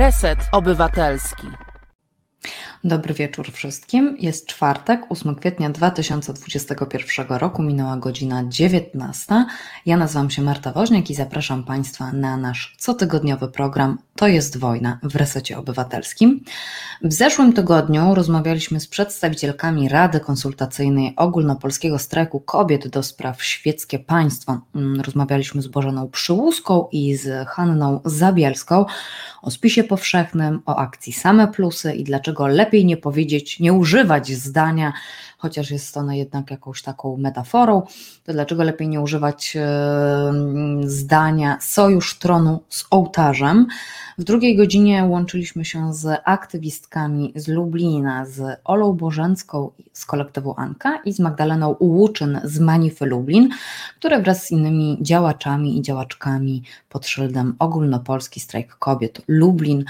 [0.00, 1.69] Reset Obywatelski.
[2.84, 4.16] Dobry wieczór wszystkim.
[4.18, 9.46] Jest czwartek, 8 kwietnia 2021 roku, minęła godzina 19.
[9.86, 14.98] Ja nazywam się Marta Woźniak i zapraszam Państwa na nasz cotygodniowy program To jest wojna
[15.02, 16.44] w resecie obywatelskim.
[17.02, 24.60] W zeszłym tygodniu rozmawialiśmy z przedstawicielkami Rady Konsultacyjnej Ogólnopolskiego Strajku Kobiet do spraw Świeckie Państwo.
[24.74, 28.84] Mm, rozmawialiśmy z Bożeną Przyłuską i z Hanną Zabielską
[29.42, 34.92] o spisie powszechnym, o akcji Same Plusy i dlaczego lepiej nie powiedzieć, nie używać zdania,
[35.40, 37.82] chociaż jest ono jednak jakąś taką metaforą,
[38.24, 39.56] to dlaczego lepiej nie używać
[40.84, 43.66] zdania sojusz tronu z ołtarzem.
[44.18, 51.00] W drugiej godzinie łączyliśmy się z aktywistkami z Lublina, z Olą Bożencką z kolektywu Anka
[51.04, 53.48] i z Magdaleną Łuczyn z Manify Lublin,
[53.98, 59.84] które wraz z innymi działaczami i działaczkami pod szyldem Ogólnopolski Strajk Kobiet Lublin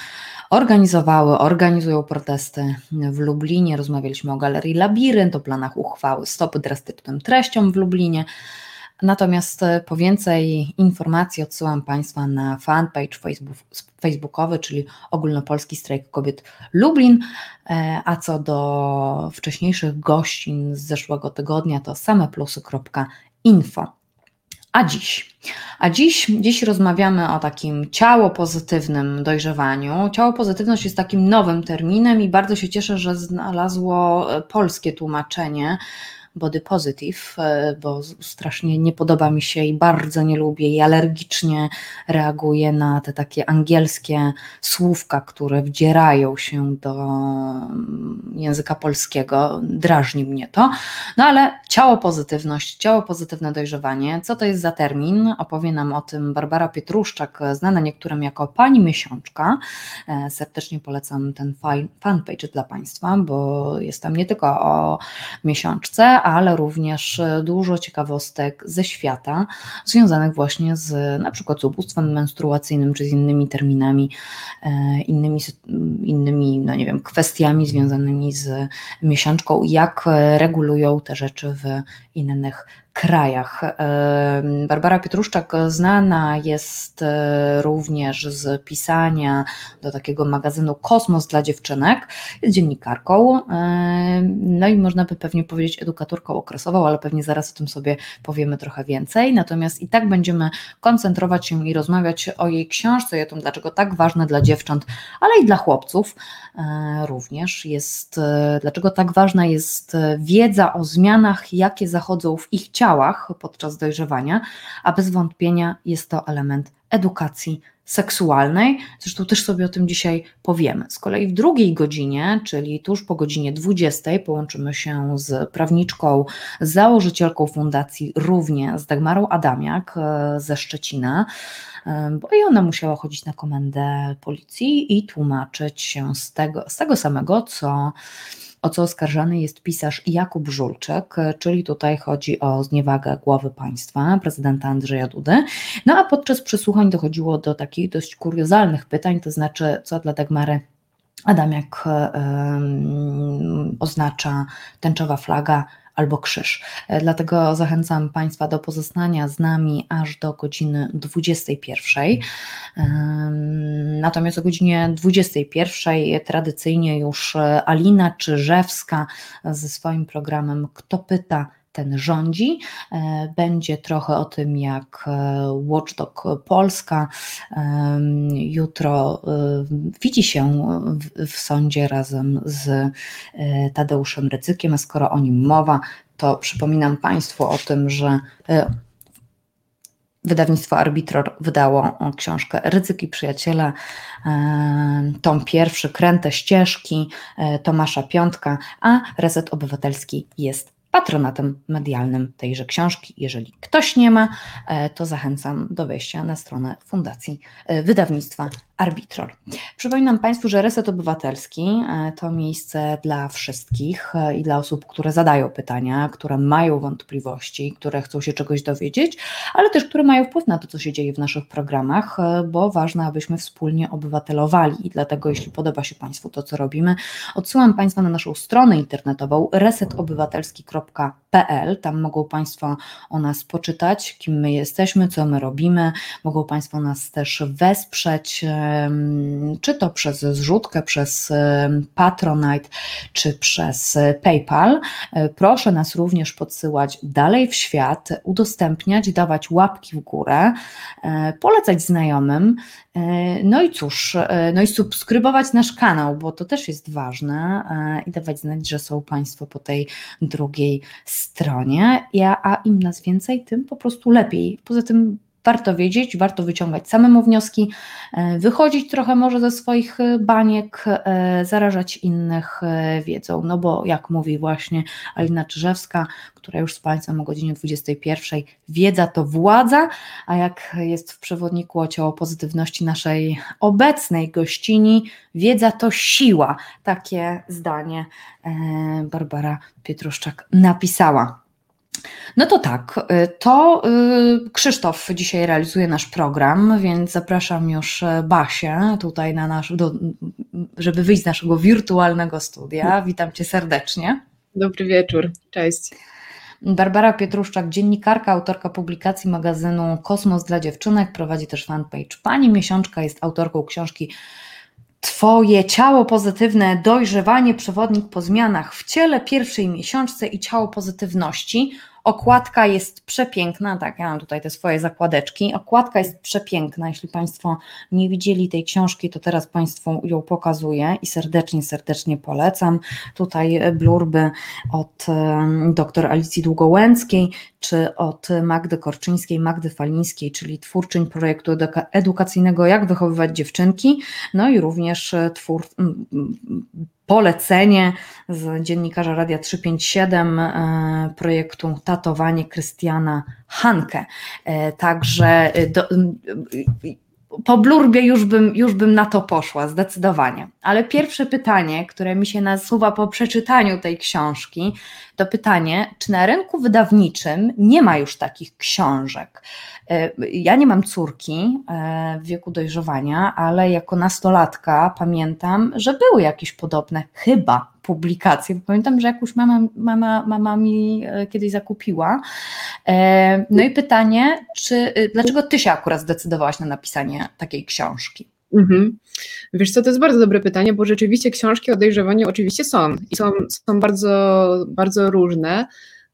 [0.51, 3.77] organizowały, organizują protesty w Lublinie.
[3.77, 8.25] Rozmawialiśmy o Galerii Labirynt, planach uchwały Stop drastycznym treściom w Lublinie.
[9.03, 13.57] Natomiast e, po więcej informacji odsyłam Państwa na fanpage Facebook,
[14.01, 17.19] facebookowy, czyli Ogólnopolski Strajk Kobiet Lublin.
[17.71, 24.00] E, a co do wcześniejszych gościn z zeszłego tygodnia, to sameplusy.info.
[24.73, 25.37] A dziś?
[25.79, 30.11] A dziś, dziś rozmawiamy o takim ciało pozytywnym dojrzewaniu.
[30.13, 35.79] Ciało pozytywność jest takim nowym terminem i bardzo się cieszę, że znalazło e, polskie tłumaczenie
[36.35, 41.69] body positive, e, bo strasznie nie podoba mi się i bardzo nie lubię i alergicznie
[42.09, 49.61] reaguję na te takie angielskie słówka, które wdzierają się do mm, języka polskiego.
[49.63, 50.71] Drażni mnie to.
[51.17, 55.35] No ale ciało pozytywność, ciało pozytywne dojrzewanie, co to jest za termin?
[55.39, 59.59] Opowie nam o tym Barbara Pietruszczak, znana niektórym jako Pani Miesiączka.
[60.09, 61.55] E, serdecznie polecam ten
[62.01, 64.99] fanpage dla Państwa, bo jest tam nie tylko o
[65.45, 69.47] miesiączce, ale również dużo ciekawostek ze świata
[69.85, 74.11] związanych właśnie z na przykład z ubóstwem menstruacyjnym, czy z innymi terminami,
[74.63, 75.41] e, innymi,
[76.03, 78.69] innymi no nie wiem, kwestiami związanymi z
[79.03, 80.05] miesiączką, jak
[80.39, 81.65] regulują te rzeczy w
[82.15, 83.61] innych krajach.
[84.69, 89.45] Barbara Pietruszczak znana jest e, również z pisania
[89.83, 92.09] do takiego magazynu Kosmos dla dziewczynek.
[92.43, 93.41] Jest dziennikarką,
[94.41, 98.59] no i można by pewnie powiedzieć edukatorką okresową, ale pewnie zaraz o tym sobie powiemy
[98.59, 99.35] trochę więcej.
[99.35, 103.71] Natomiast i tak będziemy koncentrować się i rozmawiać o jej książce i o tym, dlaczego
[103.71, 104.87] tak ważne dla dziewcząt,
[105.21, 106.15] ale i dla chłopców
[106.59, 112.71] e, również jest, e, dlaczego tak ważna jest wiedza o zmianach, jakie zachodzą w ich
[112.91, 114.41] ciałach podczas dojrzewania,
[114.83, 118.79] a bez wątpienia jest to element edukacji seksualnej.
[119.01, 120.85] Zresztą też sobie o tym dzisiaj powiemy.
[120.89, 126.25] Z kolei w drugiej godzinie, czyli tuż po godzinie 20, połączymy się z prawniczką,
[126.61, 131.27] założycielką fundacji Równie, z Dagmarą Adamiak e, ze Szczecina,
[131.87, 136.77] e, bo i ona musiała chodzić na komendę policji i tłumaczyć się z tego, z
[136.77, 137.93] tego samego, co
[138.63, 144.69] o co oskarżany jest pisarz Jakub Żulczyk, czyli tutaj chodzi o zniewagę głowy państwa, prezydenta
[144.69, 145.45] Andrzeja Dudy.
[145.87, 150.61] No a podczas przesłuchań dochodziło do takich dość kuriozalnych pytań, to znaczy co dla Dagmary
[151.25, 151.85] Adamiak
[152.15, 154.47] um, oznacza
[154.81, 155.65] tęczowa flaga
[155.95, 156.63] albo krzyż.
[156.89, 162.05] E, dlatego zachęcam Państwa do pozostania z nami aż do godziny 21.
[164.01, 169.07] Natomiast o godzinie 21 tradycyjnie już e, Alina Czyżewska
[169.45, 171.47] ze swoim programem Kto pyta,
[171.81, 172.59] ten rządzi.
[172.93, 175.09] E, będzie trochę o tym, jak
[175.53, 177.09] Watchdog Polska
[178.33, 179.23] jutro
[180.03, 180.63] widzi się
[181.27, 182.93] w, sądzie razem z
[183.75, 185.81] Tadeuszem Rycykiem, a skoro o nim mowa,
[186.21, 188.75] to przypominam Państwu o tym, że e,
[190.25, 193.73] Wydawnictwo Arbitror wydało książkę Ryzyki Przyjaciela,
[194.27, 202.65] e, tom pierwszy, Kręte ścieżki e, Tomasza Piątka, a Reset Obywatelski jest patronatem medialnym tejże
[202.65, 203.15] książki.
[203.17, 204.29] Jeżeli ktoś nie ma,
[204.95, 207.41] to zachęcam do wejścia na stronę Fundacji
[207.85, 209.33] Wydawnictwa Arbitror.
[209.77, 215.13] Przypominam Państwu, że Reset Obywatelski e, to miejsce dla wszystkich e, i dla osób, które
[215.13, 219.19] zadają pytania, które mają wątpliwości, które chcą się czegoś dowiedzieć,
[219.55, 222.71] ale też które mają wpływ na to, co się dzieje w naszych programach, e, bo
[222.71, 226.95] ważne, abyśmy wspólnie obywatelowali i dlatego, jeśli podoba się Państwu to, co robimy,
[227.35, 231.81] odsyłam Państwa na naszą stronę internetową resetobywatelski.pl.
[231.81, 232.77] Tam mogą Państwo
[233.11, 235.93] o nas poczytać, kim my jesteśmy, co my robimy,
[236.25, 238.45] mogą Państwo nas też wesprzeć
[239.61, 241.33] czy to przez zrzutkę, przez
[241.95, 242.69] Patronite,
[243.13, 244.81] czy przez PayPal.
[245.37, 250.53] Proszę nas również podsyłać dalej w świat, udostępniać, dawać łapki w górę,
[251.41, 252.57] polecać znajomym.
[253.45, 254.17] No i cóż,
[254.55, 257.65] no i subskrybować nasz kanał, bo to też jest ważne
[258.07, 259.89] i dawać znać, że są Państwo po tej
[260.23, 262.05] drugiej stronie.
[262.13, 264.59] Ja, a im nas więcej, tym po prostu lepiej.
[264.65, 267.71] Poza tym warto wiedzieć, warto wyciągać samemu wnioski,
[268.13, 272.61] e, wychodzić trochę może ze swoich e, baniek, e, zarażać innych
[273.05, 274.83] wiedzą, no bo jak mówi właśnie
[275.15, 279.89] Alina Czyżewska, która już z Państwem o godzinie 21, wiedza to władza,
[280.27, 285.05] a jak jest w przewodniku o pozytywności naszej obecnej gościni,
[285.35, 286.57] wiedza to siła.
[286.83, 288.07] Takie zdanie
[289.05, 291.50] Barbara Pietruszczak napisała.
[292.37, 293.83] No to tak, y, to
[294.47, 299.93] y, Krzysztof dzisiaj realizuje nasz program, więc zapraszam już y, Basię tutaj na nasz, do,
[300.77, 303.03] żeby wyjść z naszego wirtualnego studia.
[303.03, 304.21] Witam Cię serdecznie.
[304.55, 305.91] Dobry wieczór, cześć.
[306.63, 313.19] Barbara Pietruszczak, dziennikarka, autorka publikacji magazynu Kosmos dla dziewczynek, prowadzi też fanpage Pani Miesiączka, jest
[313.21, 314.13] autorką książki
[315.01, 321.73] Twoje ciało pozytywne, dojrzewanie, przewodnik po zmianach w ciele, pierwszej miesiączce i ciało pozytywności.
[322.05, 325.55] Okładka jest przepiękna, tak, ja mam tutaj te swoje zakładeczki.
[325.55, 326.89] Okładka jest przepiękna.
[326.89, 327.59] Jeśli Państwo
[327.93, 332.81] nie widzieli tej książki, to teraz Państwu ją pokazuję i serdecznie, serdecznie polecam.
[333.15, 334.31] Tutaj blurby
[334.73, 335.07] od
[335.75, 337.31] dr Alicji Długołęckiej,
[337.61, 341.53] czy od Magdy Korczyńskiej, Magdy Falińskiej, czyli twórczyń projektu
[341.93, 344.03] edukacyjnego Jak wychowywać dziewczynki,
[344.35, 345.67] no i również twór,
[347.11, 347.93] polecenie
[348.29, 354.05] z dziennikarza Radia 357 e, projektu Tatowanie Krystiana Hanke.
[354.45, 355.89] E, także e, do,
[357.45, 360.49] po blurbie już bym, już bym na to poszła, zdecydowanie.
[360.63, 364.75] Ale pierwsze pytanie, które mi się nasuwa po przeczytaniu tej książki,
[365.17, 369.43] to pytanie, czy na rynku wydawniczym nie ma już takich książek?
[369.91, 376.23] E, ja nie mam córki e, w wieku dojrzewania, ale jako nastolatka pamiętam, że były
[376.23, 378.61] jakieś podobne, chyba publikacje.
[378.67, 382.21] Pamiętam, że jakąś mama, mama, mama mi e, kiedyś zakupiła.
[383.51, 388.29] No i pytanie, czy, dlaczego ty się akurat zdecydowałaś na napisanie takiej książki?
[388.53, 388.99] Mhm.
[389.53, 393.17] Wiesz co, to jest bardzo dobre pytanie, bo rzeczywiście książki o dojrzewaniu oczywiście są i
[393.17, 393.33] są,
[393.67, 395.67] są bardzo, bardzo różne.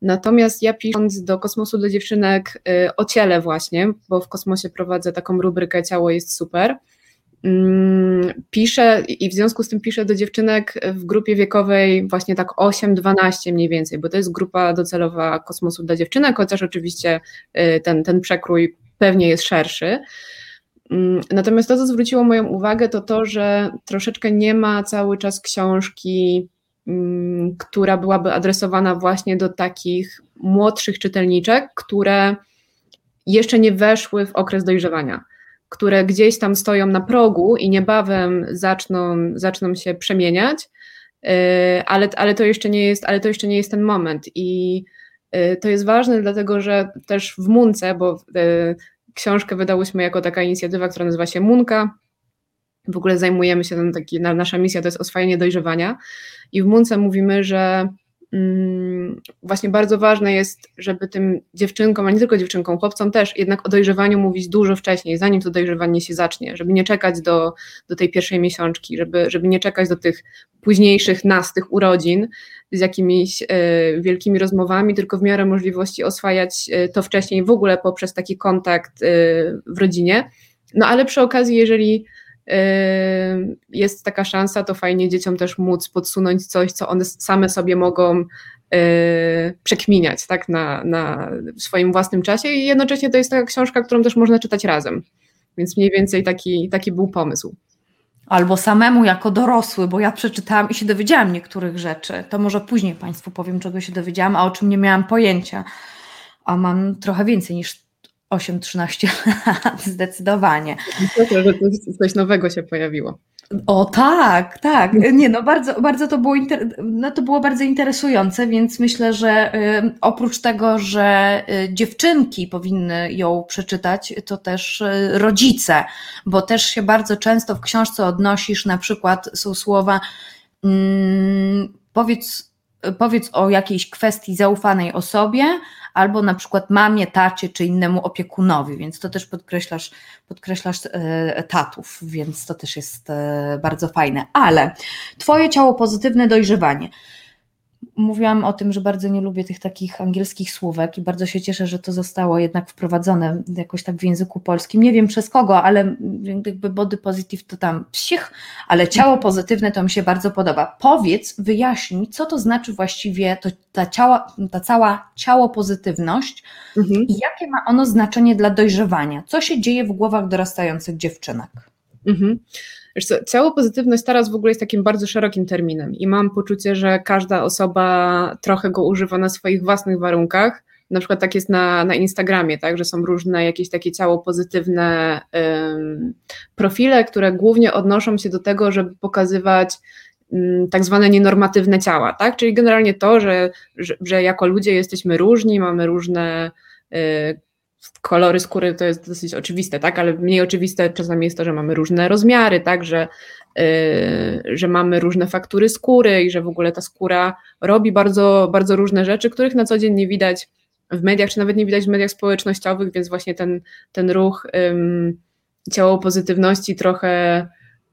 [0.02, 2.62] Natomiast ja pisząc do kosmosu dla dziewczynek
[2.96, 6.76] o ciele właśnie, bo w kosmosie prowadzę taką rubrykę Ciało jest super,
[8.50, 13.52] piszę i w związku z tym piszę do dziewczynek w grupie wiekowej właśnie tak 8-12
[13.52, 17.20] mniej więcej, bo to jest grupa docelowa kosmosu dla dziewczynek, chociaż oczywiście
[17.58, 19.98] y, ten, ten przekrój pewnie jest szerszy.
[20.90, 25.40] Mm, natomiast to, co zwróciło moją uwagę, to to, że troszeczkę nie ma cały czas
[25.40, 26.48] książki,
[26.86, 32.36] mm, która byłaby adresowana właśnie do takich młodszych czytelniczek, które
[33.26, 35.24] jeszcze nie weszły w okres dojrzewania,
[35.68, 40.68] które gdzieś tam stoją na progu i niebawem zaczną, zaczną się przemieniać,
[41.24, 41.28] y,
[41.86, 44.24] ale, ale, to jeszcze nie jest, ale to jeszcze nie jest ten moment.
[44.34, 44.84] I
[45.36, 48.76] y, to jest ważne, dlatego że też w Munce, bo y,
[49.14, 51.94] książkę wydałyśmy jako taka inicjatywa, która nazywa się Munka.
[52.88, 55.98] W ogóle zajmujemy się, ten taki, nasza misja to jest oswajanie dojrzewania
[56.52, 57.88] i w Munce mówimy, że
[59.42, 63.68] właśnie bardzo ważne jest, żeby tym dziewczynkom, a nie tylko dziewczynkom, chłopcom też, jednak o
[63.68, 67.52] dojrzewaniu mówić dużo wcześniej, zanim to dojrzewanie się zacznie, żeby nie czekać do,
[67.88, 70.22] do tej pierwszej miesiączki, żeby, żeby nie czekać do tych
[70.60, 72.28] późniejszych nas, tych urodzin,
[72.72, 73.46] z jakimiś e,
[74.00, 79.02] wielkimi rozmowami, tylko w miarę możliwości oswajać e, to wcześniej w ogóle poprzez taki kontakt
[79.02, 79.06] e,
[79.66, 80.30] w rodzinie.
[80.74, 82.06] No ale przy okazji, jeżeli
[83.68, 88.24] jest taka szansa, to fajnie dzieciom też móc podsunąć coś, co one same sobie mogą
[89.62, 94.16] przekminiać tak, na, na swoim własnym czasie i jednocześnie to jest taka książka, którą też
[94.16, 95.02] można czytać razem.
[95.58, 97.56] Więc mniej więcej taki, taki był pomysł
[98.26, 102.24] albo samemu jako dorosły, bo ja przeczytałam i się dowiedziałam niektórych rzeczy.
[102.28, 105.64] To może później Państwu powiem, czego się dowiedziałam, a o czym nie miałam pojęcia.
[106.44, 107.85] A mam trochę więcej niż
[108.34, 109.08] 8-13
[109.46, 110.76] lat, zdecydowanie.
[111.18, 111.54] Myślę, że
[111.98, 113.18] coś nowego się pojawiło.
[113.66, 114.92] O tak, tak.
[114.92, 116.34] Nie, no bardzo, bardzo to było,
[116.82, 123.12] no to było bardzo interesujące, więc myślę, że y, oprócz tego, że y, dziewczynki powinny
[123.12, 125.84] ją przeczytać, to też y, rodzice,
[126.26, 130.00] bo też się bardzo często w książce odnosisz, na przykład są słowa,
[130.64, 132.55] mm, powiedz
[132.92, 135.44] powiedz o jakiejś kwestii zaufanej osobie,
[135.94, 139.90] albo na przykład mamie, tacie czy innemu opiekunowi, więc to też podkreślasz,
[140.28, 144.26] podkreślasz e, tatów, więc to też jest e, bardzo fajne.
[144.32, 144.74] Ale
[145.18, 146.88] Twoje ciało pozytywne dojrzewanie
[147.96, 151.66] mówiłam o tym, że bardzo nie lubię tych takich angielskich słówek i bardzo się cieszę,
[151.66, 154.82] że to zostało jednak wprowadzone jakoś tak w języku polskim.
[154.82, 158.32] Nie wiem przez kogo, ale jakby body positive to tam psich,
[158.68, 160.76] ale ciało pozytywne to mi się bardzo podoba.
[160.80, 166.42] Powiedz, wyjaśnij, co to znaczy właściwie to, ta, ciała, ta cała ciało pozytywność
[166.76, 167.02] mhm.
[167.02, 169.22] i jakie ma ono znaczenie dla dojrzewania?
[169.26, 171.50] Co się dzieje w głowach dorastających dziewczynek?
[172.06, 172.38] Mhm.
[172.96, 176.76] Wiesz co, ciało pozytywność teraz w ogóle jest takim bardzo szerokim terminem i mam poczucie,
[176.76, 180.62] że każda osoba trochę go używa na swoich własnych warunkach.
[180.90, 185.20] Na przykład tak jest na, na Instagramie, tak, że są różne jakieś takie ciało pozytywne
[185.32, 186.14] um,
[186.54, 189.74] profile, które głównie odnoszą się do tego, żeby pokazywać
[190.28, 192.36] um, tak zwane nienormatywne ciała, tak?
[192.36, 196.50] Czyli generalnie to, że, że, że jako ludzie jesteśmy różni, mamy różne
[196.94, 197.40] y,
[198.00, 201.74] kolory skóry to jest dosyć oczywiste, tak, ale mniej oczywiste czasami jest to, że mamy
[201.74, 203.08] różne rozmiary, tak, że,
[203.56, 208.76] yy, że mamy różne faktury skóry i że w ogóle ta skóra robi bardzo, bardzo
[208.76, 210.48] różne rzeczy, których na co dzień nie widać
[210.90, 213.60] w mediach, czy nawet nie widać w mediach społecznościowych, więc właśnie ten,
[213.92, 215.20] ten ruch ym,
[215.72, 217.46] ciało pozytywności trochę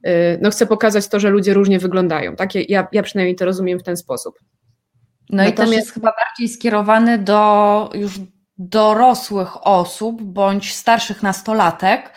[0.03, 3.79] yy, no chcę pokazać to, że ludzie różnie wyglądają, tak, ja, ja przynajmniej to rozumiem
[3.79, 4.39] w ten sposób.
[5.29, 5.53] No Natomiast...
[5.53, 8.19] i też jest chyba bardziej skierowany do już
[8.57, 12.13] dorosłych osób bądź starszych nastolatek,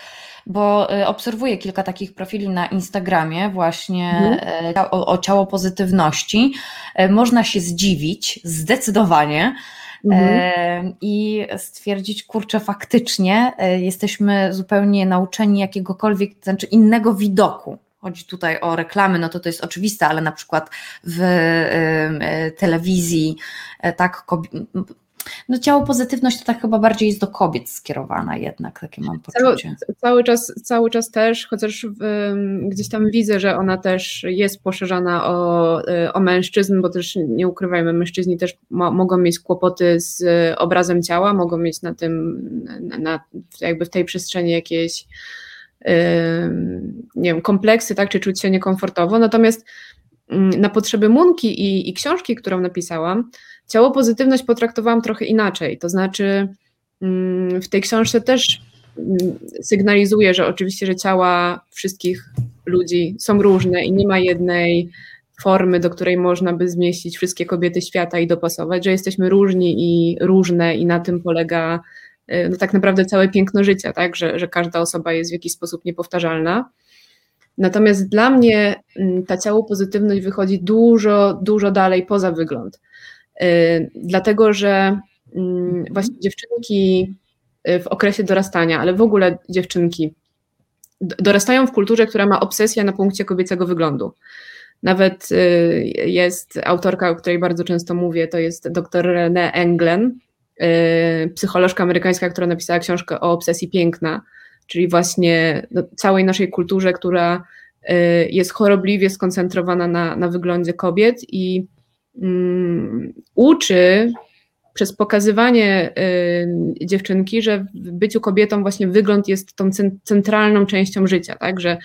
[0.47, 4.87] bo y, obserwuję kilka takich profili na Instagramie właśnie mhm.
[4.91, 6.55] o, o ciało pozytywności.
[6.95, 9.57] E, można się zdziwić, zdecydowanie.
[10.05, 10.95] Mhm.
[11.01, 19.19] I stwierdzić, kurczę, faktycznie jesteśmy zupełnie nauczeni jakiegokolwiek, znaczy innego widoku chodzi tutaj o reklamy,
[19.19, 20.71] no to to jest oczywiste, ale na przykład
[21.05, 21.21] w
[22.59, 23.37] telewizji,
[23.97, 24.25] tak,
[25.49, 29.77] no ciało pozytywność to tak chyba bardziej jest do kobiet skierowana jednak, takie mam poczucie.
[29.87, 31.87] Cały, cały czas, cały czas też, chociaż
[32.63, 37.49] gdzieś tam widzę, że ona też jest poszerzana o, y, o mężczyzn, bo też nie
[37.49, 40.25] ukrywajmy, mężczyźni też mo, mogą mieć kłopoty z
[40.59, 42.43] obrazem ciała, mogą mieć na tym,
[42.99, 43.21] na,
[43.61, 45.07] jakby w tej przestrzeni jakieś
[47.17, 49.65] nie wiem, kompleksy, tak, czy czuć się niekomfortowo, natomiast
[50.59, 53.31] na potrzeby Munki i, i książki, którą napisałam,
[53.69, 56.49] Ciało pozytywność potraktowałam trochę inaczej, to znaczy
[57.03, 58.63] mm, w tej książce też
[58.99, 62.25] mm, sygnalizuję, że oczywiście, że ciała wszystkich
[62.67, 64.91] ludzi są różne i nie ma jednej
[65.43, 70.19] formy, do której można by zmieścić wszystkie kobiety świata i dopasować, że jesteśmy różni i
[70.21, 71.81] różne i na tym polega
[72.33, 74.17] y, no tak naprawdę całe piękno życia, tak?
[74.17, 76.71] że, że każda osoba jest w jakiś sposób niepowtarzalna.
[77.59, 82.81] Natomiast dla mnie mm, ta ciało pozytywność wychodzi dużo, dużo dalej poza wygląd.
[83.43, 85.01] Y, dlatego że
[85.35, 87.15] mm, właśnie dziewczynki
[87.69, 90.15] y, w okresie dorastania, ale w ogóle dziewczynki
[91.01, 94.15] dorastają w kulturze, która ma obsesję na punkcie kobiecego wyglądu.
[94.83, 100.19] Nawet y, jest autorka, o której bardzo często mówię, to jest dr René Englen,
[101.35, 104.23] psycholożka amerykańska, która napisała książkę o obsesji piękna,
[104.67, 107.45] czyli właśnie no, całej naszej kulturze, która
[108.31, 111.67] jest chorobliwie skoncentrowana na, na wyglądzie kobiet i
[112.23, 114.13] um, uczy
[114.75, 119.71] przez pokazywanie y, dziewczynki, że w byciu kobietą właśnie wygląd jest tą
[120.05, 121.79] centralną częścią życia, tak, że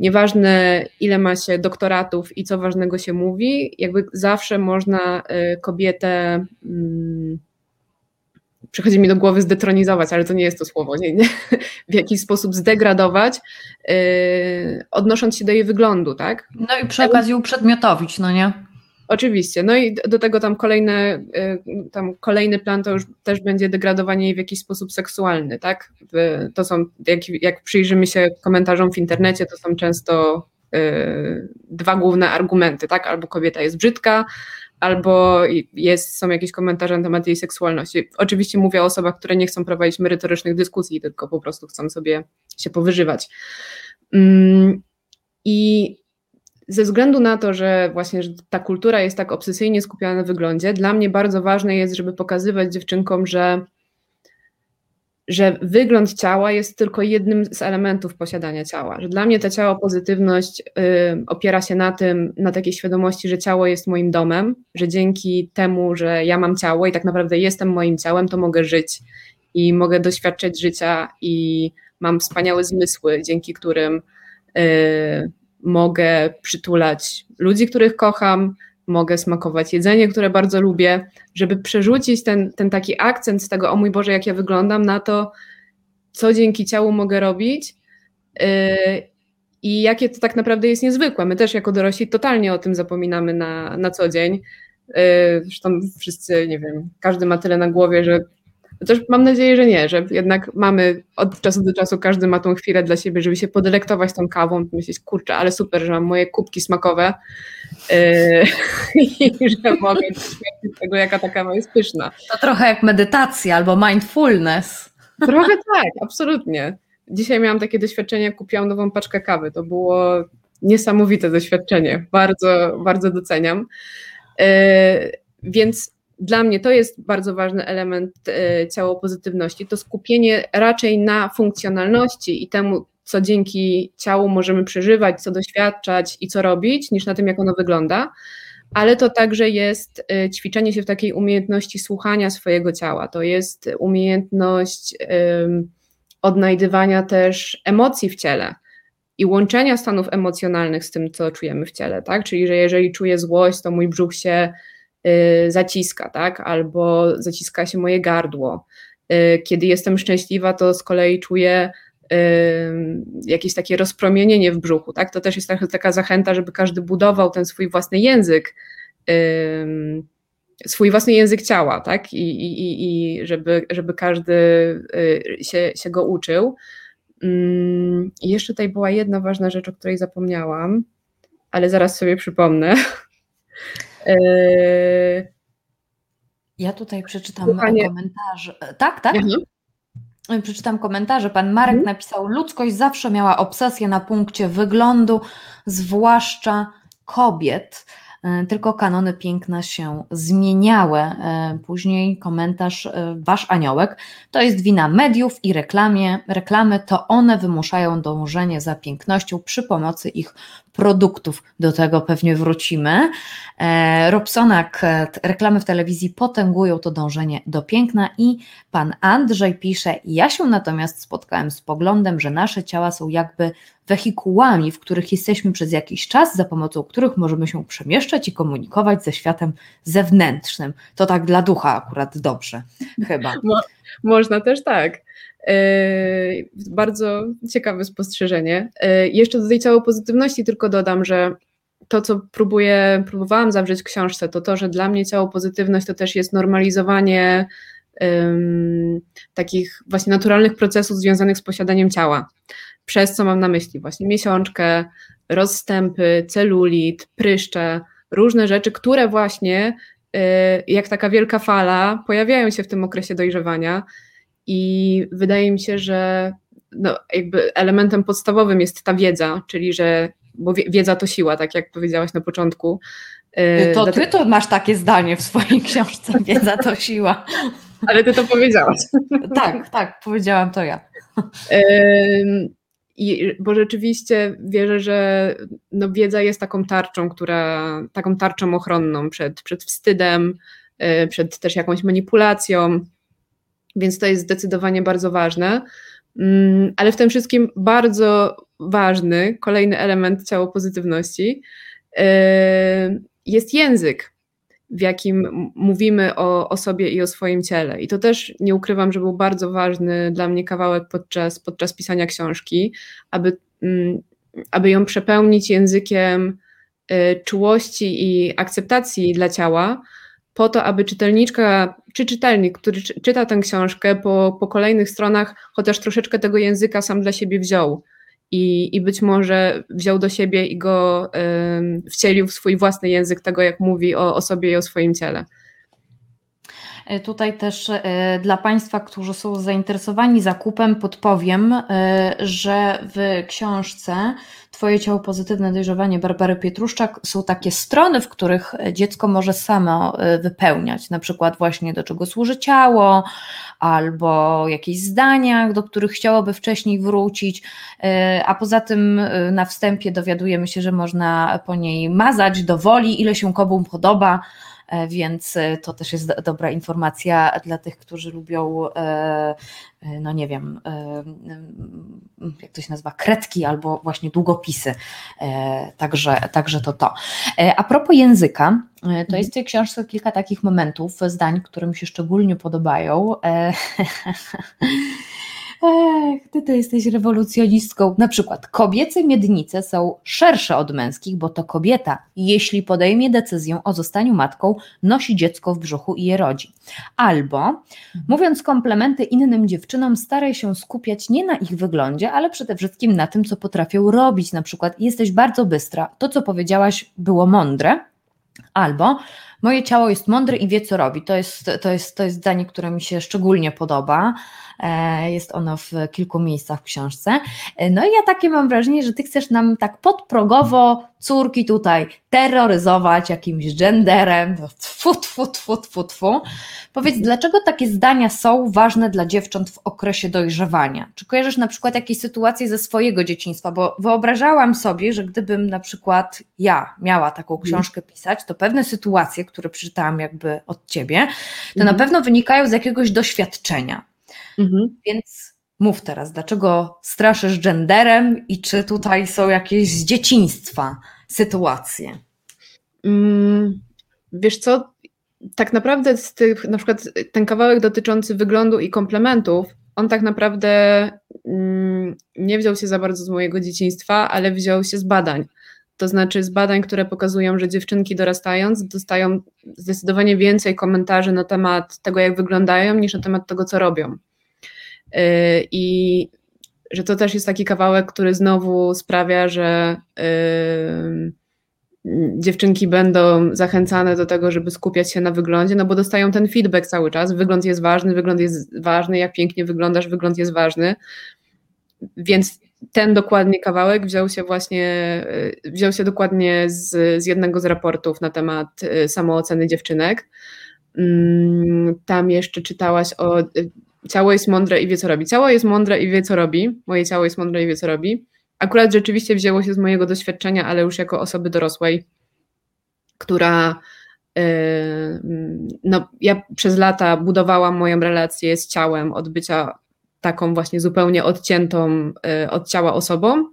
[0.00, 5.22] nieważne ile ma się doktoratów i co ważnego się mówi, jakby zawsze można
[5.54, 7.38] y, kobietę y,
[8.70, 11.28] przychodzi mi do głowy zdetronizować, ale to nie jest to słowo, nie, nie,
[11.88, 13.40] w jakiś sposób zdegradować,
[13.88, 13.94] yy,
[14.90, 16.48] odnosząc się do jej wyglądu, tak?
[16.54, 18.52] No i przy okazji uprzedmiotowić, no nie?
[19.08, 19.62] Oczywiście.
[19.62, 24.24] No i do tego tam kolejne, y, tam kolejny plan to już też będzie degradowanie
[24.26, 25.92] jej w jakiś sposób seksualny, tak?
[26.54, 32.30] To są, jak, jak przyjrzymy się komentarzom w internecie, to są często y, dwa główne
[32.30, 33.06] argumenty, tak?
[33.06, 34.24] Albo kobieta jest brzydka,
[34.80, 38.08] albo jest, są jakieś komentarze na temat jej seksualności.
[38.18, 42.24] Oczywiście mówię o osobach, które nie chcą prowadzić merytorycznych dyskusji, tylko po prostu chcą sobie
[42.58, 43.28] się powyżywać.
[44.12, 44.82] Mm,
[45.44, 45.96] I
[46.68, 50.72] ze względu na to, że właśnie że ta kultura jest tak obsesyjnie skupiona na wyglądzie,
[50.72, 53.64] dla mnie bardzo ważne jest, żeby pokazywać dziewczynkom, że,
[55.28, 59.00] że wygląd ciała jest tylko jednym z elementów posiadania ciała.
[59.00, 63.38] Że dla mnie ta ciało pozytywność y, opiera się na tym, na takiej świadomości, że
[63.38, 67.68] ciało jest moim domem, że dzięki temu, że ja mam ciało i tak naprawdę jestem
[67.68, 69.00] moim ciałem, to mogę żyć
[69.54, 71.70] i mogę doświadczać życia i
[72.00, 74.02] mam wspaniałe zmysły, dzięki którym.
[74.58, 78.54] Y, mogę przytulać ludzi, których kocham,
[78.86, 83.76] mogę smakować jedzenie, które bardzo lubię, żeby przerzucić ten, ten taki akcent z tego, o
[83.76, 85.32] mój Boże, jak ja wyglądam, na to,
[86.12, 87.74] co dzięki ciału mogę robić
[88.40, 88.46] yy,
[89.62, 91.26] i jakie to tak naprawdę jest niezwykłe.
[91.26, 94.40] My też jako dorośli totalnie o tym zapominamy na, na co dzień.
[94.88, 94.94] Yy,
[95.42, 98.20] zresztą wszyscy, nie wiem, każdy ma tyle na głowie, że
[98.78, 102.54] Chociaż mam nadzieję, że nie, że jednak mamy od czasu do czasu, każdy ma tą
[102.54, 106.26] chwilę dla siebie, żeby się podelektować tą kawą, myśleć, kurczę, ale super, że mam moje
[106.26, 107.14] kubki smakowe
[107.90, 108.44] yy,
[109.40, 112.10] i że mogę doświadczyć tego, jaka ta kawa jest pyszna.
[112.32, 114.90] To trochę jak medytacja albo mindfulness.
[115.26, 116.78] Trochę tak, absolutnie.
[117.10, 119.50] Dzisiaj miałam takie doświadczenie, kupiłam nową paczkę kawy.
[119.50, 120.24] To było
[120.62, 122.06] niesamowite doświadczenie.
[122.12, 123.66] Bardzo, bardzo doceniam.
[124.38, 124.46] Yy,
[125.42, 131.28] więc dla mnie to jest bardzo ważny element e, ciało pozytywności, to skupienie raczej na
[131.28, 137.14] funkcjonalności i temu, co dzięki ciału możemy przeżywać, co doświadczać i co robić, niż na
[137.14, 138.12] tym, jak ono wygląda.
[138.74, 143.08] Ale to także jest e, ćwiczenie się w takiej umiejętności słuchania swojego ciała.
[143.08, 144.94] To jest umiejętność
[145.40, 145.70] um,
[146.22, 148.54] odnajdywania też emocji w ciele
[149.18, 152.24] i łączenia stanów emocjonalnych z tym, co czujemy w ciele, tak?
[152.24, 154.52] Czyli, że jeżeli czuję złość, to mój brzuch się
[155.48, 156.40] zaciska, tak?
[156.40, 158.66] Albo zaciska się moje gardło.
[159.12, 161.70] Y, kiedy jestem szczęśliwa, to z kolei czuję
[162.12, 162.16] y,
[163.26, 165.12] jakieś takie rozpromienienie w brzuchu, tak?
[165.12, 168.54] To też jest taka zachęta, żeby każdy budował ten swój własny język,
[170.66, 172.12] swój własny język ciała, tak?
[172.12, 174.34] I, i, i żeby, żeby każdy
[175.42, 176.56] się, się go uczył.
[177.22, 180.84] Mm, I jeszcze tutaj była jedna ważna rzecz, o której zapomniałam,
[181.50, 182.74] ale zaraz sobie przypomnę.
[184.08, 185.32] Yy,
[186.58, 187.88] ja tutaj przeczytam Panie...
[187.88, 188.54] komentarze.
[188.78, 189.16] Tak, tak?
[189.16, 189.42] Mhm.
[190.42, 191.30] Przeczytam komentarze.
[191.30, 191.94] Pan Marek mhm.
[191.94, 195.20] napisał: Ludzkość zawsze miała obsesję na punkcie wyglądu,
[195.66, 196.72] zwłaszcza
[197.04, 197.86] kobiet.
[198.22, 200.98] E, tylko kanony piękna się zmieniały.
[200.98, 203.98] E, później komentarz Wasz aniołek.
[204.30, 206.18] To jest wina mediów i reklamie.
[206.28, 210.34] reklamy, to one wymuszają dążenie za pięknością przy pomocy ich
[210.78, 211.42] produktów.
[211.60, 213.10] Do tego pewnie wrócimy.
[214.10, 214.82] Robsonak,
[215.22, 218.38] reklamy w telewizji potęgują to dążenie do piękna i
[218.70, 223.50] pan Andrzej pisze, ja się natomiast spotkałem z poglądem, że nasze ciała są jakby
[223.86, 229.04] wehikułami, w których jesteśmy przez jakiś czas, za pomocą których możemy się przemieszczać i komunikować
[229.04, 229.52] ze światem
[229.84, 230.72] zewnętrznym.
[230.94, 232.62] To tak dla ducha akurat dobrze,
[233.06, 233.34] chyba.
[233.42, 233.60] Mo
[234.02, 235.07] można też tak.
[235.48, 238.70] Yy, bardzo ciekawe spostrzeżenie.
[238.82, 241.34] Yy, jeszcze do tej całej pozytywności tylko dodam, że
[241.88, 245.94] to, co próbuję, próbowałam zawrzeć w książce, to to, że dla mnie ciało pozytywność to
[245.94, 247.46] też jest normalizowanie
[249.34, 252.28] takich właśnie naturalnych procesów związanych z posiadaniem ciała
[252.88, 254.84] przez co mam na myśli właśnie miesiączkę,
[255.28, 257.80] rozstępy, celulit, pryszcze,
[258.10, 259.76] różne rzeczy, które właśnie
[260.16, 260.20] y,
[260.68, 263.82] jak taka wielka fala pojawiają się w tym okresie dojrzewania
[264.48, 266.32] i wydaje mi się, że
[266.72, 271.70] no, jakby elementem podstawowym jest ta wiedza, czyli że, bo wiedza to siła, tak jak
[271.70, 272.80] powiedziałaś na początku.
[273.38, 277.24] Y, to ty to masz takie zdanie w swojej książce, wiedza to siła.
[277.86, 278.78] Ale ty to powiedziałaś.
[279.34, 280.80] Tak, tak, powiedziałam to ja.
[282.96, 285.34] I, bo rzeczywiście wierzę, że
[285.72, 290.34] no, wiedza jest taką tarczą, która, taką tarczą ochronną przed, przed wstydem,
[290.82, 292.84] y, przed też jakąś manipulacją,
[293.78, 295.62] więc to jest zdecydowanie bardzo ważne.
[296.18, 301.42] Mm, ale w tym wszystkim bardzo ważny, kolejny element ciało pozytywności
[301.98, 302.02] y,
[303.26, 304.12] jest język
[304.70, 307.80] w jakim mówimy o, o sobie i o swoim ciele.
[307.80, 312.06] I to też nie ukrywam, że był bardzo ważny dla mnie kawałek podczas, podczas pisania
[312.06, 312.74] książki,
[313.10, 313.98] aby, mm,
[314.50, 316.38] aby ją przepełnić językiem
[316.92, 319.82] y, czułości i akceptacji dla ciała,
[320.38, 325.78] po to, aby czytelniczka czy czytelnik, który czyta tę książkę po, po kolejnych stronach, chociaż
[325.78, 327.82] troszeczkę tego języka sam dla siebie wziął
[328.30, 331.10] i, i być może wziął do siebie i go
[331.86, 334.94] y, wcielił w swój własny język tego, jak mówi o, o sobie i o swoim
[334.94, 335.24] ciele.
[336.88, 341.62] E, tutaj też e, dla Państwa, którzy są zainteresowani zakupem, podpowiem, e,
[342.18, 344.14] że w książce
[344.50, 350.90] Twoje ciało pozytywne dojrzewanie Barbary Pietruszczak są takie strony, w których dziecko może samo wypełniać,
[350.90, 353.04] na przykład właśnie do czego służy ciało,
[353.58, 357.42] albo jakieś zdania, do których chciałoby wcześniej wrócić,
[358.26, 359.00] a poza tym
[359.32, 364.20] na wstępie dowiadujemy się, że można po niej mazać do woli, ile się komu podoba,
[364.88, 369.34] więc e, to też jest dobra informacja dla tych, którzy lubią, e,
[370.00, 370.60] no nie wiem,
[372.42, 374.74] jak to się nazywa, kredki albo właśnie długopisy.
[375.76, 376.94] Także, także to to.
[377.56, 378.62] A propos języka,
[379.08, 383.14] to jest w tej książce kilka takich momentów, zdań, które mi się szczególnie podobają.
[385.62, 387.94] Ech, ty to jesteś rewolucjonistką.
[387.98, 393.72] Na przykład kobiece miednice są szersze od męskich, bo to kobieta, jeśli podejmie decyzję o
[393.72, 396.52] zostaniu matką, nosi dziecko w brzuchu i je rodzi.
[396.96, 397.62] Albo,
[398.08, 403.06] mówiąc komplementy innym dziewczynom, staraj się skupiać nie na ich wyglądzie, ale przede wszystkim na
[403.06, 404.32] tym, co potrafią robić.
[404.32, 407.80] Na przykład, jesteś bardzo bystra, to co powiedziałaś było mądre,
[408.54, 408.98] Albo
[409.42, 411.02] moje ciało jest mądre i wie, co robi.
[411.02, 414.14] To jest, to jest, to jest zdanie, które mi się szczególnie podoba.
[414.58, 417.20] E, jest ono w kilku miejscach w książce.
[417.56, 421.86] E, no i ja takie mam wrażenie, że ty chcesz nam tak podprogowo córki tutaj
[422.10, 424.36] terroryzować jakimś genderem.
[424.58, 426.20] Tfu, tfu, tfu, tfu, tfu.
[426.72, 430.88] Powiedz, dlaczego takie zdania są ważne dla dziewcząt w okresie dojrzewania?
[430.94, 433.52] Czy kojarzysz na przykład jakieś sytuacje ze swojego dzieciństwa?
[433.52, 437.52] Bo wyobrażałam sobie, że gdybym na przykład ja miała taką mhm.
[437.52, 441.06] książkę pisać, to pewne sytuacje, które przeczytałam jakby od ciebie,
[441.54, 441.76] to na mhm.
[441.76, 443.84] pewno wynikają z jakiegoś doświadczenia.
[444.38, 444.76] Mhm.
[444.86, 450.76] Więc mów teraz, dlaczego straszysz genderem i czy tutaj są jakieś z dzieciństwa
[451.08, 451.98] sytuacje?
[452.84, 453.60] Mm,
[454.12, 454.72] wiesz co,
[455.34, 460.82] tak naprawdę z tych, na przykład ten kawałek dotyczący wyglądu i komplementów, on tak naprawdę
[461.24, 465.24] mm, nie wziął się za bardzo z mojego dzieciństwa, ale wziął się z badań.
[465.78, 469.20] To znaczy z badań, które pokazują, że dziewczynki dorastając dostają
[469.56, 473.96] zdecydowanie więcej komentarzy na temat tego, jak wyglądają, niż na temat tego, co robią.
[474.96, 474.98] Y,
[475.52, 476.08] I
[476.70, 481.12] że to też jest taki kawałek, który znowu sprawia, że y,
[482.18, 486.66] dziewczynki będą zachęcane do tego, żeby skupiać się na wyglądzie, no bo dostają ten feedback
[486.66, 487.12] cały czas.
[487.12, 490.76] Wygląd jest ważny, wygląd jest ważny, jak pięknie wyglądasz, wygląd jest ważny.
[491.96, 492.40] Więc
[492.72, 494.66] ten dokładnie kawałek wziął się właśnie,
[495.46, 500.08] y, wziął się dokładnie z, z jednego z raportów na temat samooceny dziewczynek.
[500.78, 503.22] Mm, tam jeszcze czytałaś o
[503.88, 505.06] ciało jest mądre i wie, co robi.
[505.06, 506.62] Ciało jest mądre i wie, co robi.
[506.66, 508.06] Moje ciało jest mądre i wie, co robi.
[508.38, 511.84] Akurat rzeczywiście wzięło się z mojego doświadczenia, ale już jako osoby dorosłej,
[512.98, 513.60] która.
[514.16, 514.22] Yy,
[515.64, 519.58] no, ja przez lata budowałam moją relację z ciałem od bycia
[520.00, 523.24] taką właśnie zupełnie odciętą yy, od ciała osobą,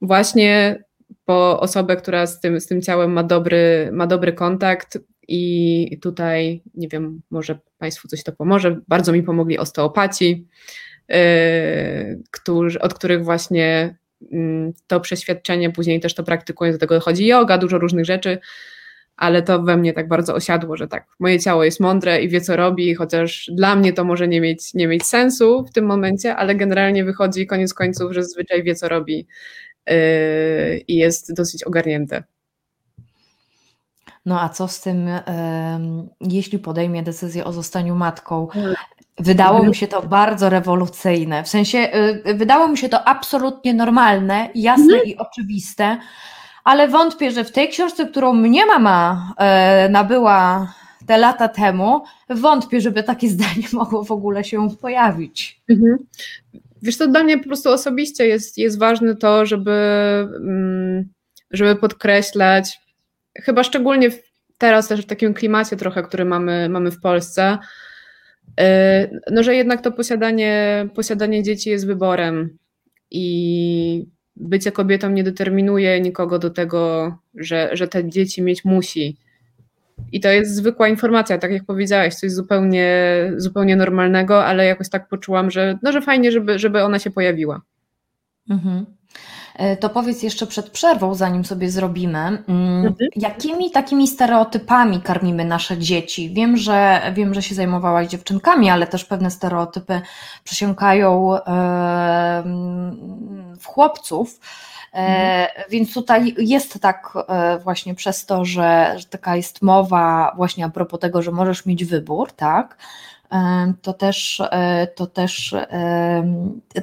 [0.00, 0.84] właśnie
[1.24, 4.98] po osobę, która z tym, z tym ciałem ma dobry, ma dobry kontakt,
[5.32, 8.80] i tutaj, nie wiem, może Państwu coś to pomoże.
[8.88, 10.46] Bardzo mi pomogli osteopaci,
[11.08, 11.16] yy,
[12.30, 17.58] którzy, od których właśnie yy, to przeświadczenie, później też to praktykuję, do tego dochodzi yoga,
[17.58, 18.38] dużo różnych rzeczy,
[19.20, 22.40] ale to we mnie tak bardzo osiadło, że tak, moje ciało jest mądre i wie,
[22.40, 26.36] co robi, chociaż dla mnie to może nie mieć, nie mieć sensu w tym momencie,
[26.36, 29.26] ale generalnie wychodzi koniec końców, że zazwyczaj wie, co robi
[29.86, 29.94] yy,
[30.88, 32.22] i jest dosyć ogarnięte.
[34.26, 35.08] No a co z tym,
[36.20, 38.48] jeśli podejmie decyzję o zostaniu matką?
[39.18, 41.44] Wydało mi się to bardzo rewolucyjne.
[41.44, 41.78] W sensie,
[42.26, 45.04] y, wydało mi się to absolutnie normalne, jasne mhm.
[45.04, 45.98] i oczywiste,
[46.64, 50.72] ale wątpię, że w tej książce, którą mnie mama e, nabyła
[51.06, 55.60] te lata temu, wątpię, żeby takie zdanie mogło w ogóle się pojawić.
[55.68, 55.96] Mhm.
[56.82, 59.70] Wiesz, to dla mnie po prostu osobiście jest, jest ważne to, żeby,
[60.36, 61.08] mm,
[61.50, 62.80] żeby podkreślać
[63.38, 64.10] chyba szczególnie
[64.58, 67.58] teraz też w takim klimacie trochę, który mamy, mamy w Polsce,
[68.60, 72.58] y, no że jednak to posiadanie, posiadanie dzieci jest wyborem
[73.10, 74.06] i
[74.40, 79.16] bycie kobietą nie determinuje nikogo do tego, że, że te dzieci mieć musi.
[80.12, 82.88] I to jest zwykła informacja, tak jak powiedziałeś, coś zupełnie,
[83.36, 87.60] zupełnie normalnego, ale jakoś tak poczułam, że, no, że fajnie, żeby, żeby ona się pojawiła.
[88.50, 88.86] Mhm.
[89.56, 93.10] E, to powiedz jeszcze przed przerwą, zanim sobie zrobimy, mm, mhm.
[93.16, 96.34] jakimi takimi stereotypami karmimy nasze dzieci?
[96.34, 100.00] Wiem że, wiem, że się zajmowałaś dziewczynkami, ale też pewne stereotypy
[100.44, 101.30] przesiąkają
[103.60, 104.40] w chłopców.
[104.92, 105.70] E, mhm.
[105.70, 110.68] Więc tutaj jest tak e, właśnie przez to, że, że taka jest mowa właśnie a
[110.68, 112.76] propos tego, że możesz mieć wybór, tak?
[113.82, 115.54] To też, e, to też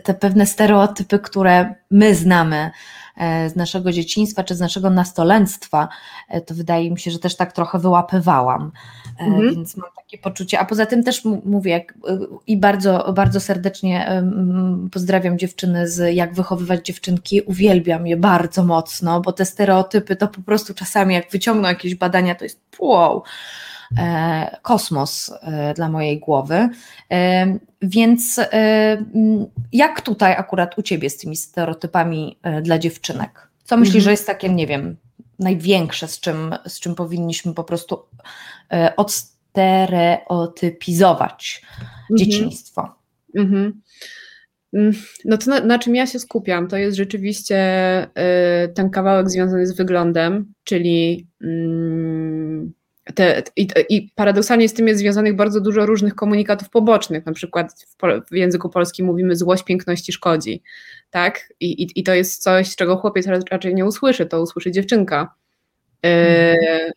[0.03, 2.71] te pewne stereotypy, które my znamy
[3.17, 5.87] e, z naszego dzieciństwa czy z naszego nastolenstwa,
[6.29, 8.71] e, to wydaje mi się, że też tak trochę wyłapywałam.
[9.19, 9.55] Mhm.
[9.55, 10.59] Więc mam takie poczucie.
[10.59, 11.93] A poza tym też mówię jak,
[12.47, 14.23] i bardzo, bardzo serdecznie
[14.91, 17.41] pozdrawiam dziewczyny z Jak wychowywać dziewczynki.
[17.41, 22.35] Uwielbiam je bardzo mocno, bo te stereotypy to po prostu czasami, jak wyciągną jakieś badania,
[22.35, 23.23] to jest wow
[24.61, 26.69] kosmos e, dla mojej głowy.
[27.11, 28.39] E, Więc
[29.71, 33.49] jak tutaj akurat u Ciebie z tymi stereotypami dla dziewczynek?
[33.63, 34.03] Co myślisz, mhm.
[34.03, 34.97] że jest takie, nie wiem,
[35.39, 37.99] największe, z czym, z czym powinniśmy po prostu
[38.97, 42.17] odstereotypizować mhm.
[42.17, 42.95] dzieciństwo?
[43.35, 43.81] Mhm.
[44.73, 44.93] Mm,
[45.25, 47.57] no to na, na, czym ja się skupiam, to jest rzeczywiście
[48.65, 52.36] y, ten kawałek związany z wyglądem, czyli mm,
[53.15, 57.25] te, i, i, paradoksalnie z tym jest związanych bardzo dużo różnych komunikatów pobocznych.
[57.25, 60.61] Na przykład w, w języku polskim mówimy złość piękności szkodzi,
[61.09, 61.53] tak?
[61.59, 65.33] I, i, I, to jest coś, czego chłopiec raczej nie usłyszy, to usłyszy dziewczynka.
[66.05, 66.91] Y, mhm.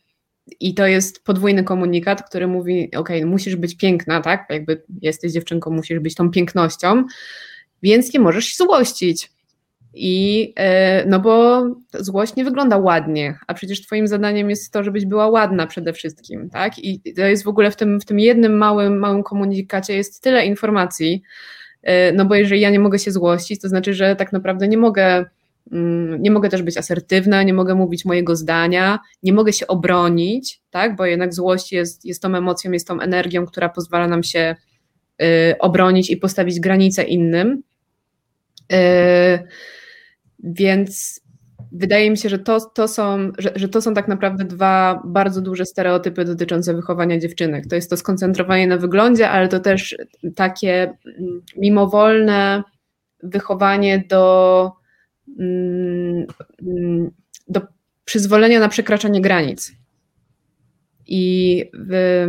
[0.60, 4.46] I to jest podwójny komunikat, który mówi: OK, musisz być piękna, tak?
[4.50, 7.04] Jakby jesteś dziewczynką, musisz być tą pięknością
[7.82, 9.30] więc nie możesz się złościć.
[9.94, 11.62] I e, no bo
[11.94, 16.50] złość nie wygląda ładnie, a przecież twoim zadaniem jest to, żebyś była ładna przede wszystkim,
[16.50, 16.78] tak?
[16.78, 20.46] I to jest w ogóle w tym, w tym jednym małym, małym komunikacie jest tyle
[20.46, 21.22] informacji,
[21.82, 24.78] e, no bo jeżeli ja nie mogę się złościć, to znaczy, że tak naprawdę nie
[24.78, 25.24] mogę,
[25.72, 30.60] mm, nie mogę też być asertywna, nie mogę mówić mojego zdania, nie mogę się obronić,
[30.70, 30.96] tak?
[30.96, 34.56] Bo jednak złość jest, jest tą emocją, jest tą energią, która pozwala nam się
[35.22, 37.62] e, obronić i postawić granice innym.
[38.70, 39.48] Yy,
[40.42, 41.20] więc
[41.72, 45.40] wydaje mi się, że to, to, są, że, że, to są tak naprawdę dwa bardzo
[45.40, 47.66] duże stereotypy dotyczące wychowania dziewczynek.
[47.66, 49.96] To jest to skoncentrowanie na wyglądzie, ale to też
[50.36, 52.62] takie mm, mimowolne
[53.22, 54.72] wychowanie do,
[55.38, 56.26] mm,
[56.62, 57.10] mm,
[57.48, 57.60] do
[58.04, 59.72] przyzwolenia na przekraczanie granic.
[61.06, 62.26] I w,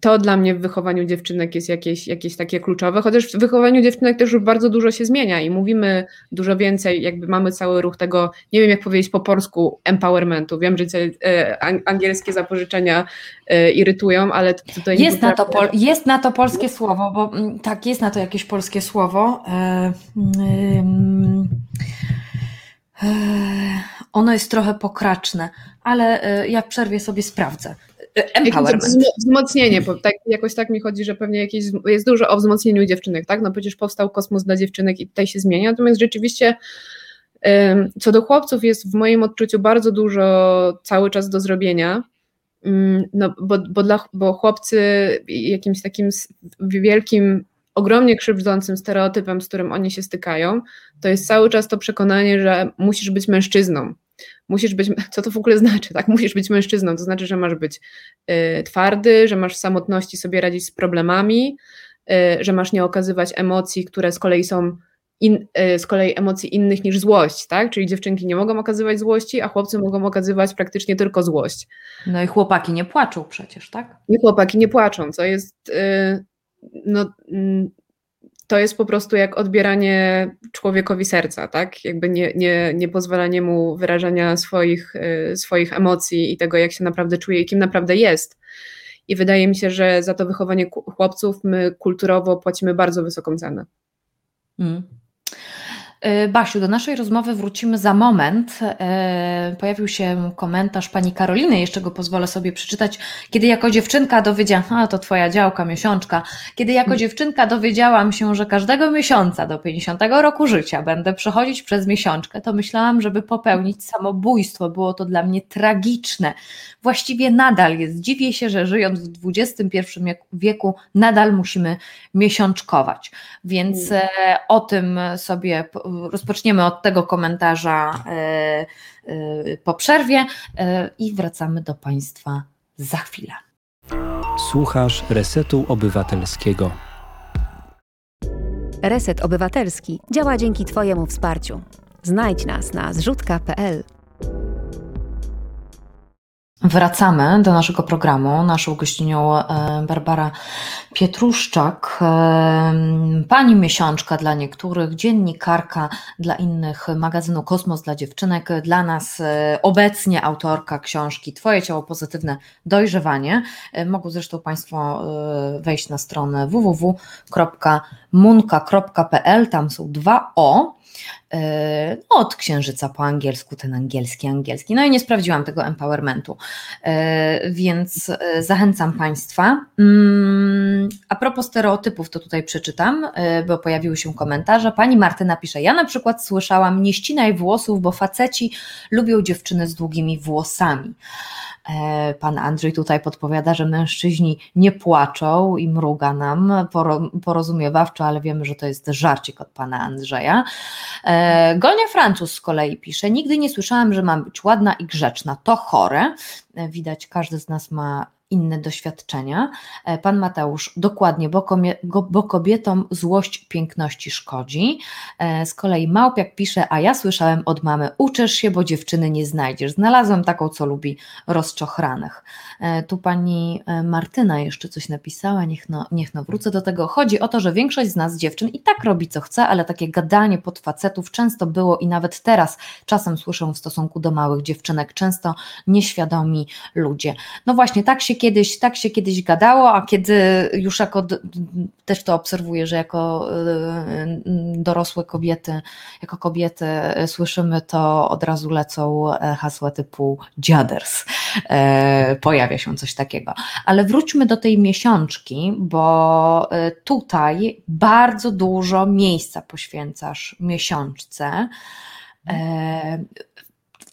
[0.00, 4.18] to, dla mnie w wychowaniu dziewczynek jest jakieś, jakieś takie kluczowe, chociaż w wychowaniu dziewczynek
[4.18, 8.30] też już bardzo dużo się zmienia i mówimy dużo więcej, jakby mamy cały ruch tego,
[8.52, 10.58] nie wiem jak powiedzieć po polsku, empowermentu.
[10.58, 13.06] Wiem, że te angielskie zapożyczenia
[13.46, 17.60] e, irytują, ale to jest, na to pol, jest na to polskie słowo, bo mm,
[17.60, 19.44] tak, jest na to jakieś polskie słowo.
[19.48, 21.48] E, mm,
[23.02, 23.08] e,
[24.12, 25.48] ono jest trochę pokraczne,
[25.82, 27.74] ale ja w przerwie sobie sprawdzę.
[28.24, 28.84] Empowerment.
[29.18, 33.26] Wzmocnienie, bo tak, jakoś tak mi chodzi, że pewnie jakieś, jest dużo o wzmocnieniu dziewczynek,
[33.26, 33.42] tak?
[33.42, 36.54] No przecież powstał kosmos dla dziewczynek i tutaj się zmienia, natomiast rzeczywiście
[38.00, 42.02] co do chłopców jest w moim odczuciu bardzo dużo cały czas do zrobienia,
[42.64, 44.80] mm, no, bo, bo, dla, bo chłopcy
[45.28, 46.08] jakimś takim
[46.60, 50.60] wielkim, ogromnie krzywdzącym stereotypem, z którym oni się stykają,
[51.00, 53.94] to jest cały czas to przekonanie, że musisz być mężczyzną,
[54.48, 56.08] musisz być, co to w ogóle znaczy, tak?
[56.08, 57.80] Musisz być mężczyzną, to znaczy, że masz być
[58.30, 61.56] y, twardy, że masz w samotności sobie radzić z problemami,
[62.10, 64.76] y, że masz nie okazywać emocji, które z kolei są
[65.20, 67.70] in, y, z kolei emocji innych niż złość, tak?
[67.70, 71.68] Czyli dziewczynki nie mogą okazywać złości, a chłopcy mogą okazywać praktycznie tylko złość.
[72.06, 73.96] No i chłopaki nie płaczą przecież, tak?
[74.08, 76.24] I chłopaki nie płaczą, co jest y,
[76.86, 77.70] no, mm,
[78.48, 81.84] to jest po prostu jak odbieranie człowiekowi serca, tak?
[81.84, 86.84] Jakby nie, nie, nie pozwalanie mu wyrażania swoich, y, swoich emocji i tego, jak się
[86.84, 88.38] naprawdę czuje i kim naprawdę jest.
[89.08, 93.64] I wydaje mi się, że za to wychowanie chłopców my kulturowo płacimy bardzo wysoką cenę.
[94.58, 94.82] Mm.
[96.00, 98.58] E, Basiu, do naszej rozmowy wrócimy za moment.
[98.62, 102.98] E, pojawił się komentarz pani Karoliny, jeszcze go pozwolę sobie przeczytać.
[103.30, 106.22] Kiedy jako dziewczynka dowiedziałam, a to twoja działka, miesiączka,
[106.54, 106.98] kiedy jako hmm.
[106.98, 112.52] dziewczynka dowiedziałam się, że każdego miesiąca do 50 roku życia będę przechodzić przez miesiączkę, to
[112.52, 114.70] myślałam, żeby popełnić samobójstwo.
[114.70, 116.34] Było to dla mnie tragiczne.
[116.82, 118.00] Właściwie nadal jest.
[118.00, 119.78] Dziwię się, że żyjąc w XXI
[120.32, 121.76] wieku nadal musimy
[122.14, 123.10] miesiączkować.
[123.44, 124.08] Więc hmm.
[124.26, 125.64] e, o tym sobie
[126.12, 128.66] rozpoczniemy od tego komentarza e,
[129.06, 130.26] e, po przerwie
[130.58, 132.42] e, i wracamy do Państwa
[132.76, 133.32] za chwilę.
[134.50, 136.70] Słuchasz Resetu Obywatelskiego.
[138.82, 141.60] Reset Obywatelski działa dzięki Twojemu wsparciu.
[142.02, 143.84] Znajdź nas na zrzutka.pl.
[146.62, 148.42] Wracamy do naszego programu.
[148.42, 149.44] Naszą gościnią e,
[149.86, 150.30] Barbara
[150.94, 152.72] Pietruszczak, e,
[153.28, 160.24] pani miesiączka dla niektórych, dziennikarka dla innych, magazynu Kosmos dla dziewczynek, dla nas e, obecnie
[160.24, 163.42] autorka książki Twoje ciało pozytywne dojrzewanie.
[163.86, 165.04] Mogą zresztą Państwo
[165.60, 167.06] wejść na stronę www.munka.pl,
[169.48, 170.78] tam są dwa O
[172.10, 174.74] no, od księżyca po angielsku, ten angielski, angielski.
[174.74, 176.36] No i nie sprawdziłam tego empowermentu,
[176.82, 179.66] e, więc e, zachęcam Państwa.
[179.78, 183.06] Mm, a propos stereotypów, to tutaj przeczytam,
[183.46, 184.72] bo pojawiły się komentarze.
[184.72, 188.52] Pani Martyna pisze, ja na przykład słyszałam, nie ścinaj włosów, bo faceci
[188.90, 190.94] lubią dziewczyny z długimi włosami.
[191.68, 196.52] E, pan Andrzej tutaj podpowiada, że mężczyźni nie płaczą i mruga nam
[197.24, 200.44] porozumiewawczo, ale wiemy, że to jest żarcik od pana Andrzeja.
[201.18, 205.36] E, Gonia Francuz z kolei pisze: Nigdy nie słyszałam, że mam być ładna i grzeczna.
[205.42, 206.14] To chore.
[206.54, 209.50] E, widać, każdy z nas ma inne doświadczenia.
[209.84, 211.46] E, pan Mateusz, dokładnie, bo,
[212.10, 214.78] bo kobietom złość piękności szkodzi.
[215.18, 219.26] E, z kolei Małpiak pisze, a ja słyszałem od mamy, uczesz się, bo dziewczyny nie
[219.26, 219.72] znajdziesz.
[219.72, 222.24] Znalazłem taką, co lubi rozczochranych.
[222.60, 226.86] E, tu pani Martyna jeszcze coś napisała, niech no, niech no wrócę do tego.
[226.86, 229.88] Chodzi o to, że większość z nas dziewczyn i tak robi co chce, ale takie
[229.88, 234.94] gadanie pod facetów często było i nawet teraz czasem słyszę w stosunku do małych dziewczynek,
[234.94, 235.34] często
[235.66, 237.14] nieświadomi ludzie.
[237.46, 241.06] No właśnie, tak się kiedyś, tak się kiedyś gadało, a kiedy już jako,
[241.84, 244.22] też to obserwuję, że jako y,
[244.56, 245.62] dorosłe kobiety,
[246.02, 246.66] jako kobiety
[247.06, 251.04] słyszymy to, od razu lecą e, hasła typu dziaders.
[251.50, 253.34] E, pojawia się coś takiego.
[253.64, 261.48] Ale wróćmy do tej miesiączki, bo e, tutaj bardzo dużo miejsca poświęcasz miesiączce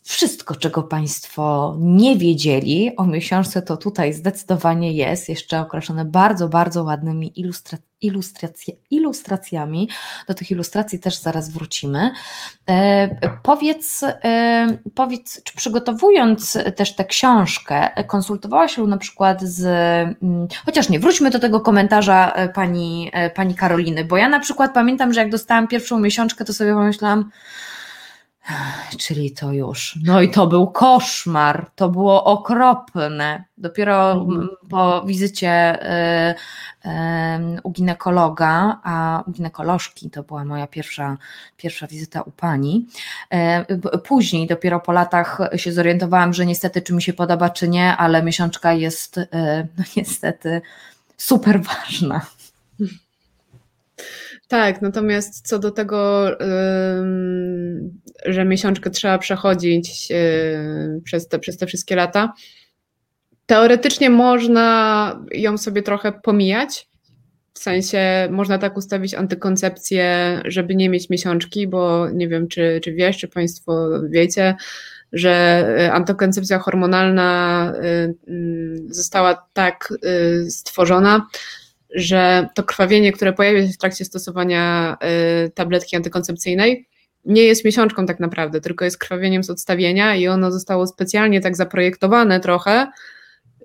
[0.05, 6.83] wszystko, czego Państwo nie wiedzieli o miesiączce, to tutaj zdecydowanie jest, jeszcze okraszone bardzo, bardzo
[6.83, 7.77] ładnymi ilustra
[8.91, 9.89] ilustracjami.
[10.27, 12.11] Do tych ilustracji też zaraz wrócimy.
[12.69, 19.65] E, powiedz, e, powiedz, czy przygotowując też tę książkę, konsultowałaś się na przykład z,
[20.21, 24.39] mm, chociaż nie, wróćmy do tego komentarza e, pani, e, pani Karoliny, bo ja na
[24.39, 27.31] przykład pamiętam, że jak dostałam pierwszą miesiączkę, to sobie pomyślałam,
[28.97, 29.99] Czyli to już.
[30.03, 33.43] No i to był koszmar, to było okropne.
[33.57, 34.49] Dopiero mhm.
[34.69, 35.79] po wizycie
[36.31, 36.35] y,
[36.85, 36.89] y,
[37.63, 41.17] u ginekologa, a u ginekolożki to była moja pierwsza,
[41.57, 42.87] pierwsza wizyta u pani.
[43.93, 47.97] Y, później, dopiero po latach się zorientowałam, że niestety, czy mi się podoba, czy nie,
[47.97, 49.19] ale miesiączka jest
[49.77, 50.61] no niestety
[51.17, 52.21] super ważna.
[54.47, 56.29] Tak, natomiast co do tego,
[58.25, 60.07] że miesiączkę trzeba przechodzić
[61.03, 62.33] przez te, przez te wszystkie lata,
[63.45, 66.87] teoretycznie można ją sobie trochę pomijać.
[67.53, 72.93] W sensie można tak ustawić antykoncepcję, żeby nie mieć miesiączki, bo nie wiem, czy, czy
[72.93, 74.55] wiesz, czy Państwo wiecie,
[75.13, 77.73] że antykoncepcja hormonalna
[78.87, 79.93] została tak
[80.49, 81.27] stworzona,
[81.95, 84.97] że to krwawienie, które pojawia się w trakcie stosowania
[85.45, 86.87] y, tabletki antykoncepcyjnej,
[87.25, 91.55] nie jest miesiączką tak naprawdę, tylko jest krwawieniem z odstawienia i ono zostało specjalnie tak
[91.55, 92.87] zaprojektowane trochę,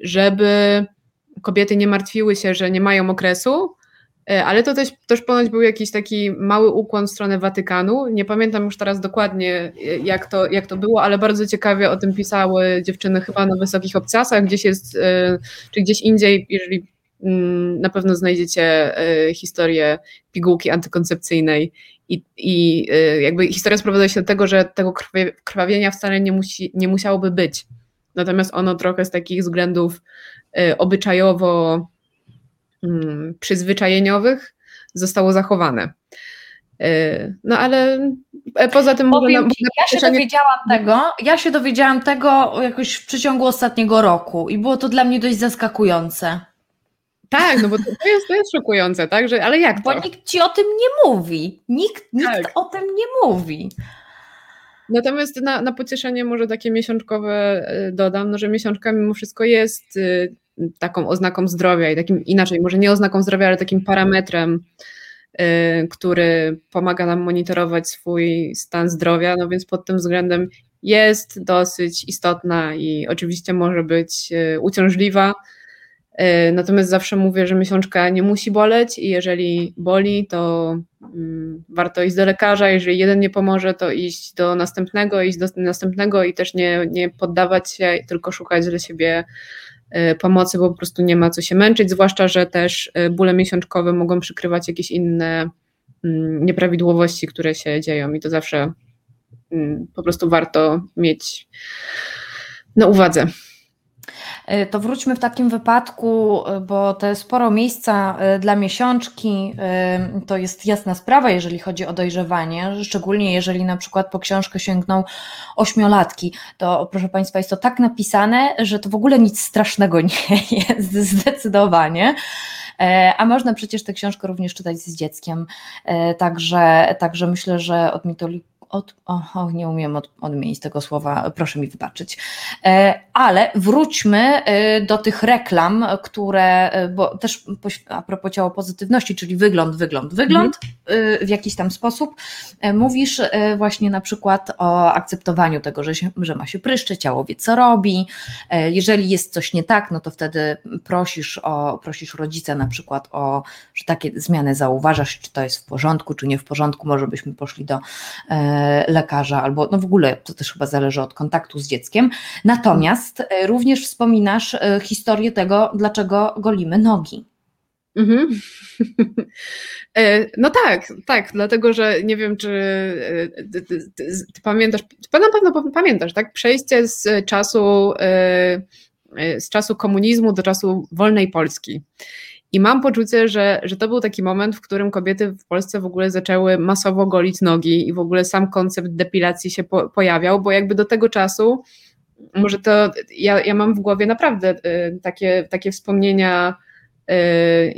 [0.00, 0.84] żeby
[1.42, 3.74] kobiety nie martwiły się, że nie mają okresu,
[4.30, 8.06] y, ale to też, też ponoć był jakiś taki mały ukłon w stronę Watykanu.
[8.08, 11.96] Nie pamiętam już teraz dokładnie, y, jak to, jak to było, ale bardzo ciekawie o
[11.96, 14.98] tym pisały dziewczyny chyba na wysokich obcasach, gdzieś jest,
[15.70, 16.86] czy gdzieś indziej, jeżeli
[17.80, 19.98] na pewno znajdziecie e, historię
[20.32, 21.72] pigułki antykoncepcyjnej
[22.08, 24.92] i, i e, jakby historia sprowadza się do tego, że tego
[25.44, 27.66] krwawienia wcale nie, musi, nie musiałoby być.
[28.14, 30.02] Natomiast ono trochę z takich względów
[30.58, 31.86] e, obyczajowo
[32.82, 34.54] mm, przyzwyczajeniowych
[34.94, 35.92] zostało zachowane.
[37.44, 38.10] No ale
[38.72, 43.46] poza tym Powiem ci, ja się dowiedziałam tego, ja się dowiedziałam tego jakoś w przeciągu
[43.46, 46.40] ostatniego roku i było to dla mnie dość zaskakujące.
[47.30, 49.28] Tak, no bo to jest, to jest szokujące, tak?
[49.28, 49.82] Że, ale jak to?
[49.82, 51.62] Bo nikt ci o tym nie mówi.
[51.68, 52.52] Nikt, nikt tak.
[52.54, 53.68] o tym nie mówi.
[54.88, 59.96] Natomiast na, na pocieszenie może takie miesiączkowe e, dodam, no, że miesiączka mimo wszystko jest
[59.96, 60.34] y,
[60.78, 64.64] taką oznaką zdrowia i takim inaczej, może nie oznaką zdrowia, ale takim parametrem,
[65.40, 70.48] y, który pomaga nam monitorować swój stan zdrowia, no więc pod tym względem
[70.82, 75.34] jest dosyć istotna i oczywiście może być y, uciążliwa,
[76.52, 80.70] natomiast zawsze mówię, że miesiączka nie musi boleć i jeżeli boli, to
[81.14, 82.70] mm, warto iść do lekarza.
[82.70, 87.10] Jeżeli jeden nie pomoże, to iść do następnego, iść do następnego i też nie, nie
[87.10, 89.24] poddawać się, tylko szukać dla siebie
[89.90, 93.34] e, pomocy, bo po prostu nie ma co się męczyć, zwłaszcza, że też e, bóle
[93.34, 95.50] miesiączkowe mogą przykrywać jakieś inne
[96.04, 98.72] mm, nieprawidłowości, które się dzieją i to zawsze
[99.52, 101.48] mm, po prostu warto mieć
[102.76, 103.26] na uwadze.
[104.46, 109.54] E, to wróćmy w takim wypadku, e, bo to jest sporo miejsca e, dla miesiączki.
[110.26, 115.04] To jest jasna sprawa, jeżeli chodzi o dojrzewanie, szczególnie jeżeli na przykład po książkę sięgną
[115.56, 116.34] ośmiolatki.
[116.58, 120.92] To proszę Państwa, jest to tak napisane, że to w ogóle nic strasznego nie jest,
[120.92, 122.14] zdecydowanie.
[123.18, 125.46] A można przecież tę książkę również czytać z dzieckiem.
[126.18, 131.60] Także, także myślę, że od mitologii od, o, nie umiem od, odmienić tego słowa, proszę
[131.60, 132.18] mi wybaczyć.
[132.64, 137.44] E, ale wróćmy e, do tych reklam, które, e, bo też
[137.88, 141.26] a propos ciało pozytywności, czyli wygląd, wygląd, wygląd mhm.
[141.26, 142.14] w jakiś tam sposób,
[142.74, 143.22] mówisz
[143.56, 147.56] właśnie na przykład o akceptowaniu tego, że, się, że ma się pryszcze, ciało wie co
[147.56, 148.06] robi.
[148.70, 153.42] Jeżeli jest coś nie tak, no to wtedy prosisz o, prosisz rodzica na przykład o,
[153.74, 157.34] że takie zmiany zauważasz, czy to jest w porządku, czy nie w porządku, może byśmy
[157.34, 157.78] poszli do
[158.88, 162.10] lekarza, albo no w ogóle to też chyba zależy od kontaktu z dzieckiem.
[162.44, 167.24] Natomiast e, również wspominasz e, historię tego, dlaczego golimy nogi.
[167.96, 168.28] Mhm.
[169.98, 172.48] E, no tak, tak, dlatego że nie wiem, czy
[173.52, 173.90] ty, ty,
[174.34, 174.80] ty pamiętasz,
[175.12, 176.32] na pewno pamiętasz, tak?
[176.32, 177.92] Przejście z czasu,
[179.38, 181.82] z czasu komunizmu do czasu wolnej Polski.
[182.52, 185.84] I mam poczucie, że, że to był taki moment, w którym kobiety w Polsce w
[185.84, 190.50] ogóle zaczęły masowo golić nogi i w ogóle sam koncept depilacji się po, pojawiał, bo
[190.50, 191.62] jakby do tego czasu,
[192.34, 196.56] może to ja, ja mam w głowie naprawdę y, takie, takie wspomnienia,
[197.10, 197.14] y,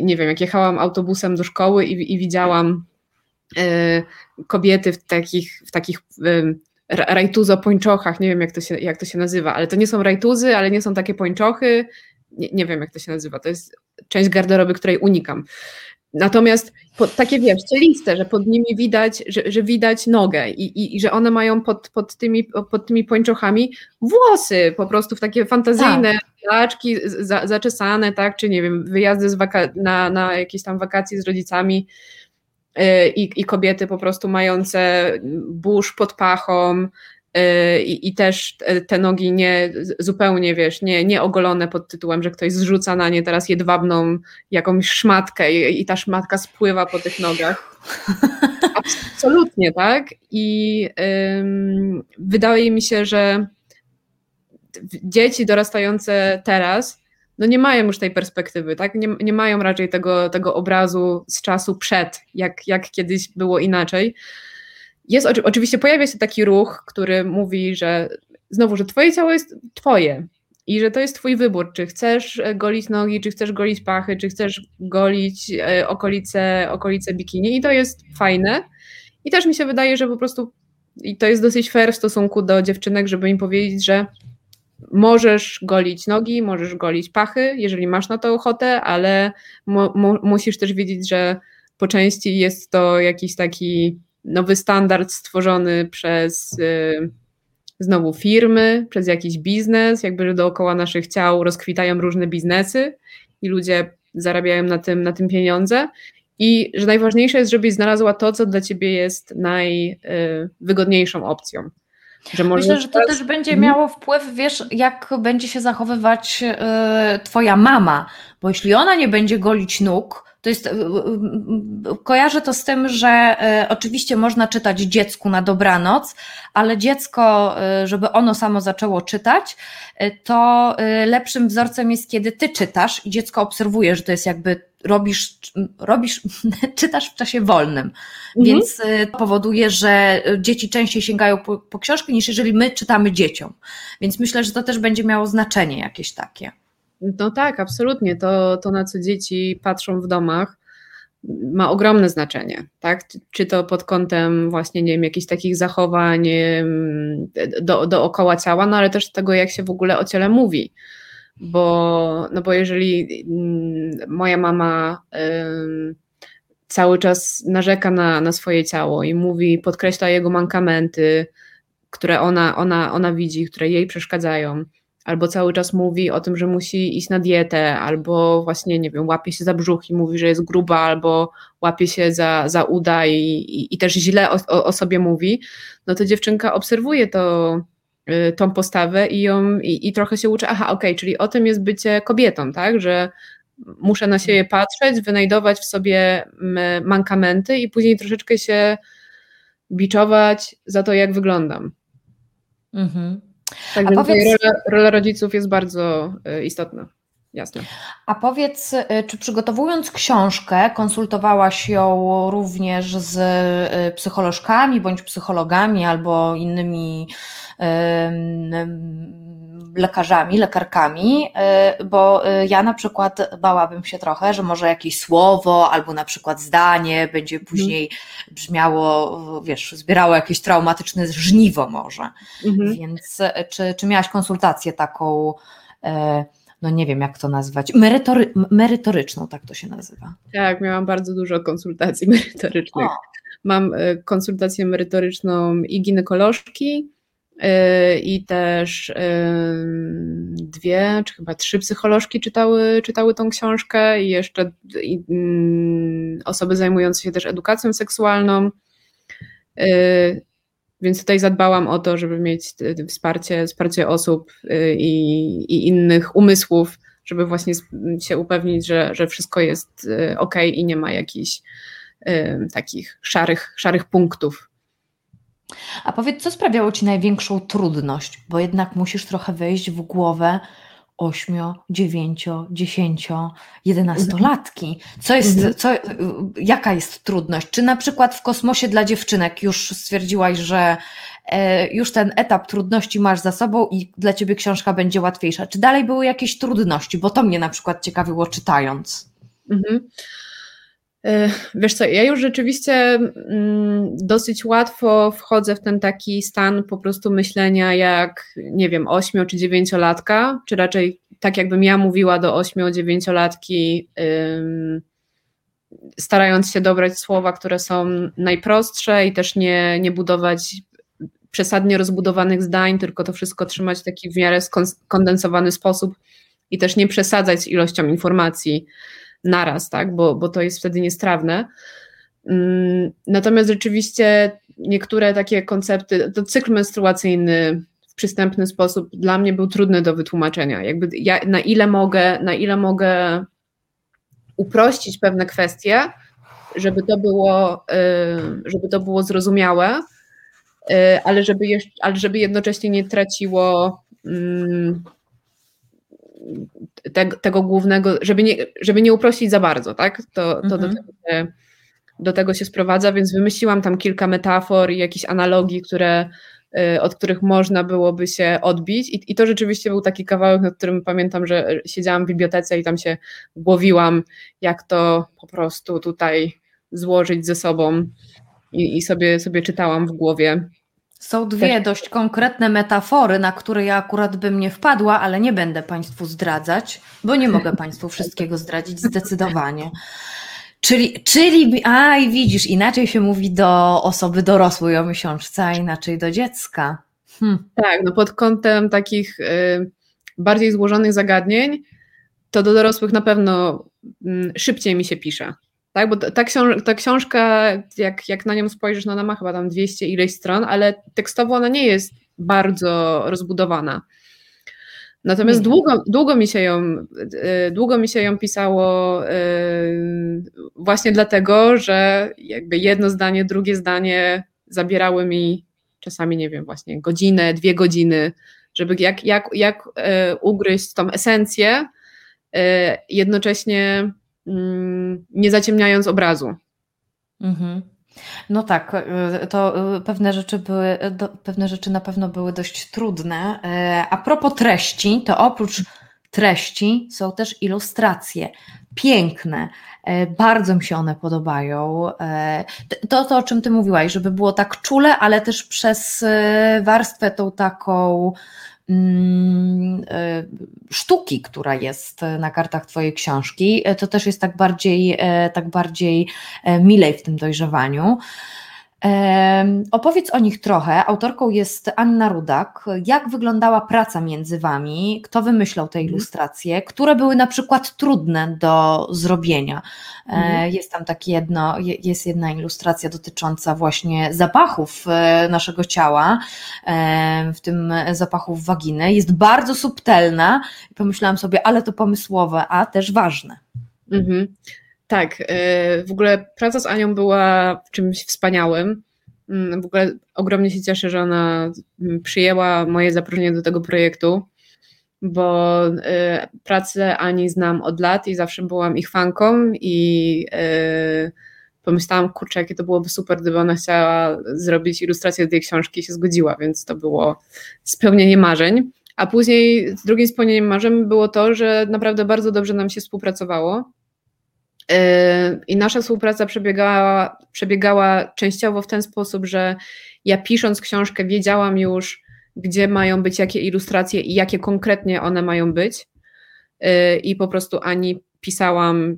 [0.03, 2.85] nie wiem, jak jechałam autobusem do szkoły i, i widziałam
[3.59, 4.03] y,
[4.47, 6.59] kobiety w takich, w takich y,
[6.89, 10.03] rajtuzo pończochach, nie wiem jak to, się, jak to się nazywa, ale to nie są
[10.03, 11.85] rajtuzy, ale nie są takie pończochy,
[12.39, 13.77] nie, nie wiem jak to się nazywa, to jest
[14.09, 15.45] część garderoby, której unikam.
[16.15, 20.97] Natomiast pod, takie wiesz, cieliste, że pod nimi widać, że, że widać nogę i, i,
[20.97, 25.47] i, że one mają pod, pod, tymi, pod tymi pończochami włosy, po prostu w takie
[25.47, 26.13] fantazyjne
[26.51, 26.71] tak.
[27.07, 31.27] za, zaczesane, tak, czy nie wiem, wyjazdy z waka- na, na jakieś tam wakacje z
[31.27, 31.87] rodzicami
[32.77, 35.13] yy, i, i kobiety po prostu mające
[35.49, 36.89] burz pod pachą,
[37.85, 38.57] I, I, też
[38.89, 43.23] te nogi nie zupełnie, wiesz, nie, nie ogolone pod tytułem, że ktoś zrzuca na nie
[43.23, 44.19] teraz jedwabną
[44.51, 47.81] jakąś szmatkę i, i ta szmatka spływa po tych nogach.
[49.15, 50.07] Absolutnie, tak?
[50.31, 50.89] I
[51.41, 53.47] ym, wydaje mi się, że
[55.03, 57.03] dzieci dorastające teraz
[57.39, 58.95] no nie mają już tej perspektywy, tak?
[58.95, 64.15] Nie, nie mają raczej tego, tego obrazu z czasu przed, jak, jak kiedyś było inaczej.
[65.13, 68.09] Jest oczywiście pojawia się taki ruch, który mówi, że
[68.51, 70.27] znowu, że twoje ciało jest twoje
[70.67, 74.17] i że to jest twój wybór, czy chcesz e, golić nogi, czy chcesz golić pachy,
[74.17, 78.65] czy chcesz golić e, okolice, okolice bikini i to jest fajne.
[79.25, 80.53] I też mi się wydaje, że po prostu
[81.03, 84.07] i to jest dosyć fair w stosunku do dziewczynek, żeby im powiedzieć, że
[84.93, 89.33] możesz golić nogi, możesz golić pachy, jeżeli masz na to ochotę, ale
[89.67, 91.37] mu, mu, musisz też wiedzieć, że
[91.79, 97.11] po części jest to jakiś taki nowy standard stworzony przez y,
[97.81, 102.99] znowu firmy, przez jakiś biznes, jakby że dookoła naszych ciał rozkwitają różne biznesy
[103.43, 105.89] i ludzie zarabiają na tym, na tym pieniądze.
[106.39, 111.71] I że najważniejsze jest, żebyś znalazła to, co dla ciebie jest najwygodniejszą opcją.
[112.35, 113.09] Że Myślę, że to teraz...
[113.09, 113.61] też będzie mhm.
[113.61, 116.45] miało wpływ, wiesz, jak będzie się zachowywać
[117.17, 118.07] y, twoja mama,
[118.41, 120.69] bo jeśli ona nie będzie golić nóg, to jest,
[122.05, 123.37] kojarzę to z tym, że
[123.69, 126.15] oczywiście można czytać dziecku na dobranoc,
[126.55, 129.57] ale dziecko, żeby ono samo zaczęło czytać,
[130.25, 130.77] to
[131.07, 135.39] lepszym wzorcem jest, kiedy ty czytasz i dziecko obserwuje, że to jest jakby robisz,
[135.79, 136.21] robisz
[136.79, 137.91] czytasz w czasie wolnym.
[138.37, 138.45] Mhm.
[138.47, 138.77] Więc
[139.13, 143.53] to powoduje, że dzieci częściej sięgają po, po książkę niż jeżeli my czytamy dzieciom.
[144.01, 146.53] Więc myślę, że to też będzie miało znaczenie jakieś takie.
[147.19, 148.17] No tak, absolutnie.
[148.17, 150.57] To, to na co dzieci patrzą w domach,
[151.53, 153.01] ma ogromne znaczenie, tak?
[153.31, 156.29] Czy to pod kątem właśnie, nie wiem, jakichś takich zachowań
[157.63, 160.73] do, dookoła ciała, no ale też tego, jak się w ogóle o ciele mówi.
[161.41, 165.03] Bo, no bo jeżeli mm, moja mama
[166.69, 171.27] cały czas narzeka na, na swoje ciało i mówi, podkreśla jego mankamenty,
[171.91, 174.65] które ona, ona, ona widzi, które jej przeszkadzają,
[175.05, 179.09] albo cały czas mówi o tym, że musi iść na dietę, albo właśnie, nie wiem,
[179.09, 183.07] łapie się za brzuch i mówi, że jest gruba, albo łapie się za, za uda
[183.07, 185.41] i, i, i też źle o, o, sobie mówi,
[185.87, 187.57] no to dziewczynka obserwuje to,
[188.11, 191.29] y, tą postawę i, ją, i, i trochę się uczy, aha, okej, okay, czyli o
[191.29, 193.11] tym jest bycie kobietą, tak, że
[193.79, 196.29] muszę na siebie patrzeć, wynajdować w sobie
[196.85, 198.79] mankamenty i później troszeczkę się
[199.73, 201.73] biczować za to, jak wyglądam.
[202.75, 203.32] Mhm.
[203.75, 206.87] Tak, A powiedz- rola, rola rodziców jest bardzo y, istotna.
[207.35, 207.63] Jasne.
[208.07, 213.17] A powiedz, y, czy przygotowując książkę, konsultowałaś ją również z
[213.89, 217.09] y, psycholożkami bądź psychologami albo innymi
[218.09, 219.22] ym, ym,
[219.77, 221.29] lekarzami, lekarkami,
[221.81, 226.05] y, bo y, ja na przykład bałabym się trochę, że może jakieś słowo albo na
[226.05, 227.91] przykład zdanie będzie później
[228.31, 232.11] brzmiało, wiesz, zbierało jakieś traumatyczne żniwo może.
[232.47, 232.75] Mhm.
[232.75, 235.35] Więc e, czy, czy miałaś konsultację taką,
[236.63, 240.15] no nie wiem jak to nazwać, merytory, merytoryczną, tak to się nazywa?
[240.33, 242.87] Tak, miałam bardzo dużo konsultacji merytorycznych.
[242.87, 242.97] O.
[243.45, 247.02] Mam y, konsultację merytoryczną i ginekolożki, y,
[248.03, 248.95] i też y,
[250.35, 254.53] dwie, czy chyba trzy psycholożki czytały, czytały tą książkę, i jeszcze
[255.09, 258.51] mm, osoby zajmujące się też edukacją seksualną.
[259.61, 260.23] Y,
[260.81, 264.93] Więc tutaj zadbałam o to, żeby mieć y, wsparcie, wsparcie osób y, i,
[265.55, 267.55] i innych umysłów, żeby właśnie
[268.01, 269.89] się upewnić, że, że wszystko jest
[270.19, 271.43] ok i nie ma jakichś
[272.09, 274.49] y, takich szarych, szarych punktów.
[275.85, 278.21] A powiedz, co sprawiało Ci największą trudność?
[278.29, 280.41] Bo jednak musisz trochę wejść w głowę
[280.99, 281.37] 8,
[281.71, 283.09] 9, 10,
[283.67, 284.77] 11-latki.
[285.01, 285.55] Co jest, Mhm.
[285.55, 285.71] co,
[286.37, 287.51] jaka jest trudność?
[287.51, 290.77] Czy na przykład w kosmosie dla dziewczynek już stwierdziłaś, że
[291.27, 295.47] e, już ten etap trudności masz za sobą i dla Ciebie książka będzie łatwiejsza?
[295.47, 296.99] Czy dalej były jakieś trudności?
[296.99, 299.11] Bo to mnie na przykład ciekawiło czytając.
[299.51, 299.89] Mhm.
[301.07, 306.79] Y, Wiesz co, ja już rzeczywiście mm, dosyć łatwo wchodzę w ten taki stan po
[306.79, 312.41] prostu myślenia jak, nie wiem, 8 czy 9-latka, czy raczej tak jakbym ja mówiła do
[312.41, 313.89] 8-9-latki,
[314.39, 314.83] ym,
[316.01, 317.87] starając się dobrać słowa, które są
[318.17, 320.55] najprostsze i też nie, nie budować
[321.31, 325.95] przesadnie rozbudowanych zdań, tylko to wszystko trzymać w taki w miarę skon- skondensowany sposób
[326.51, 328.67] i też nie przesadzać ilością informacji
[329.25, 329.97] naraz, tak?
[329.97, 331.49] bo, bo to jest wtedy niestrawne.
[332.27, 339.47] Mm, Natomiast rzeczywiście niektóre takie koncepty, to cykl menstruacyjny w przystępny sposób dla mnie był
[339.47, 340.63] trudny do wytłumaczenia.
[340.63, 343.25] Jakby ja, na ile mogę, na ile mogę
[344.37, 345.83] uprościć pewne kwestie,
[346.57, 349.81] żeby to było, y, żeby to było zrozumiałe,
[350.71, 351.45] y, ale żeby,
[351.81, 353.83] ale żeby jednocześnie nie traciło
[356.85, 360.03] mm, tego, głównego, żeby nie, żeby nie uprościć za bardzo, tak?
[360.15, 360.77] To, to do, Mhm.
[360.77, 361.27] tego się,
[361.99, 366.09] do tego się sprowadza, więc wymyśliłam tam kilka metafor i jakichś analogii, które,
[366.59, 368.89] y, od których można byłoby się odbić.
[368.91, 372.65] I, I to rzeczywiście był taki kawałek, nad którym pamiętam, że siedziałam w bibliotece i
[372.65, 372.97] tam się
[373.37, 374.03] głowiłam,
[374.41, 376.41] jak to po prostu tutaj
[376.73, 377.87] złożyć ze sobą.
[378.53, 380.49] I, i sobie, sobie czytałam w głowie.
[381.03, 385.63] Są dwie dość konkretne metafory, na które ja akurat bym nie wpadła, ale nie będę
[385.63, 389.71] Państwu zdradzać, bo nie mogę Państwu wszystkiego zdradzić zdecydowanie.
[390.61, 395.99] Czyli, czyli, a i widzisz, inaczej się mówi do osoby dorosłej o miesiączce, a inaczej
[395.99, 396.83] do dziecka.
[397.19, 397.39] Hm.
[397.55, 399.71] Tak, no pod kątem takich y,
[400.19, 401.63] bardziej złożonych zagadnień,
[402.31, 403.65] to do dorosłych na pewno
[404.05, 405.35] mm, szybciej mi się pisze.
[405.73, 409.33] Tak, bo ta, książ- ta książka, jak, jak na nią spojrzysz, no ona ma chyba
[409.33, 413.83] tam 200 ileś stron, ale tekstowo ona nie jest bardzo rozbudowana.
[415.05, 415.45] Natomiast Nie.
[415.45, 416.87] długo, długo, mi się ją,
[417.47, 420.23] y, długo mi się ją pisało y,
[420.57, 425.45] właśnie dlatego, że jakby jedno zdanie, drugie zdanie zabierały mi
[425.81, 428.13] czasami, nie wiem, właśnie godzinę, dwie godziny,
[428.55, 431.67] żeby jak, jak, jak e, ugryźć tą esencję,
[432.35, 433.93] e, jednocześnie
[435.11, 436.35] nie zaciemniając obrazu.
[437.21, 437.63] Mhm.
[438.31, 438.75] No tak,
[439.23, 443.41] y, to y, pewne rzeczy były, do, pewne rzeczy na pewno były dość trudne.
[443.45, 445.63] E, A propos treści, to oprócz
[446.11, 448.29] treści są też ilustracje.
[448.75, 449.49] Piękne,
[449.85, 451.89] e, bardzo mi się one podobają.
[452.01, 452.45] E,
[452.89, 457.11] To, to o czym ty mówiłaś, żeby było tak czule, ale też przez e, warstwę
[457.11, 458.13] tą taką
[458.62, 458.62] mm, e,
[460.71, 465.49] sztuki, która jest na kartach twojej książki, e, to też jest tak bardziej, e, tak
[465.49, 466.09] bardziej
[466.45, 467.99] e, milej w tym dojrzewaniu.
[469.71, 470.87] Opowiedz o nich trochę.
[470.87, 472.65] Autorką jest Anna Rudak.
[472.87, 475.01] Jak wyglądała praca między Wami?
[475.05, 476.63] Kto wymyślał te ilustracje?
[476.63, 479.63] Które były na przykład trudne do zrobienia?
[480.09, 480.53] E, Mhm.
[480.53, 486.19] Jest tam takie jedno, je- jest jedna ilustracja dotycząca właśnie zapachów e, naszego ciała,
[486.67, 488.93] e, w tym zapachów waginy.
[488.95, 490.43] Jest bardzo subtelna.
[490.75, 493.37] Pomyślałam sobie, ale to pomysłowe, a też ważne.
[493.93, 494.27] Mhm.
[494.93, 498.83] Tak, e, w ogóle praca z Anią była czymś wspaniałym.
[499.29, 504.23] Mm, w ogóle ogromnie się cieszę, że ona mm, przyjęła moje zaproszenie do tego projektu,
[505.03, 505.73] bo y,
[506.45, 510.27] pracę Ani znam od lat i zawsze byłam ich fanką i
[511.07, 511.13] y,
[511.63, 515.93] pomyślałam, kurczę, jakie to byłoby super, gdyby ona chciała zrobić ilustrację tej książki i się
[515.93, 517.21] zgodziła, więc to było
[517.65, 518.71] spełnienie marzeń.
[518.97, 523.73] A później drugim spełnieniem marzeń było to, że naprawdę bardzo dobrze nam się współpracowało.
[524.71, 524.77] Yy,
[525.49, 529.57] I nasza współpraca przebiegała, przebiegała częściowo w ten sposób, że
[530.05, 532.03] ja pisząc książkę wiedziałam już,
[532.37, 535.87] gdzie mają być jakie ilustracje i jakie konkretnie one mają być.
[536.61, 538.97] Yy, I po prostu ani pisałam,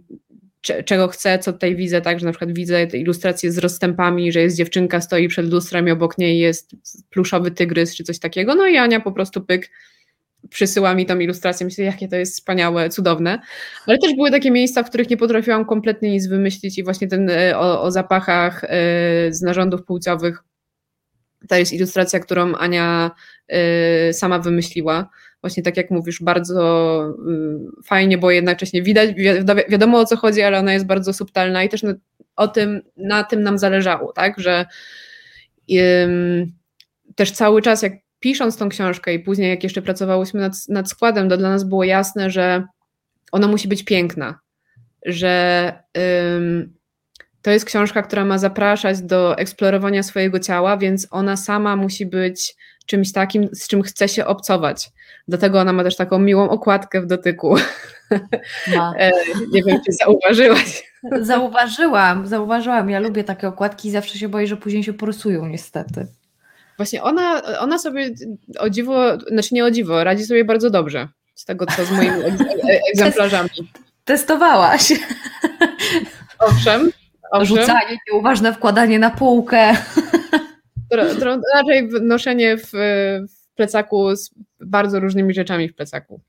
[0.85, 4.41] czego chcę, co tutaj widzę, tak, że na przykład widzę te ilustracje z rozstępami, że
[4.41, 6.77] jest dziewczynka, stoi przed lustrem i obok niej jest
[7.11, 8.55] pluszowy tygrys czy coś takiego.
[8.55, 9.71] No i Ania po prostu pyk
[10.51, 13.38] przysyła mi tą ilustrację, myślę, jakie to jest wspaniałe, cudowne.
[13.86, 17.30] Ale też były takie miejsca, w których nie potrafiłam kompletnie nic wymyślić i właśnie ten
[17.30, 18.68] e, o, o zapachach e,
[19.30, 20.42] z narządów płciowych
[21.49, 23.11] to jest ilustracja, którą Ania
[23.49, 25.11] e, sama wymyśliła.
[25.40, 27.14] Właśnie tak jak mówisz, bardzo
[27.84, 29.11] fajnie, bo jednocześnie widać,
[29.68, 31.95] wiadomo o co chodzi, ale ona jest bardzo subtelna i też na,
[32.36, 34.66] o tym, na tym nam zależało, tak, że
[37.14, 41.29] też cały czas jak pisząc tą książkę i później jak jeszcze pracowałyśmy nad, nad składem,
[41.29, 42.64] to dla nas było jasne, że
[43.33, 44.39] ona musi być piękna,
[45.07, 45.72] że
[46.37, 46.75] ym,
[47.43, 52.57] to jest książka, która ma zapraszać do eksplorowania swojego ciała, więc ona sama musi być
[52.87, 54.91] czymś takim, z czym chce się obcować.
[55.29, 57.57] Dlatego ona ma też taką miłą okładkę w dotyku.
[58.99, 59.12] E,
[59.53, 60.93] nie wiem, czy zauważyłaś.
[61.20, 62.91] Zauważyłam, zauważyłam.
[62.91, 66.07] Ja lubię takie okładki i zawsze się boję, że później się porysują niestety.
[66.77, 68.11] Właśnie ona, ona sobie
[68.59, 72.22] o dziwo, znaczy nie o dziwo, radzi sobie bardzo dobrze z tego, co z moimi
[72.93, 73.51] egzemplarzami.
[74.05, 74.93] Testowałaś.
[76.39, 76.91] Owszem.
[77.31, 77.47] owszem.
[77.61, 79.77] Rzucanie, nieuważne wkładanie na półkę.
[81.55, 82.70] Raczej noszenie w,
[83.29, 86.20] w plecaku z bardzo różnymi rzeczami w plecaku.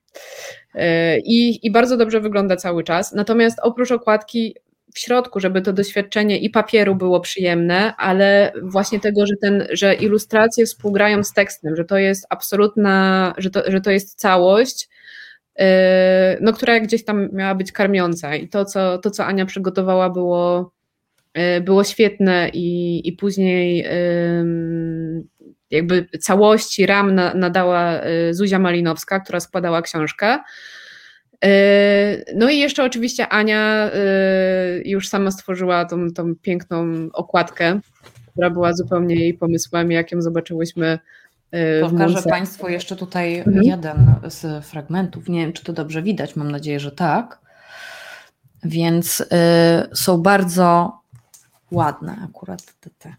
[0.75, 3.11] E, I, I bardzo dobrze wygląda cały czas.
[3.11, 4.55] Natomiast oprócz okładki
[4.95, 9.93] w środku, żeby to doświadczenie i papieru było przyjemne, ale właśnie tego, że, ten, że
[9.93, 14.89] ilustracje współgrają z tekstem, że to jest absolutna, że to, że to jest całość,
[15.59, 15.65] yy,
[16.41, 18.35] no, która gdzieś tam miała być karmiąca.
[18.35, 20.71] I to, co, to, co Ania przygotowała, było,
[21.35, 25.23] yy, było świetne i, i później yy,
[25.71, 30.37] jakby całości ram nadała Zuzia Malinowska, która składała książkę.
[31.43, 33.91] E, no i jeszcze oczywiście Ania e,
[34.85, 37.79] już sama stworzyła tą, tą piękną okładkę,
[38.31, 40.99] która była zupełnie jej pomysłem, jak ją zobaczyłyśmy
[41.51, 43.63] e, Pokażę Państwu jeszcze tutaj mhm.
[43.63, 45.29] jeden z fragmentów.
[45.29, 47.45] Nie wiem, czy to dobrze widać, mam nadzieję, że tak.
[48.65, 49.25] Więc y,
[49.95, 50.99] są bardzo
[51.71, 53.15] ładne akurat te, te.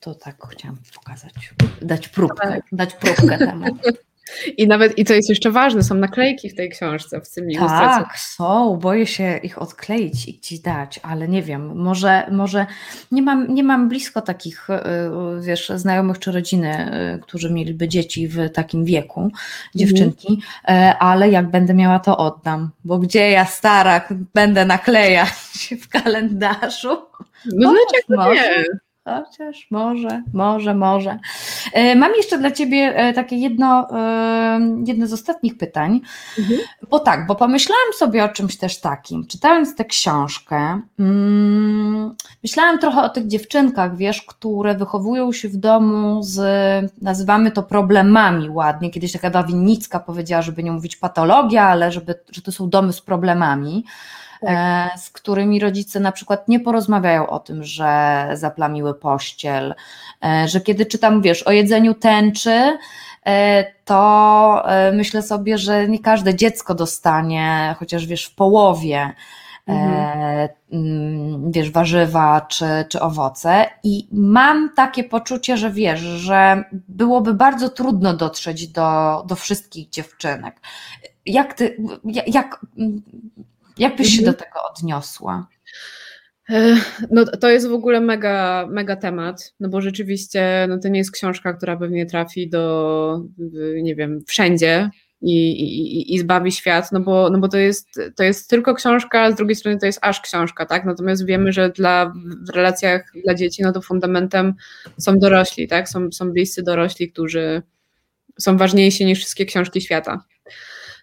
[0.00, 2.62] To tak chciałam pokazać, dać próbkę, tak.
[2.72, 3.66] dać próbkę temu.
[4.56, 8.04] I nawet, i co jest jeszcze ważne, są naklejki w tej książce, w tym ilustracji.
[8.04, 12.66] Tak, są, boję się ich odkleić i gdzieś dać, ale nie wiem, może, może
[13.12, 14.74] nie, mam, nie mam blisko takich, y,
[15.42, 19.40] wiesz, znajomych czy rodziny, y, którzy mieliby dzieci w takim wieku, mhm.
[19.74, 20.96] dziewczynki, mhm.
[21.00, 25.28] ale jak będę miała, to oddam, bo gdzie ja stara będę naklejać
[25.82, 26.96] w kalendarzu?
[27.52, 28.64] No dlaczego nie?
[29.04, 31.18] Chociaż może, może, może.
[31.72, 36.00] E, mam jeszcze dla Ciebie e, takie jedno, e, jedno z ostatnich pytań,
[36.38, 36.60] mhm.
[36.90, 43.02] bo tak, bo pomyślałam sobie o czymś też takim, czytając tę książkę, mm, myślałam trochę
[43.02, 46.40] o tych dziewczynkach, wiesz, które wychowują się w domu z,
[47.02, 52.42] nazywamy to problemami ładnie, kiedyś taka Winnicka powiedziała, żeby nie mówić patologia, ale żeby, że
[52.42, 53.84] to są domy z problemami,
[54.42, 54.50] tak.
[54.94, 59.74] E, z którymi rodzice na przykład nie porozmawiają o tym, że zaplamiły pościel,
[60.24, 62.78] e, że kiedy czytam, wiesz, o jedzeniu tęczy,
[63.26, 69.12] e, to myślę sobie, że nie każde dziecko dostanie, chociaż wiesz, w połowie,
[69.66, 70.48] mhm.
[70.72, 73.66] Mm, wiesz, warzywa czy, czy owoce.
[73.82, 80.60] I mam takie poczucie, że wiesz, że byłoby bardzo trudno dotrzeć do, do wszystkich dziewczynek.
[81.26, 81.76] Jak ty,
[82.26, 82.66] jak,
[83.78, 84.36] jak byś się do mhm.
[84.36, 85.48] tego odniosła?
[86.50, 86.76] E,
[87.10, 91.12] no to jest w ogóle mega, mega temat, no bo rzeczywiście no to nie jest
[91.12, 93.20] książka, która pewnie trafi do,
[93.82, 94.90] nie wiem, wszędzie
[95.22, 99.32] i, i, i zbawi świat, no bo, no bo to, jest, to jest tylko książka,
[99.32, 100.84] z drugiej strony to jest aż książka, tak?
[100.84, 102.12] Natomiast wiemy, że dla,
[102.48, 104.54] w relacjach dla dzieci, no to fundamentem
[104.98, 105.88] są dorośli, tak?
[105.88, 107.62] Są, są bliscy dorośli, którzy
[108.40, 110.24] są ważniejsi niż wszystkie książki świata.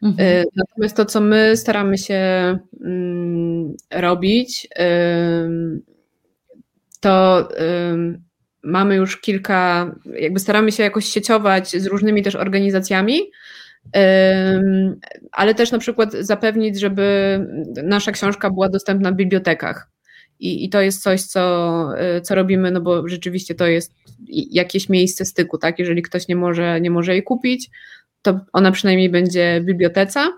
[0.03, 0.27] Mhm.
[0.27, 2.19] Y, natomiast to, co my staramy się
[2.85, 4.67] mm, robić,
[6.99, 7.47] to
[8.63, 13.19] mamy już kilka, jakby staramy się jakoś sieciować z różnymi też organizacjami,
[15.31, 17.39] ale też na przykład zapewnić, żeby
[17.83, 19.89] nasza książka była dostępna w bibliotekach.
[20.39, 21.89] I, I, to jest coś, co,
[22.23, 23.93] co robimy, no bo rzeczywiście to jest
[24.51, 25.79] jakieś miejsce styku, tak?
[25.79, 27.69] Jeżeli ktoś nie może, nie może jej kupić,
[28.21, 30.29] to ona przynajmniej będzie w bibliotece.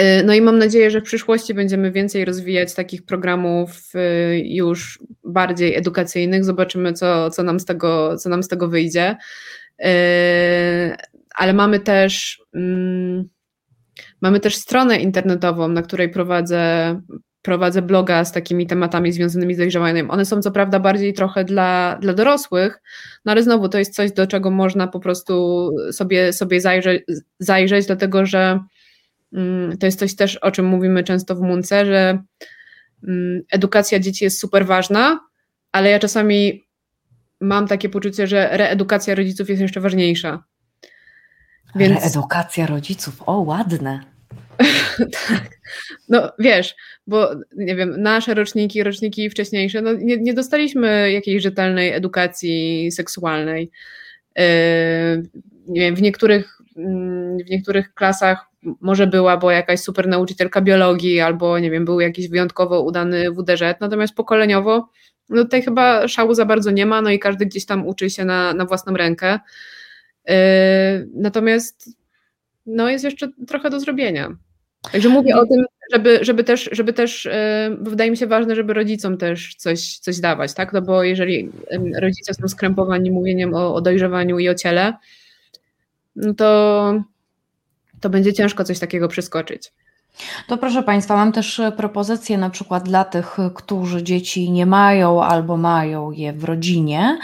[0.00, 4.98] Y, no i mam nadzieję, że w przyszłości będziemy więcej rozwijać takich programów y, już
[5.24, 6.44] bardziej edukacyjnych.
[6.44, 9.16] Zobaczymy, co, co, nam, z tego, co nam z tego wyjdzie.
[9.80, 9.86] Y,
[11.34, 13.28] ale mamy też, mm,
[14.20, 17.00] mamy też stronę internetową, na której prowadzę,
[17.46, 20.10] prowadzę bloga z takimi tematami związanymi z dojrzewaniem.
[20.10, 22.82] One są co prawda bardziej trochę dla, dla dorosłych,
[23.24, 27.02] no ale znowu to jest coś, do czego można po prostu sobie, sobie zajrzeć,
[27.38, 28.60] zajrzeć, dlatego że
[29.32, 32.22] Mm, to jest coś też, o czym mówimy często w Munce, że
[33.08, 35.20] mm, edukacja dzieci jest super ważna,
[35.72, 36.66] ale ja czasami
[37.40, 40.44] mam takie poczucie, że reedukacja rodziców jest jeszcze ważniejsza.
[41.74, 42.02] Więc...
[42.02, 44.15] Reedukacja rodziców, o ładne.
[45.28, 45.58] tak.
[46.08, 46.76] No wiesz,
[47.06, 53.70] bo nie wiem, nasze roczniki, roczniki wcześniejsze, no nie, nie dostaliśmy jakiejś rzetelnej edukacji seksualnej.
[54.36, 54.44] Yy,
[55.68, 58.46] nie wiem, w niektórych, mm, w niektórych klasach
[58.80, 63.60] może była, bo jakaś super nauczycielka biologii, albo nie wiem, był jakiś wyjątkowo udany WDŻ,
[63.80, 64.88] natomiast pokoleniowo
[65.28, 68.24] no tutaj chyba szału za bardzo nie ma, no i każdy gdzieś tam uczy się
[68.24, 69.40] na, na własną rękę.
[70.28, 70.34] Yy,
[71.14, 71.90] natomiast
[72.66, 74.36] no jest jeszcze trochę do zrobienia.
[74.92, 78.54] Także mówię o tym, żeby, żeby też, żeby też yy, bo wydaje mi się ważne,
[78.54, 80.72] żeby rodzicom też coś, coś dawać, tak?
[80.72, 81.50] No bo jeżeli
[82.00, 84.92] rodzice są skrępowani mówieniem o, o dojrzewaniu i o ciele,
[86.16, 87.02] no to
[88.00, 89.72] to będzie ciężko coś takiego przeskoczyć.
[90.48, 95.24] To proszę Państwa, mam też e, propozycję na przykład dla tych, którzy dzieci nie mają
[95.24, 97.18] albo mają je w rodzinie.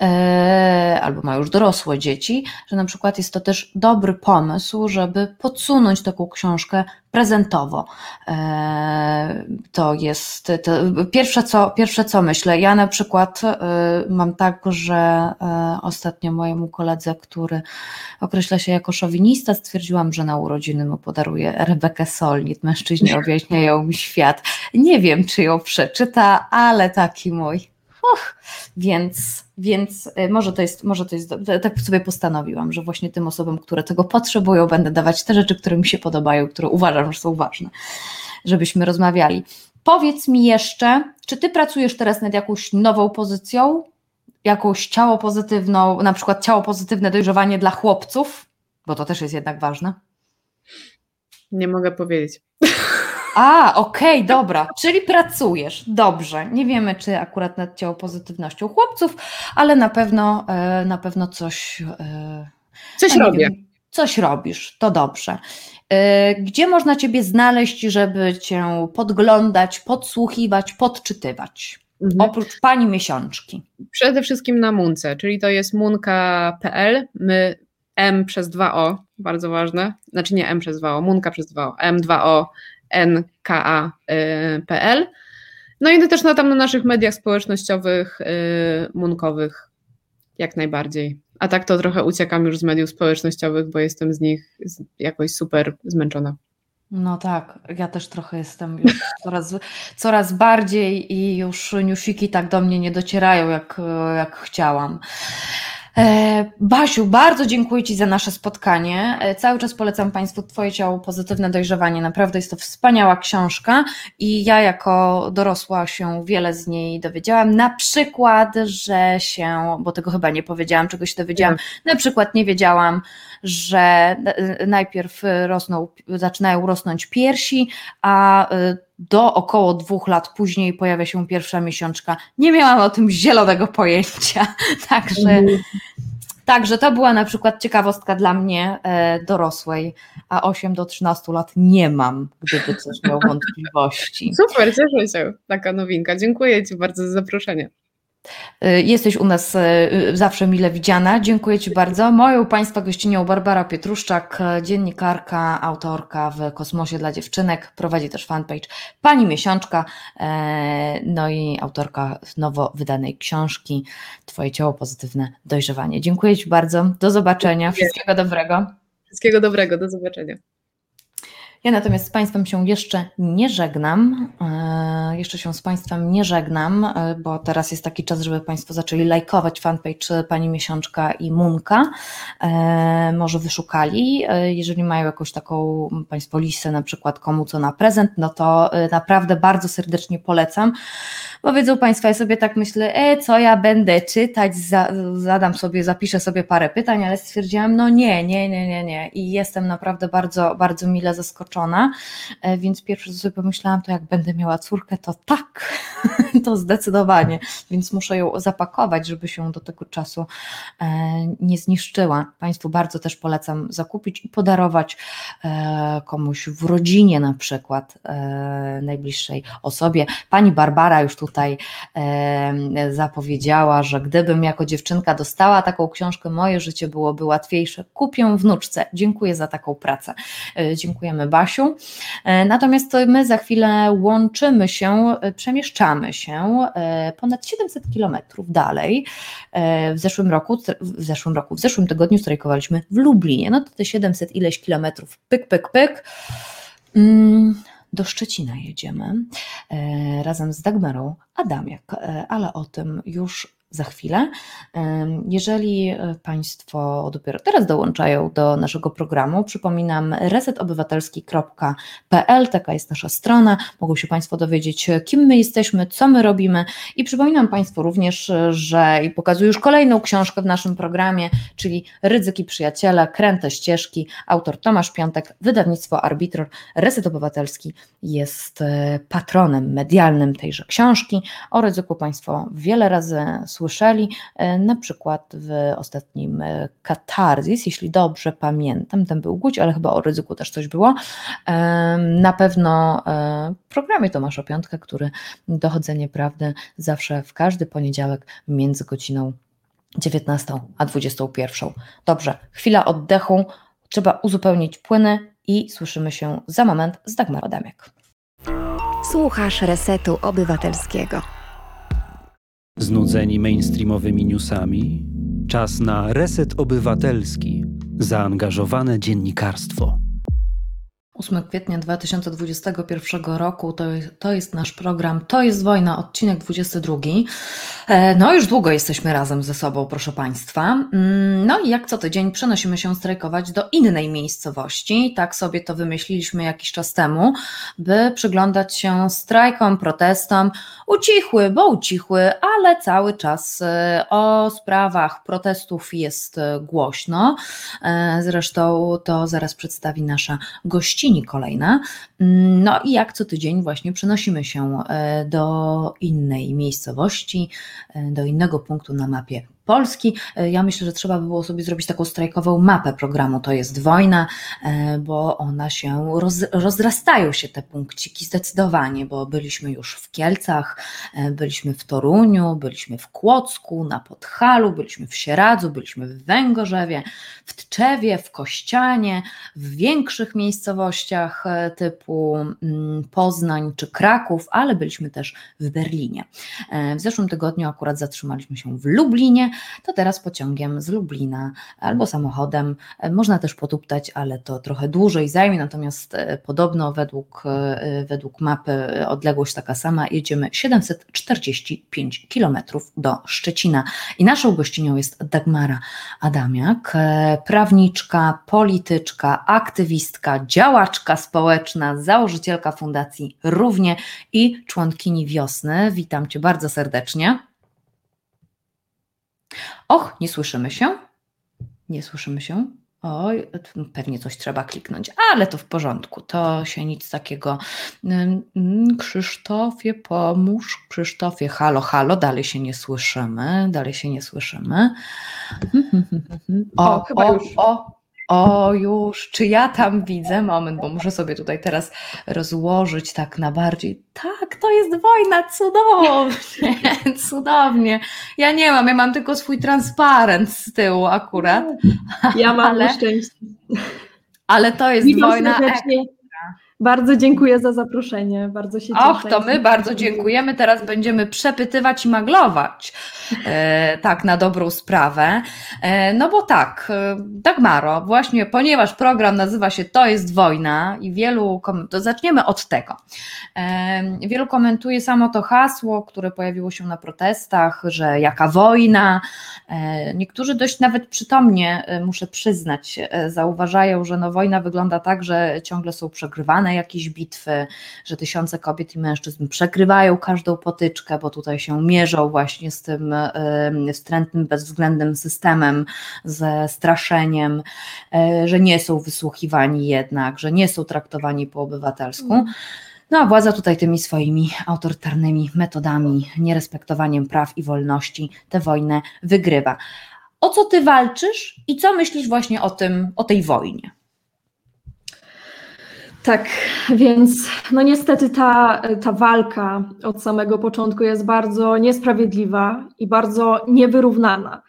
[0.00, 5.34] E, albo ma już dorosłe dzieci, że na przykład jest to też dobry pomysł, żeby
[5.38, 7.84] podsunąć taką książkę prezentowo.
[8.28, 10.72] E, to jest to
[11.12, 12.60] pierwsze, co, pierwsze, co myślę.
[12.60, 13.58] Ja na przykład e,
[14.08, 15.32] mam tak, że
[15.82, 17.62] ostatnio mojemu koledze, który
[18.20, 22.64] określa się jako szowinista, stwierdziłam, że na urodziny mu podaruję Rebekę Solnit.
[22.64, 24.42] Mężczyźni objaśniają mi świat.
[24.74, 27.70] Nie wiem, czy ją przeczyta, ale taki mój
[28.02, 28.36] Och,
[28.76, 33.26] więc, więc y, może to jest, może to jest, tak sobie postanowiłam, że właśnie tym
[33.26, 37.20] osobom, które tego potrzebują, będę dawać te rzeczy, które mi się podobają, które uważam, że
[37.20, 37.70] są ważne,
[38.44, 39.44] żebyśmy rozmawiali.
[39.84, 43.84] Powiedz mi jeszcze, czy ty pracujesz teraz nad jakąś nową pozycją,
[44.44, 48.46] jakąś ciało pozytywną, na przykład ciało pozytywne dojrzewanie dla chłopców,
[48.86, 49.94] bo to też jest jednak ważne?
[51.52, 52.42] Nie mogę powiedzieć.
[53.34, 54.68] A, okej, okay, dobra.
[54.80, 55.84] Czyli pracujesz.
[55.86, 56.46] Dobrze.
[56.46, 59.16] Nie wiemy, czy akurat nad ciało pozytywnością chłopców,
[59.56, 61.82] ale na pewno e, na pewno coś.
[62.00, 62.50] E,
[62.96, 63.38] coś no robię.
[63.38, 65.38] Wiem, coś robisz, to dobrze.
[65.88, 71.80] E, gdzie można Ciebie znaleźć, żeby Cię podglądać, podsłuchiwać, podczytywać?
[72.02, 72.30] Mhm.
[72.30, 73.62] Oprócz Pani Miesiączki.
[73.90, 77.08] Przede wszystkim na Munce, czyli to jest munka.pl.
[77.14, 77.58] My
[77.96, 79.94] M przez 2O, bardzo ważne.
[80.12, 82.44] Znaczy nie M przez 2O, Munka przez 2O, M2O
[82.90, 83.86] nka.pl.
[85.80, 88.24] No i też no, tam na naszych mediach społecznościowych, y,
[88.94, 89.70] munkowych,
[90.38, 91.20] jak najbardziej.
[91.38, 94.58] A tak to trochę uciekam już z mediów społecznościowych, bo jestem z nich
[94.98, 96.36] jakoś super zmęczona.
[96.90, 99.54] No tak, ja też trochę jestem już coraz,
[99.96, 103.80] coraz bardziej i już newsiki tak do mnie nie docierają, jak,
[104.16, 104.98] jak chciałam.
[105.96, 109.18] E, Basiu, bardzo dziękuję Ci za nasze spotkanie.
[109.20, 112.02] E, cały czas polecam Państwu Twoje ciało pozytywne dojrzewanie.
[112.02, 113.84] Naprawdę jest to wspaniała książka
[114.18, 117.56] i ja jako dorosła się wiele z niej dowiedziałam.
[117.56, 122.44] Na przykład, że się, bo tego chyba nie powiedziałam, czego się dowiedziałam, na przykład nie
[122.44, 123.02] wiedziałam,
[123.42, 124.16] że
[124.66, 127.68] najpierw rosną, zaczynają rosnąć piersi,
[128.02, 128.48] a
[129.08, 132.16] do około dwóch lat później pojawia się pierwsza miesiączka.
[132.38, 134.54] Nie miałam o tym zielonego pojęcia,
[134.88, 135.42] także,
[136.44, 139.94] także to była na przykład ciekawostka dla mnie e, dorosłej,
[140.28, 144.32] a 8 do 13 lat nie mam, gdyby coś miał wątpliwości.
[144.48, 146.16] Super, cieszę się, taka nowinka.
[146.16, 147.70] Dziękuję Ci bardzo za zaproszenie.
[148.64, 149.58] Y, jesteś u nas y,
[150.16, 151.20] zawsze mile widziana.
[151.20, 152.12] Dziękuję Ci bardzo.
[152.12, 158.68] Moją Państwa gościnią Barbara Pietruszczak, dziennikarka, autorka w Kosmosie dla Dziewczynek, prowadzi też fanpage
[159.00, 159.84] Pani Miesiączka,
[161.06, 163.84] no i autorka nowo wydanej książki
[164.26, 166.00] Twoje ciało pozytywne dojrzewanie.
[166.00, 166.84] Dziękuję Ci bardzo.
[167.00, 167.72] Do zobaczenia.
[167.72, 168.66] Wszystkiego dobrego.
[169.06, 169.78] Wszystkiego dobrego.
[169.78, 170.34] Do zobaczenia.
[171.64, 174.32] Ja natomiast z Państwem się jeszcze nie żegnam.
[174.40, 178.74] E, jeszcze się z Państwem nie żegnam, e, bo teraz jest taki czas, żeby Państwo
[178.74, 181.90] zaczęli lajkować fanpage Pani Miesiączka i Munka.
[182.40, 184.24] E, może wyszukali.
[184.44, 189.36] Jeżeli mają jakąś taką Państwo listę, na przykład komu co na prezent, no to naprawdę
[189.36, 190.72] bardzo serdecznie polecam.
[191.42, 195.84] Bo wiedzą Państwo, ja sobie tak myślę, e, co ja będę czytać, za, zadam sobie,
[195.84, 199.08] zapiszę sobie parę pytań, ale stwierdziłam, no nie, nie, nie, nie, nie.
[199.08, 201.49] I jestem naprawdę bardzo, bardzo mile zaskoczona.
[202.42, 205.74] E, więc pierwsze sobie pomyślałam, to jak będę miała córkę, to tak,
[206.44, 207.38] to zdecydowanie.
[207.70, 210.26] Więc muszę ją zapakować, żeby się do tego czasu
[210.80, 210.86] e,
[211.40, 212.32] nie zniszczyła.
[212.38, 214.96] Państwu bardzo też polecam zakupić i podarować
[215.44, 217.98] e, komuś w rodzinie na przykład,
[218.82, 220.06] najbliższej osobie.
[220.30, 221.58] Pani Barbara już tu tutaj
[222.90, 227.84] zapowiedziała, że gdybym jako dziewczynka dostała taką książkę, moje życie byłoby łatwiejsze.
[227.94, 228.86] Kupię wnuczce.
[228.92, 230.14] Dziękuję za taką pracę.
[230.76, 231.76] Dziękujemy Basiu.
[232.24, 236.66] E, natomiast my za chwilę łączymy się, e, przemieszczamy się
[237.16, 239.06] ponad 700 kilometrów dalej.
[239.94, 243.50] W zeszłym roku, w zeszłym roku, w zeszłym tygodniu strajkowaliśmy w Lublinie.
[243.50, 246.04] No to te 700 ileś kilometrów, pyk, pyk, pyk.
[246.96, 247.62] Mm,
[247.92, 249.14] do Szczecina jedziemy
[249.70, 254.30] e, razem z Dagmarą Adamiak, e, ale o tym już za chwilę.
[255.28, 263.56] Jeżeli e, Państwo dopiero teraz dołączają do naszego programu, przypominam resetobywatelski.pl, taka jest nasza strona,
[263.80, 266.64] mogą się Państwo dowiedzieć, kim my jesteśmy, co my robimy
[266.96, 272.44] i przypominam Państwu również, że i pokazuję już kolejną książkę w naszym programie, czyli Ryzyki
[272.44, 276.48] Przyjaciele, Kręte Ścieżki, autor Tomasz Piątek, wydawnictwo Arbitror.
[276.74, 281.22] Reset Obywatelski jest e, patronem medialnym tejże książki.
[281.50, 283.26] O ryzyku Państwo wiele razy
[283.60, 289.72] słyszeli, e, na przykład w ostatnim e, Katarzys, jeśli dobrze pamiętam, ten był Głódź, ale
[289.72, 290.94] chyba o ryzyku też coś było.
[291.98, 295.10] Na pewno e, w programie Tomasza Piątka, który
[295.48, 299.32] dochodzenie prawdy zawsze w każdy poniedziałek między godziną
[299.98, 301.68] 19 a 21.
[302.04, 303.44] Dobrze, chwila oddechu,
[303.88, 307.90] trzeba uzupełnić płyny i słyszymy się za moment z Dagmar Adamiak.
[309.12, 311.39] Słuchasz Resetu Obywatelskiego.
[312.80, 315.06] Znudzeni mainstreamowymi newsami?
[315.48, 317.64] Czas na reset obywatelski,
[317.98, 319.98] zaangażowane dziennikarstwo.
[321.14, 323.84] 8 kwietnia 2021 roku to,
[324.18, 326.96] to jest nasz program To jest wojna, odcinek 22.
[327.88, 330.62] E, no, już długo jesteśmy razem ze sobą, proszę Państwa.
[330.92, 335.14] Mm, no i jak co tydzień przenosimy się strajkować do innej miejscowości.
[335.16, 337.32] Tak sobie to wymyśliliśmy jakiś czas temu,
[337.78, 340.50] by przyglądać się strajkom, protestom.
[340.86, 347.36] Ucichły, bo ucichły, ale cały czas e, o sprawach protestów jest e, głośno.
[348.20, 351.80] Zresztą to zaraz przedstawi nasza gościna kolejna.
[352.20, 357.48] Mm, no i jak co tydzień właśnie przenosimy się e, do innej miejscowości,
[357.94, 360.16] e, do innego punktu na mapie Polski.
[360.36, 363.82] E, ja myślę, że trzeba by było sobie zrobić taką strajkową mapę programu To jest
[363.82, 364.26] wojna,
[364.62, 370.76] e, bo ona się roz, rozrastają się te punkciki zdecydowanie, bo byliśmy już w Kielcach,
[371.14, 377.02] e, byliśmy w Toruniu, byliśmy w Kłodzku, na Podhalu, byliśmy w Sieradzu, byliśmy w Węgorzewie,
[377.44, 379.22] w Tczewie, w Kościanie,
[379.56, 381.44] w większych miejscowościach
[381.76, 386.24] typu mm, Poznań czy Kraków, ale byliśmy też w Berlinie.
[386.96, 389.49] W zeszłym tygodniu akurat zatrzymaliśmy się w Lublinie,
[389.82, 392.76] to teraz pociągiem z Lublina albo samochodem.
[392.98, 398.40] E, można też potuptać, ale to trochę dłużej zajmie, natomiast e, podobno według, e, według
[398.40, 402.58] mapy odległość taka sama, jedziemy 745 km
[402.96, 403.84] do Szczecina.
[404.18, 405.80] I naszą gościnią jest Dagmara
[406.20, 406.96] Adamiak,
[407.46, 413.96] prawniczka, polityczka, aktywistka, działaczka społeczna, założycielka Fundacji Równie
[414.32, 415.90] i członkini Wiosny.
[415.90, 417.49] Witam Cię bardzo serdecznie.
[419.88, 420.98] Och, nie słyszymy się?
[421.88, 422.66] Nie słyszymy się?
[423.02, 423.46] Oj,
[423.92, 427.58] pewnie coś trzeba kliknąć, ale to w porządku, to się nic takiego.
[428.98, 430.86] Krzysztofie, pomóż.
[430.88, 434.90] Krzysztofie, halo, halo, dalej się nie słyszymy, dalej się nie słyszymy.
[436.76, 437.42] O, o chyba o, już.
[437.56, 437.99] O,
[438.30, 440.42] o, już, czy ja tam widzę?
[440.42, 441.92] Moment, bo muszę sobie tutaj teraz
[442.26, 444.02] rozłożyć tak na bardziej.
[444.12, 448.00] Tak, to jest wojna, cudownie, cudownie.
[448.38, 451.64] Ja nie mam, ja mam tylko swój transparent z tyłu akurat.
[452.36, 453.36] Ja mam ale, szczęście.
[454.46, 456.04] Ale to jest Witam wojna serdecznie.
[456.80, 459.10] Bardzo dziękuję za zaproszenie, bardzo się cieszę.
[459.10, 460.54] Och, to my bardzo dziękujemy.
[460.54, 462.92] Teraz będziemy przepytywać i maglować.
[463.46, 465.42] E, tak, na dobrą sprawę.
[465.82, 471.12] E, no bo tak, e, Dagmaro, właśnie ponieważ program nazywa się To jest wojna i
[471.12, 471.60] wielu,
[471.90, 472.96] to zaczniemy od tego.
[473.56, 479.20] E, wielu komentuje samo to hasło, które pojawiło się na protestach, że jaka wojna.
[479.68, 485.60] E, niektórzy dość nawet przytomnie, e, muszę przyznać, zauważają, że no wojna wygląda tak, że
[485.64, 487.66] ciągle są przegrywane jakieś bitwy,
[488.04, 493.14] że tysiące kobiet i mężczyzn przegrywają każdą potyczkę, bo tutaj się mierzą właśnie z tym
[493.92, 495.86] wstrętnym, bezwzględnym systemem,
[496.24, 497.62] ze straszeniem,
[498.14, 502.44] e, że nie są wysłuchiwani jednak, że nie są traktowani po obywatelsku.
[503.10, 509.76] No a władza tutaj tymi swoimi autorytarnymi metodami, nierespektowaniem praw i wolności tę wojnę wygrywa.
[510.40, 513.90] O co ty walczysz i co myślisz właśnie o tym, o tej wojnie?
[516.22, 516.48] Tak,
[516.90, 517.30] więc
[517.72, 524.62] no niestety ta, ta walka od samego początku jest bardzo niesprawiedliwa i bardzo niewyrównana,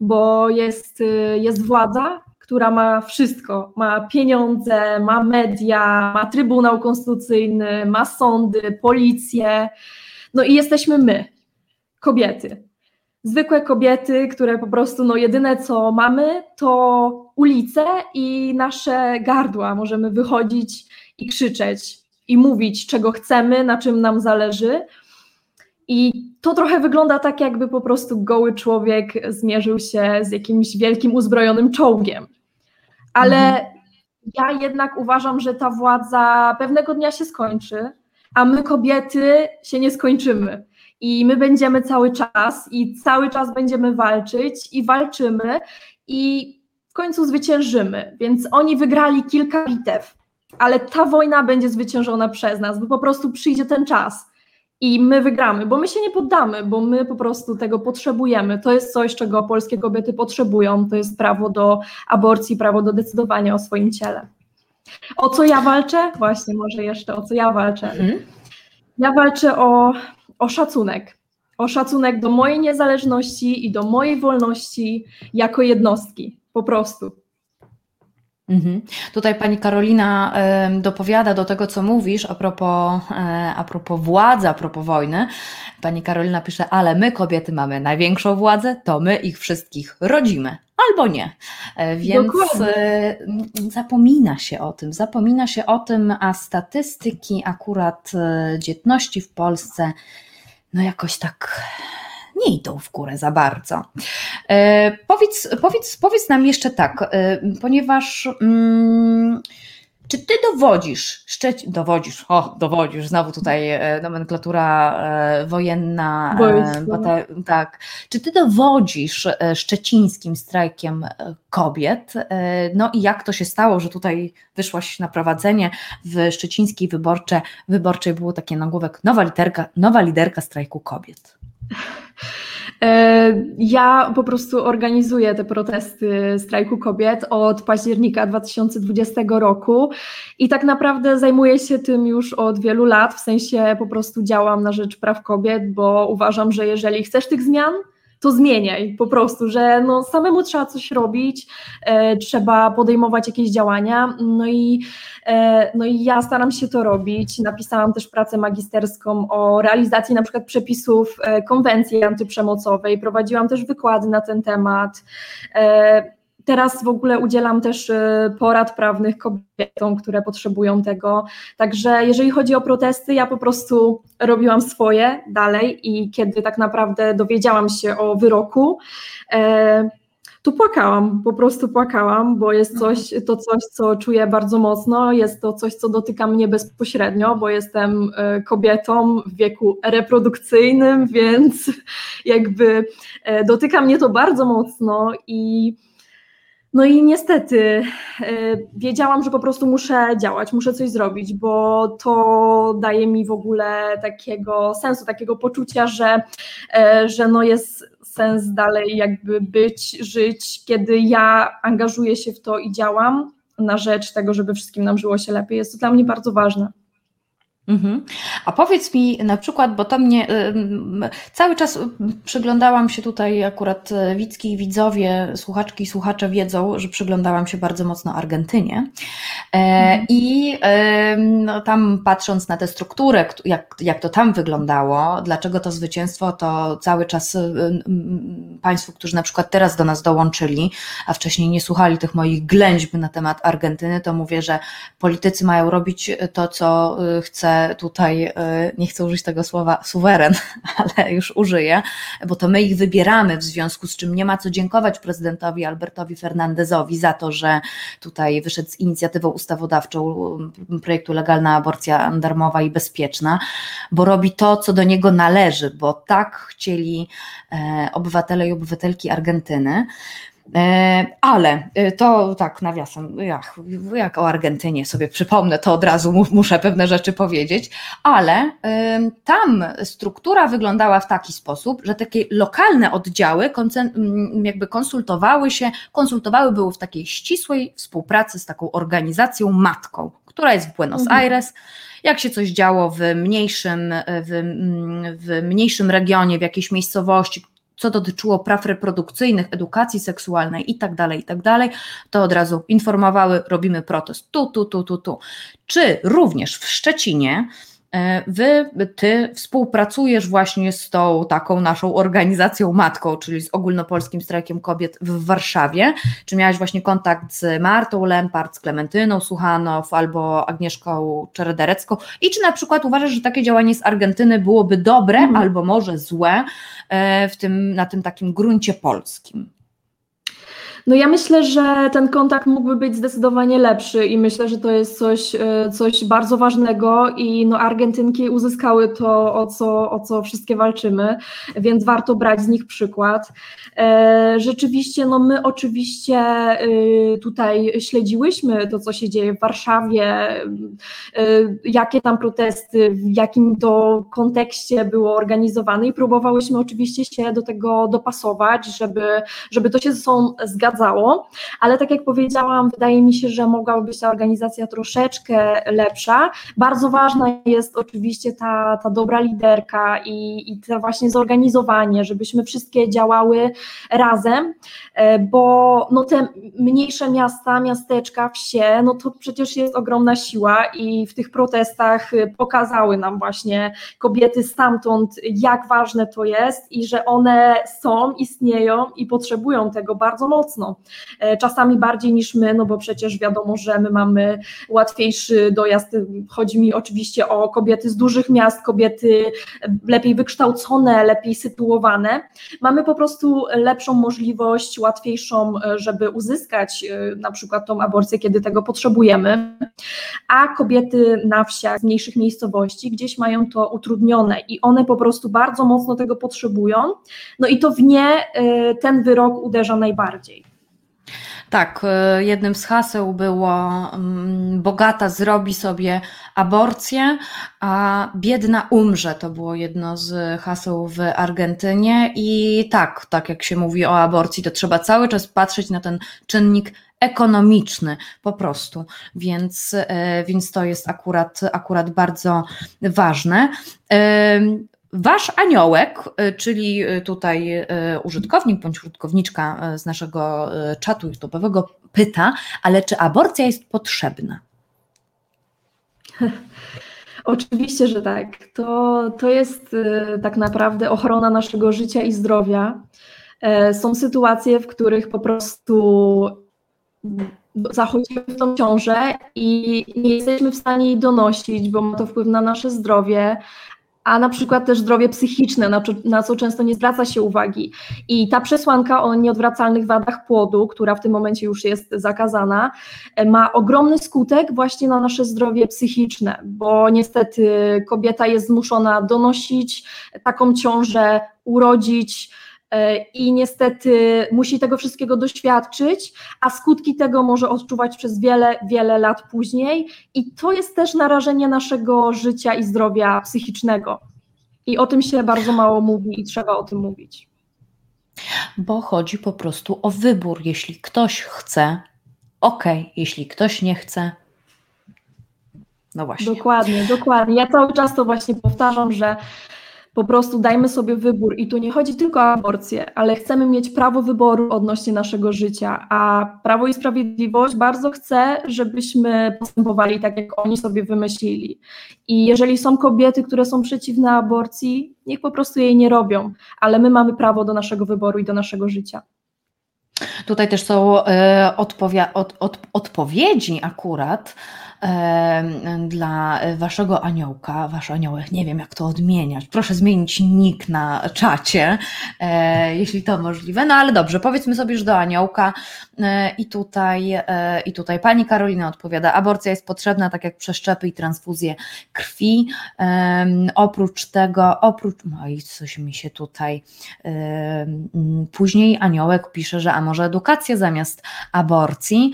[0.00, 1.02] bo jest,
[1.36, 3.72] jest władza, która ma wszystko.
[3.76, 9.68] Ma pieniądze, ma media, ma Trybunał Konstytucyjny, ma sądy, policję.
[10.34, 11.24] No i jesteśmy my,
[12.00, 12.64] kobiety.
[13.22, 17.84] Zwykłe kobiety, które po prostu no jedyne co mamy to ulice
[18.14, 19.74] i nasze gardła.
[19.74, 20.84] Możemy wychodzić
[21.18, 24.86] i krzyczeć i mówić, czego chcemy, na czym nam zależy.
[25.88, 31.14] I to trochę wygląda tak, jakby po prostu goły człowiek zmierzył się z jakimś wielkim
[31.14, 32.26] uzbrojonym czołgiem.
[33.14, 33.66] Ale Mhm.
[34.34, 37.90] ja jednak uważam, że ta władza pewnego dnia się skończy,
[38.34, 40.64] a my kobiety się nie skończymy.
[41.00, 45.60] I my będziemy cały czas i cały czas będziemy walczyć i walczymy
[46.06, 46.55] i
[46.96, 48.16] końcu zwyciężymy.
[48.20, 50.14] Więc oni wygrali kilka bitew,
[50.58, 54.26] ale ta wojna będzie zwyciężona przez nas, bo po prostu przyjdzie ten czas
[54.80, 58.58] i my wygramy, bo my się nie poddamy, bo my po prostu tego potrzebujemy.
[58.58, 60.88] To jest coś, czego polskie kobiety potrzebują.
[60.88, 64.26] To jest prawo do aborcji, prawo do decydowania o swoim ciele.
[65.16, 66.12] O co ja walczę?
[66.18, 67.92] Właśnie, może jeszcze o co ja walczę.
[68.98, 69.92] Ja walczę o,
[70.38, 71.18] o szacunek.
[71.58, 76.40] O szacunek do mojej niezależności i do mojej wolności jako jednostki.
[76.56, 77.12] Po prostu.
[78.48, 78.82] Mhm.
[79.12, 80.34] Tutaj pani Karolina
[80.80, 83.14] dopowiada do tego, co mówisz a propos, e,
[83.56, 85.28] a propos władzy, a propos wojny.
[85.80, 90.56] Pani Karolina pisze, ale my kobiety mamy największą władzę, to my ich wszystkich rodzimy.
[90.88, 91.36] Albo nie.
[91.76, 92.76] E, Więc Dokładnie.
[92.76, 93.16] e,
[93.70, 98.12] zapomina się o tym, zapomina się o tym, a statystyki akurat
[98.58, 99.92] dzietności w Polsce
[100.74, 101.62] no jakoś tak
[102.36, 103.82] nie idą w górę za bardzo.
[104.48, 109.42] E, powiedz, powiedz, powiedz nam jeszcze tak, e, ponieważ mm,
[110.08, 117.44] czy ty dowodzisz, Szczecin, dowodzisz, o, dowodzisz, znowu tutaj e, nomenklatura e, wojenna, e, bata-
[117.46, 117.78] tak,
[118.08, 121.06] czy ty dowodzisz szczecińskim strajkiem
[121.50, 122.12] kobiet,
[122.74, 125.70] no i jak to się stało, że tutaj wyszłaś na prowadzenie
[126.04, 131.38] w szczecińskiej wyborcze, wyborczej było takie nagłówek, nowa literka, nowa liderka strajku kobiet.
[132.82, 139.90] E, Ja po prostu organizuję te protesty strajku kobiet od października 2020 roku
[140.38, 144.62] i tak naprawdę zajmuję się tym już od wielu lat, w sensie po prostu działam
[144.62, 147.74] na rzecz praw kobiet, bo uważam, że jeżeli chcesz tych zmian,
[148.20, 151.46] to zmieniaj po prostu, że no samemu trzeba coś robić,
[151.82, 154.80] e, trzeba podejmować jakieś działania, no i,
[155.26, 157.38] e, no i ja staram się to robić.
[157.38, 164.08] Napisałam też pracę magisterską o realizacji na przykład przepisów e, konwencji antyprzemocowej, prowadziłam też wykłady
[164.08, 165.04] na ten temat.
[165.54, 166.15] E,
[166.46, 171.24] Teraz w ogóle udzielam też e, porad prawnych kobietom, które potrzebują tego.
[171.56, 177.14] Także jeżeli chodzi o protesty, ja po prostu robiłam swoje dalej i kiedy tak naprawdę
[177.14, 178.78] dowiedziałam się o wyroku,
[179.32, 179.90] e,
[180.46, 185.40] to płakałam, po prostu płakałam, bo jest coś, to coś, co czuję bardzo mocno, jest
[185.40, 191.70] to coś, co dotyka mnie bezpośrednio, bo jestem e, kobietą w wieku reprodukcyjnym, więc
[192.24, 192.84] jakby
[193.24, 195.72] e, dotyka mnie to bardzo mocno i
[196.76, 197.82] no i niestety
[198.20, 203.30] e, wiedziałam, że po prostu muszę działać, muszę coś zrobić, bo to daje mi w
[203.30, 206.22] ogóle takiego sensu, takiego poczucia, że,
[206.74, 212.58] e, że no jest sens dalej jakby być, żyć, kiedy ja angażuję się w to
[212.58, 215.58] i działam na rzecz tego, żeby wszystkim nam żyło się lepiej.
[215.58, 216.72] Jest to dla mnie bardzo ważne.
[217.68, 218.04] Mhm.
[218.44, 220.26] A powiedz mi na przykład, bo to mnie
[221.32, 221.78] cały czas
[222.24, 227.58] przyglądałam się tutaj, akurat e, widzki i widzowie, słuchaczki i słuchacze wiedzą, że przyglądałam się
[227.58, 228.90] bardzo mocno Argentynie.
[229.52, 230.06] E, mhm.
[230.08, 230.58] I
[231.18, 236.76] no, tam patrząc na tę strukturę, jak, jak to tam wyglądało, dlaczego to zwycięstwo, to
[236.76, 237.50] cały czas e,
[238.62, 240.70] Państwo, którzy na przykład teraz do nas dołączyli,
[241.06, 244.58] a wcześniej nie słuchali tych moich ględźb na temat Argentyny, to mówię, że
[244.98, 248.32] politycy mają robić to, co chce tutaj, e,
[248.78, 250.34] nie chcę użyć tego słowa suweren,
[250.96, 251.82] ale już użyję,
[252.26, 256.16] bo to my ich wybieramy, w związku z czym nie ma co dziękować prezydentowi Albertowi
[256.16, 257.60] Fernandezowi za to, że
[258.00, 260.16] tutaj wyszedł z inicjatywą ustawodawczą
[260.82, 263.38] projektu Legalna Aborcja Darmowa i Bezpieczna,
[263.92, 267.08] bo robi to, co do niego należy, bo tak chcieli
[267.52, 269.86] e, obywatele i obywatelki Argentyny.
[270.54, 273.60] E, ale e, to tak, nawiasem, jak,
[273.94, 277.70] jak o Argentynie sobie przypomnę, to od razu muszę pewne rzeczy powiedzieć,
[278.02, 278.50] ale
[279.24, 283.50] tam struktura wyglądała w taki sposób, że takie lokalne oddziały
[284.42, 290.68] jakby konsultowały się, konsultowały były w takiej ścisłej współpracy z taką organizacją matką, która jest
[290.68, 291.20] w Buenos mhm.
[291.20, 291.54] Aires.
[292.04, 294.30] Jak się coś działo w mniejszym, w,
[295.18, 297.44] w mniejszym regionie, w jakiejś miejscowości,
[297.76, 301.70] co dotyczyło praw reprodukcyjnych, edukacji seksualnej itd., tak itd., tak
[302.10, 305.18] to od razu informowały, robimy protest tu, tu, tu, tu, tu.
[305.66, 307.48] Czy również w Szczecinie
[308.26, 314.98] wy, ty współpracujesz właśnie z tą taką naszą organizacją matką, czyli z ogólnopolskim strajkiem kobiet
[315.00, 315.94] w Warszawie.
[316.24, 322.40] Czy miałaś właśnie kontakt z Martą Lempart, z Klementyną Suchanow albo Agnieszką Czerederecką i czy
[322.40, 325.36] na przykład uważasz, że takie działanie z Argentyny byłoby dobre mm.
[325.36, 326.44] albo może złe
[326.88, 329.55] e, w tym, na tym takim gruncie polskim?
[330.86, 334.98] No ja myślę, że ten kontakt mógłby być zdecydowanie lepszy i myślę, że to jest
[334.98, 340.56] coś, e, coś bardzo ważnego i no Argentynki uzyskały to, o co, o co wszystkie
[340.56, 341.16] walczymy,
[341.56, 343.32] więc warto brać z nich przykład.
[343.76, 346.18] E, rzeczywiście, no my oczywiście
[346.64, 350.36] y, tutaj śledziłyśmy to, co się dzieje w Warszawie,
[351.18, 357.42] y, jakie tam protesty, w jakim to kontekście było organizowane i próbowałyśmy oczywiście się do
[357.42, 359.06] tego dopasować, żeby,
[359.50, 360.75] żeby to się ze sobą zgadzało
[361.60, 366.30] ale tak jak powiedziałam, wydaje mi się, że mogłaby być ta organizacja troszeczkę lepsza.
[366.56, 372.90] Bardzo ważna jest oczywiście ta, ta dobra liderka i, i to właśnie zorganizowanie, żebyśmy wszystkie
[372.90, 373.50] działały
[373.90, 374.54] razem,
[374.94, 381.06] e, bo no te mniejsze miasta, miasteczka, wsie, no to przecież jest ogromna siła i
[381.06, 387.54] w tych protestach pokazały nam właśnie kobiety stamtąd, jak ważne to jest i że one
[387.80, 390.65] są, istnieją i potrzebują tego bardzo mocno.
[391.20, 394.38] E, czasami bardziej niż my, no bo przecież wiadomo, że my mamy
[394.68, 395.96] łatwiejszy dojazd.
[396.28, 399.24] Chodzi mi oczywiście o kobiety z dużych miast, kobiety
[399.88, 402.20] lepiej wykształcone, lepiej sytuowane.
[402.60, 408.40] Mamy po prostu lepszą możliwość, łatwiejszą, e, żeby uzyskać e, na przykład tą aborcję, kiedy
[408.40, 409.58] tego potrzebujemy,
[410.28, 415.28] a kobiety na wsiach, z mniejszych miejscowości gdzieś mają to utrudnione i one po prostu
[415.28, 416.76] bardzo mocno tego potrzebują.
[417.38, 418.08] No i to w nie
[418.80, 420.55] ten wyrok uderza najbardziej.
[421.56, 426.00] Tak, e, jednym z haseł było mm, bogata zrobi sobie
[426.34, 427.18] aborcję,
[427.60, 429.14] a biedna umrze.
[429.14, 434.42] To było jedno z haseł w Argentynie i tak, tak jak się mówi o aborcji,
[434.42, 438.84] to trzeba cały czas patrzeć na ten czynnik ekonomiczny po prostu,
[439.14, 442.44] więc, e, więc to jest akurat, akurat bardzo
[442.82, 443.48] ważne.
[444.92, 447.66] Wasz aniołek, y, czyli y, tutaj y,
[448.04, 451.62] użytkownik bądź użytkowniczka z naszego czatu YouTube'owego
[451.92, 454.40] pyta, ale czy aborcja jest potrzebna?
[457.24, 458.26] Oczywiście, że tak.
[458.54, 459.76] To, to jest
[460.22, 462.80] tak naprawdę ochrona naszego życia i zdrowia.
[463.40, 466.30] E, są sytuacje, w których po prostu
[467.70, 472.26] zachodzimy w tą ciążę i nie jesteśmy w stanie jej donosić, bo ma to wpływ
[472.26, 473.36] na nasze zdrowie,
[474.06, 477.72] a na przykład też zdrowie psychiczne, na, na, co często nie zwraca się uwagi.
[478.08, 482.70] I ta przesłanka o nieodwracalnych wadach płodu, która w tym momencie już jest zakazana,
[483.16, 487.48] e, ma ogromny skutek właśnie na nasze zdrowie psychiczne, bo niestety
[487.88, 489.84] kobieta jest zmuszona donosić
[490.22, 492.30] taką ciążę, urodzić,
[493.14, 499.22] i niestety musi tego wszystkiego doświadczyć, a skutki tego może odczuwać przez wiele, wiele lat
[499.30, 499.88] później.
[500.14, 504.00] I to jest też narażenie naszego życia i zdrowia psychicznego.
[504.66, 507.28] I o tym się bardzo mało mówi i trzeba o tym mówić.
[508.58, 510.40] Bo chodzi po prostu o wybór.
[510.44, 511.80] Jeśli ktoś chce,
[512.40, 512.64] ok,
[512.96, 514.12] jeśli ktoś nie chce,
[515.96, 516.26] No właśnie.
[516.26, 517.36] Dokładnie, dokładnie.
[517.36, 519.16] Ja cały czas to właśnie powtarzam, że
[519.96, 523.70] po prostu dajmy sobie wybór i tu nie chodzi tylko o aborcję, ale chcemy mieć
[523.70, 530.46] prawo wyboru odnośnie naszego życia, a Prawo i Sprawiedliwość bardzo chce, żebyśmy postępowali tak, jak
[530.46, 531.60] oni sobie wymyślili.
[532.08, 536.78] I jeżeli są kobiety, które są przeciwne aborcji, niech po prostu jej nie robią, ale
[536.78, 539.02] my mamy prawo do naszego wyboru i do naszego życia.
[540.26, 541.54] Tutaj też są e,
[542.72, 544.34] odpowiedzi akurat
[545.88, 551.78] dla waszego aniołka, wasz aniołek, nie wiem jak to odmieniać, proszę zmienić nick na czacie,
[552.20, 555.52] e, jeśli to możliwe, no ale dobrze, powiedzmy sobie, że do aniołka.
[555.98, 560.88] E, i tutaj, e, i tutaj pani Karolina odpowiada, aborcja jest potrzebna, tak jak przeszczepy
[560.88, 561.54] i transfuzje
[561.92, 562.48] krwi,
[563.54, 566.62] oprócz tego, oprócz, no i coś mi się tutaj,
[568.32, 572.12] później aniołek pisze, że a może edukacja zamiast aborcji,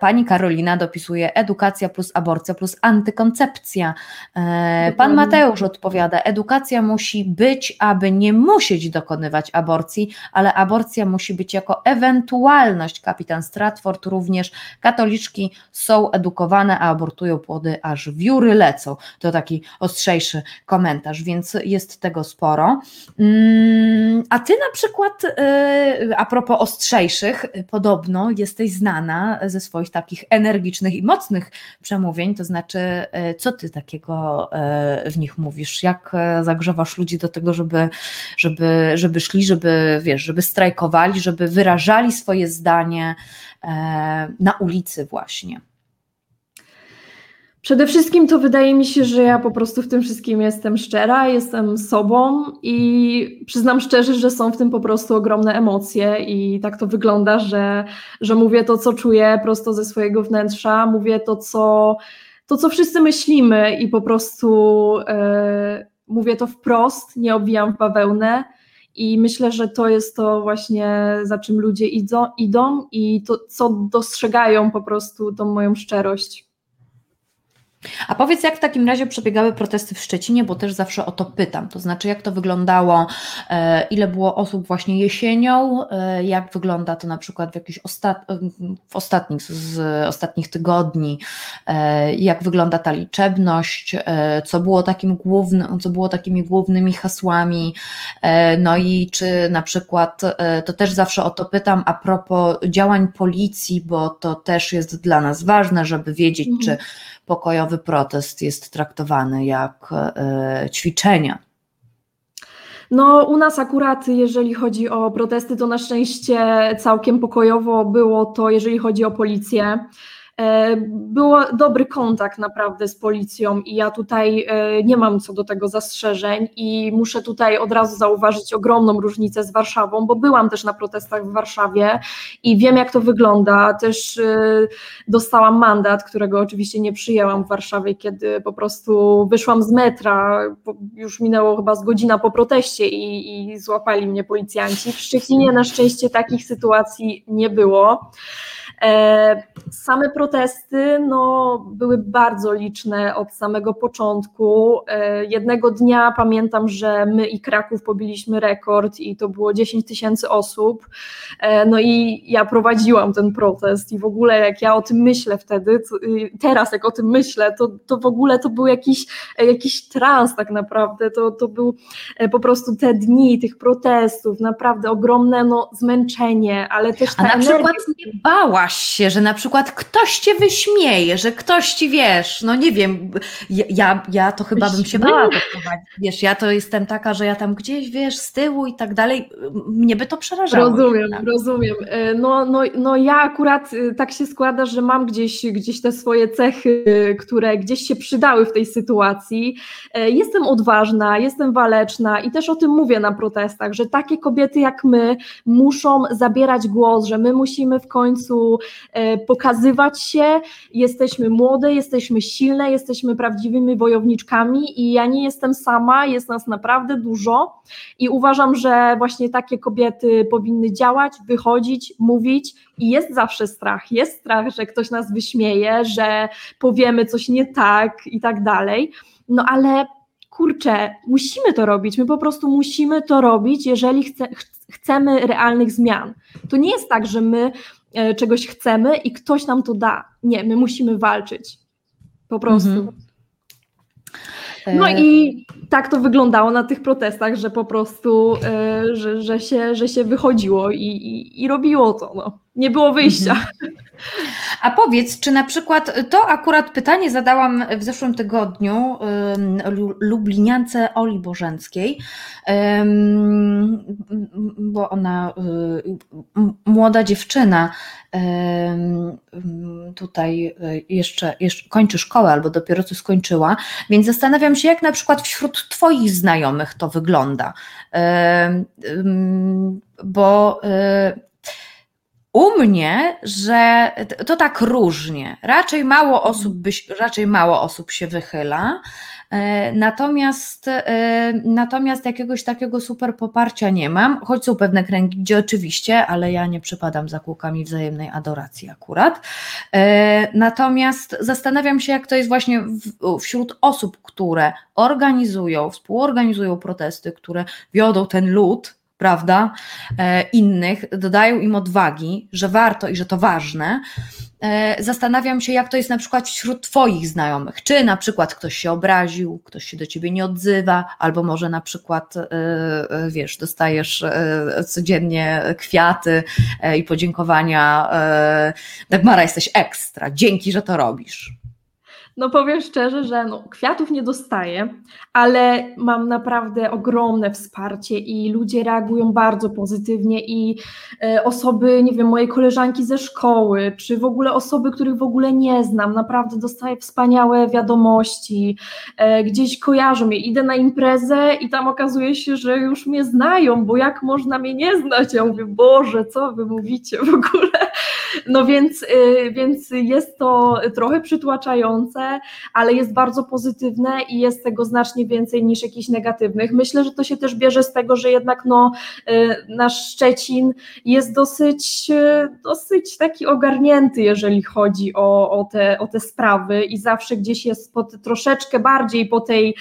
[0.00, 3.94] pani Karolina dopisuje edukacja plus plus aborcja plus antykoncepcja.
[4.36, 11.34] E, pan Mateusz odpowiada, edukacja musi być, aby nie musieć dokonywać aborcji, ale aborcja musi
[11.34, 13.00] być jako ewentualność.
[13.00, 18.96] Kapitan Stratford również, katoliczki są edukowane, a abortują płody, aż wióry lecą.
[19.18, 22.80] To taki ostrzejszy komentarz, więc jest tego sporo.
[23.18, 30.24] Mm, a ty na przykład, e, a propos ostrzejszych, podobno jesteś znana ze swoich takich
[30.30, 31.50] energicznych i mocnych
[31.82, 35.82] przemówień, to znaczy, e, co ty takiego e, w nich mówisz?
[35.82, 37.88] Jak zagrzewasz ludzi do tego, żeby,
[38.36, 43.14] żeby, żeby szli, żeby, wiesz, żeby strajkowali, żeby wyrażali swoje zdanie
[44.40, 45.60] na ulicy właśnie?
[47.62, 51.28] Przede wszystkim to wydaje mi się, że ja po prostu w tym wszystkim jestem szczera,
[51.28, 56.78] jestem sobą i przyznam szczerze, że są w tym po prostu ogromne emocje i tak
[56.78, 57.84] to wygląda, że,
[58.20, 61.96] że mówię to, co czuję prosto ze swojego wnętrza, mówię to, co,
[62.46, 68.44] to, co wszyscy myślimy i po prostu e, mówię to wprost, nie obwijam w bawełnę.
[68.94, 73.68] I myślę, że to jest to właśnie, za czym ludzie idą, idą i to, co
[73.92, 76.49] dostrzegają po prostu tą moją szczerość.
[78.08, 81.24] A powiedz, jak w takim razie przebiegały protesty w Szczecinie, bo też zawsze o to
[81.24, 81.68] pytam.
[81.68, 83.06] To znaczy, jak to wyglądało,
[83.50, 88.26] e, ile było osób właśnie jesienią, e, jak wygląda to na przykład w jakichś ostat...
[88.88, 91.18] w ostatnich, z ostatnich tygodni,
[91.66, 93.96] e, jak wygląda ta liczebność,
[94.46, 97.74] co było takim głównym, co było takimi głównymi hasłami,
[98.58, 100.22] no i czy na przykład,
[100.64, 105.20] to też zawsze o to pytam a propos działań policji, bo to też jest dla
[105.20, 106.64] nas ważne, żeby wiedzieć, mhm.
[106.64, 106.84] czy
[107.30, 111.38] pokojowy protest jest traktowany jak e, ćwiczenia.
[112.90, 116.38] No, u nas akurat, jeżeli chodzi o protesty, to na szczęście
[116.78, 119.84] całkiem pokojowo było to, jeżeli chodzi o policję.
[120.40, 125.44] E, był dobry kontakt naprawdę z policją i ja tutaj e, nie mam co do
[125.44, 130.64] tego zastrzeżeń i muszę tutaj od razu zauważyć ogromną różnicę z Warszawą, bo byłam też
[130.64, 132.00] na protestach w Warszawie
[132.42, 133.74] i wiem jak to wygląda.
[133.74, 134.68] Też e,
[135.08, 140.40] dostałam mandat, którego oczywiście nie przyjęłam w Warszawie, kiedy po prostu wyszłam z metra,
[140.94, 144.92] już minęło chyba z godzina po proteście i, i złapali mnie policjanci.
[144.92, 148.10] W Szczecinie na szczęście takich sytuacji nie było.
[148.82, 154.80] E, same protesty no, były bardzo liczne od samego początku.
[154.86, 160.28] E, jednego dnia pamiętam, że my i Kraków pobiliśmy rekord i to było 10 tysięcy
[160.28, 160.86] osób.
[161.40, 165.38] E, no i ja prowadziłam ten protest i w ogóle jak ja o tym myślę
[165.38, 169.06] wtedy, y, teraz jak o tym myślę, to, to w ogóle to był jakiś,
[169.38, 171.10] jakiś trans tak naprawdę.
[171.10, 171.74] To, to był
[172.32, 177.32] po prostu te dni tych protestów, naprawdę ogromne no, zmęczenie, ale też ta A na
[177.32, 177.54] energia...
[177.54, 182.54] przykład nie bałaś się, że na przykład ktoś cię wyśmieje, że ktoś ci wiesz, no
[182.54, 183.10] nie wiem,
[183.50, 185.88] ja, ja to chyba bym się bała prowadzić.
[185.98, 189.30] Wiesz, ja to jestem taka, że ja tam gdzieś, wiesz, z tyłu i tak dalej,
[189.66, 190.70] mnie by to przerażało.
[190.70, 191.74] Rozumiem, rozumiem.
[191.86, 195.92] E, no, no, no ja akurat e, tak się składa, że mam gdzieś, gdzieś te
[195.92, 196.84] swoje cechy,
[197.20, 199.56] które gdzieś się przydały w tej sytuacji.
[199.94, 204.60] E, jestem odważna, jestem waleczna i też o tym mówię na protestach, że takie kobiety
[204.60, 205.16] jak my
[205.46, 208.59] muszą zabierać głos, że my musimy w końcu E,
[209.26, 210.40] pokazywać się.
[210.74, 216.96] Jesteśmy młode, jesteśmy silne, jesteśmy prawdziwymi wojowniczkami i ja nie jestem sama, jest nas naprawdę
[216.96, 217.62] dużo
[217.98, 223.92] i uważam, że właśnie takie kobiety powinny działać, wychodzić, mówić i jest zawsze strach.
[223.92, 226.28] Jest strach, że ktoś nas wyśmieje, że
[226.58, 228.92] powiemy coś nie tak i tak dalej.
[229.28, 229.86] No ale
[230.30, 234.28] kurczę, musimy to robić, my po prostu musimy to robić, jeżeli chce,
[234.72, 236.14] chcemy realnych zmian.
[236.50, 237.79] To nie jest tak, że my E,
[238.16, 240.04] czegoś chcemy i ktoś nam to da.
[240.22, 241.58] Nie, my musimy walczyć.
[242.28, 242.68] Po prostu.
[242.68, 242.92] Mhm.
[244.66, 249.40] No E, i tak to wyglądało na tych protestach, że po prostu, e, że, że,
[249.40, 252.12] się, że się wychodziło i, i, i robiło to.
[252.14, 252.38] No.
[252.56, 253.36] Nie było wyjścia.
[254.62, 258.98] A powiedz, czy na przykład to akurat pytanie zadałam w zeszłym tygodniu
[260.00, 261.98] Lubliniance Oli Bożenckiej,
[264.58, 265.34] bo ona,
[265.86, 265.98] y,
[266.64, 267.72] młoda dziewczyna,
[269.94, 273.56] tutaj y, jeszcze, jeszcze kończy szkołę albo dopiero co skończyła,
[273.90, 277.52] więc zastanawiam się, jak na przykład wśród Twoich znajomych to wygląda.
[280.04, 281.29] Bo y,
[282.32, 283.90] u mnie, że
[284.26, 285.36] to tak różnie.
[285.42, 288.80] Raczej mało osób, byś, raczej mało osób się wychyla.
[289.30, 295.38] e, Natomiast, e, natomiast jakiegoś takiego super poparcia nie mam, choć są pewne kręgi, gdzie
[295.38, 299.20] oczywiście, ale ja nie przypadam za kółkami wzajemnej adoracji akurat.
[299.72, 307.12] E, Natomiast zastanawiam się, jak to jest właśnie w, wśród osób, które organizują, współorganizują protesty,
[307.12, 307.44] które
[307.74, 309.52] wiodą ten lud, prawda,
[309.98, 313.82] e, innych, dodają im odwagi, że warto i że to ważne.
[314.40, 317.62] E, Zastanawiam się, jak to jest na przykład wśród Twoich znajomych.
[317.62, 321.60] Czy na przykład ktoś się obraził, ktoś się do Ciebie nie odzywa, albo może na
[321.60, 322.26] przykład, e,
[323.10, 324.04] wiesz, dostajesz
[324.66, 326.22] codziennie kwiaty
[326.76, 327.90] i podziękowania.
[328.90, 331.39] Dagmara, jesteś ekstra, dzięki, że to robisz.
[332.16, 334.74] No powiem szczerze, że no, kwiatów nie dostaję,
[335.12, 340.58] ale mam naprawdę ogromne wsparcie i ludzie reagują bardzo pozytywnie i
[341.02, 345.32] e, osoby, nie wiem, moje koleżanki ze szkoły, czy w ogóle osoby, których w ogóle
[345.32, 348.56] nie znam, naprawdę dostaję wspaniałe wiadomości,
[348.96, 353.64] e, gdzieś kojarzą mnie, idę na imprezę i tam okazuje się, że już mnie znają,
[353.64, 355.14] bo jak można mnie nie znać?
[355.14, 357.69] Ja mówię, Boże, co wy mówicie w ogóle?
[358.26, 362.20] No więc, y, więc jest to trochę przytłaczające,
[362.54, 366.52] ale jest bardzo pozytywne i jest tego znacznie więcej niż jakichś negatywnych.
[366.52, 368.72] Myślę, że to się też bierze z tego, że jednak no,
[369.10, 375.86] y, nasz Szczecin jest dosyć, y, dosyć taki ogarnięty, jeżeli chodzi o, o, te, o
[375.86, 379.56] te sprawy i zawsze gdzieś jest pod, troszeczkę bardziej po tej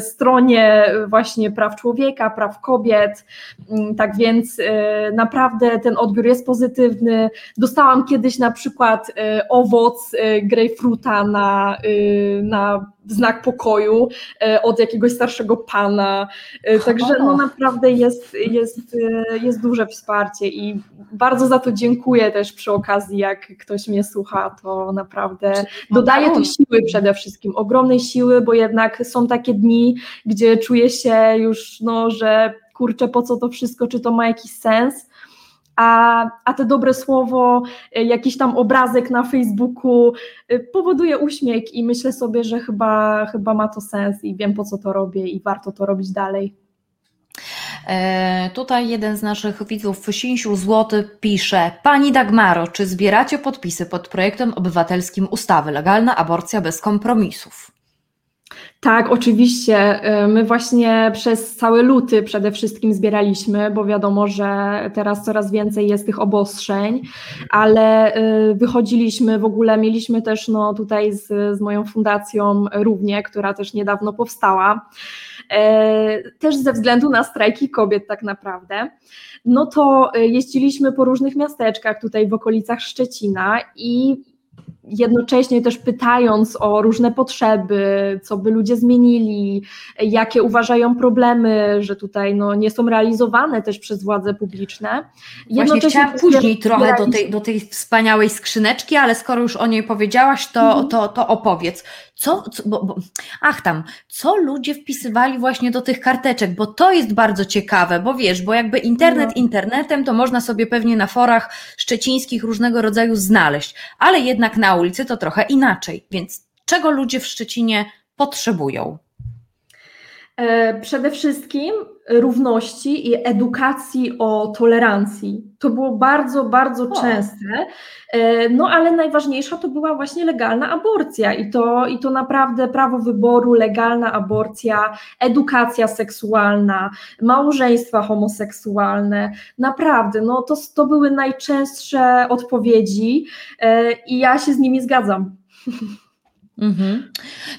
[0.00, 3.24] stronie właśnie praw człowieka, praw kobiet.
[3.70, 4.60] Mm, Tak więc
[5.12, 7.30] naprawdę ten odbiór jest pozytywny.
[7.56, 14.08] Dostałam kiedyś na przykład e, owoc e, grejpfruta na, e, na znak pokoju
[14.62, 16.28] od jakiegoś starszego pana.
[16.84, 18.96] Także no naprawdę jest, jest,
[19.42, 20.82] jest duże wsparcie i
[21.12, 26.44] bardzo za to dziękuję też przy okazji, jak ktoś mnie słucha, to naprawdę dodaje to
[26.44, 29.96] siły przede wszystkim, ogromnej siły, bo jednak są takie dni,
[30.26, 34.52] gdzie czuję się już, no, że kurczę, po co to wszystko, czy to ma jakiś
[34.52, 35.06] sens,
[35.76, 40.12] a, a te dobre słowo, e, jakiś tam obrazek na Facebooku
[40.48, 44.64] e, powoduje uśmiech i myślę sobie, że chyba, chyba ma to sens i wiem po
[44.64, 46.54] co to robię i warto to robić dalej.
[47.86, 54.08] E, Tutaj jeden z naszych widzów, Sinsiu Złoty, pisze: Pani Dagmaro, czy zbieracie podpisy pod
[54.08, 57.73] projektem obywatelskim ustawy Legalna aborcja bez kompromisów?
[58.80, 60.00] Tak, oczywiście.
[60.24, 65.88] Y, My właśnie przez cały luty przede wszystkim zbieraliśmy, bo wiadomo, że teraz coraz więcej
[65.88, 67.02] jest tych obostrzeń,
[67.50, 68.16] ale
[68.50, 71.26] y, wychodziliśmy w ogóle, mieliśmy też no, tutaj z,
[71.56, 74.88] z moją fundacją Równie, która też niedawno powstała,
[75.50, 78.90] e, też ze względu na strajki kobiet tak naprawdę.
[79.44, 84.16] No to jeździliśmy po różnych miasteczkach tutaj w okolicach Szczecina i
[84.88, 89.62] jednocześnie też pytając o różne potrzeby, co by ludzie zmienili,
[90.00, 95.04] jakie uważają problemy, że tutaj no, nie są realizowane też przez władze publiczne.
[95.50, 99.82] Właśnie chciałam później trochę do tej, do tej wspaniałej skrzyneczki, ale skoro już o niej
[99.82, 100.88] powiedziałaś, to, Mhm.
[100.88, 101.84] to, to opowiedz.
[102.14, 102.96] Co, co bo, bo,
[103.40, 108.14] ach tam, co ludzie wpisywali właśnie do tych karteczek, bo to jest bardzo ciekawe, bo
[108.14, 109.42] wiesz, bo jakby internet No.
[109.42, 115.04] internetem, to można sobie pewnie na forach szczecińskich różnego rodzaju znaleźć, ale jednak na ulicy
[115.04, 118.98] to trochę inaczej, więc czego ludzie w Szczecinie potrzebują?
[120.36, 121.74] E, Przede wszystkim
[122.08, 125.44] równości i edukacji o tolerancji.
[125.58, 127.00] To było bardzo, bardzo O.
[127.00, 127.66] częste.
[128.12, 132.98] E, No ale najważniejsza to była właśnie legalna aborcja i to, i to naprawdę prawo
[132.98, 136.90] wyboru, legalna aborcja, edukacja seksualna,
[137.22, 139.32] małżeństwa homoseksualne.
[139.58, 143.26] Naprawdę, no to, to były najczęstsze odpowiedzi
[143.60, 145.36] e, i ja się z nimi zgadzam.
[146.58, 147.12] Mhm.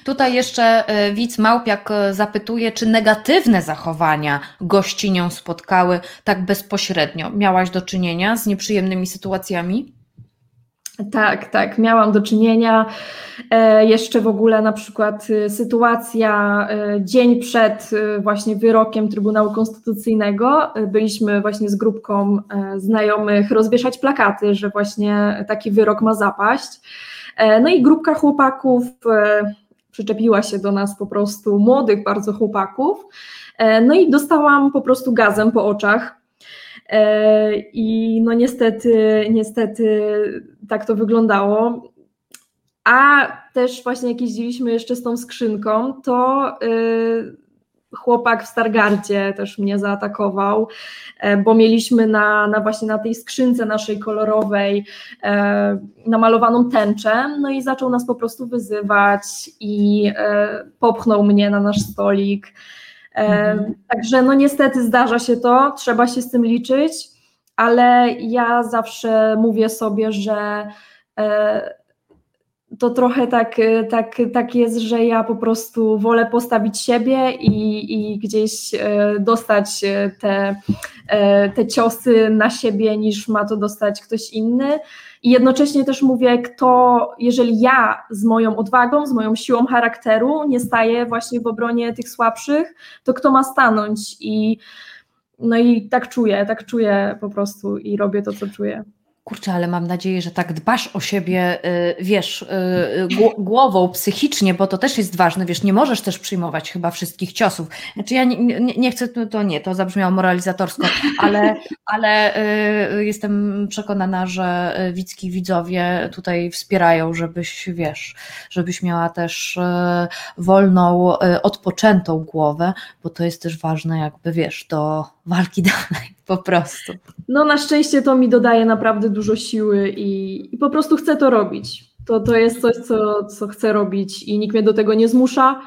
[0.04, 7.30] Tutaj jeszcze e, widz Małpiak e, zapytuje, czy negatywne zachowania gościnią spotkały tak bezpośrednio.
[7.30, 9.96] Miałaś do czynienia z nieprzyjemnymi sytuacjami?
[11.12, 12.86] Tak, tak, miałam do czynienia.
[13.50, 19.52] E, jeszcze w ogóle na przykład y, sytuacja e, dzień przed y, właśnie wyrokiem Trybunału
[19.52, 20.74] Konstytucyjnego.
[20.74, 22.38] E, byliśmy właśnie z grupką
[22.76, 26.80] znajomych rozwieszać plakaty, że właśnie taki wyrok ma zapaść.
[27.62, 28.84] No i grupka chłopaków
[29.90, 33.06] przyczepiła się do nas po prostu, młodych bardzo chłopaków.
[33.82, 36.16] No i dostałam po prostu gazem po oczach.
[37.72, 40.12] I no niestety, niestety
[40.68, 41.82] tak to wyglądało.
[42.84, 47.36] A też właśnie jak jeździliśmy jeszcze z tą skrzynką, to yy,
[47.96, 50.68] chłopak w Stargardzie też mnie zaatakował,
[51.22, 54.76] yy, bo mieliśmy na, na właśnie na tej skrzynce naszej kolorowej
[55.22, 55.30] yy,
[56.06, 61.80] namalowaną tęczę, no i zaczął nas po prostu wyzywać i e, popchnął mnie na nasz
[61.80, 62.52] stolik.
[63.14, 63.74] Mhm.
[63.88, 66.92] Także no niestety zdarza się to, trzeba się z tym liczyć,
[67.56, 70.68] ale ja zawsze mówię sobie, że
[72.78, 78.12] to trochę tak, y, tak, tak jest, że ja po prostu wolę postawić siebie i,
[78.12, 78.78] i gdzieś y,
[79.20, 80.56] dostać y, te,
[81.54, 84.78] te ciosy na siebie, niż ma to dostać ktoś inny.
[85.22, 90.60] I jednocześnie też mówię, kto, jeżeli ja z moją odwagą, z moją siłą charakteru nie
[90.60, 92.74] staję właśnie w obronie tych słabszych,
[93.04, 94.16] to kto ma stanąć?
[94.20, 94.58] I
[95.38, 98.84] no i tak czuję, tak czuję po prostu i robię to, co czuję.
[99.28, 102.46] Kurczę, ale mam nadzieję, że tak dbasz o siebie, y, wiesz, y,
[103.02, 103.08] y,
[103.38, 107.68] głową, psychicznie, bo to też jest ważne, wiesz, nie możesz też przyjmować chyba wszystkich ciosów.
[107.94, 110.86] Znaczy ja nie, nie, nie chcę, to nie, to zabrzmiało moralizatorsko,
[111.18, 112.34] ale, ale
[113.00, 118.14] jestem przekonana, że widzki widzowie tutaj wspierają, żebyś, wiesz,
[118.50, 119.58] żebyś miała też
[120.38, 122.72] wolną, odpoczętą głowę,
[123.02, 126.92] bo to jest też ważne jakby, wiesz, do walki dalej po prostu.
[127.28, 131.30] No na szczęście to mi dodaje naprawdę dużo siły i, i po prostu chcę to
[131.30, 131.84] robić.
[132.06, 135.60] To, to jest coś, co, co chcę robić i nikt mnie do tego nie zmusza.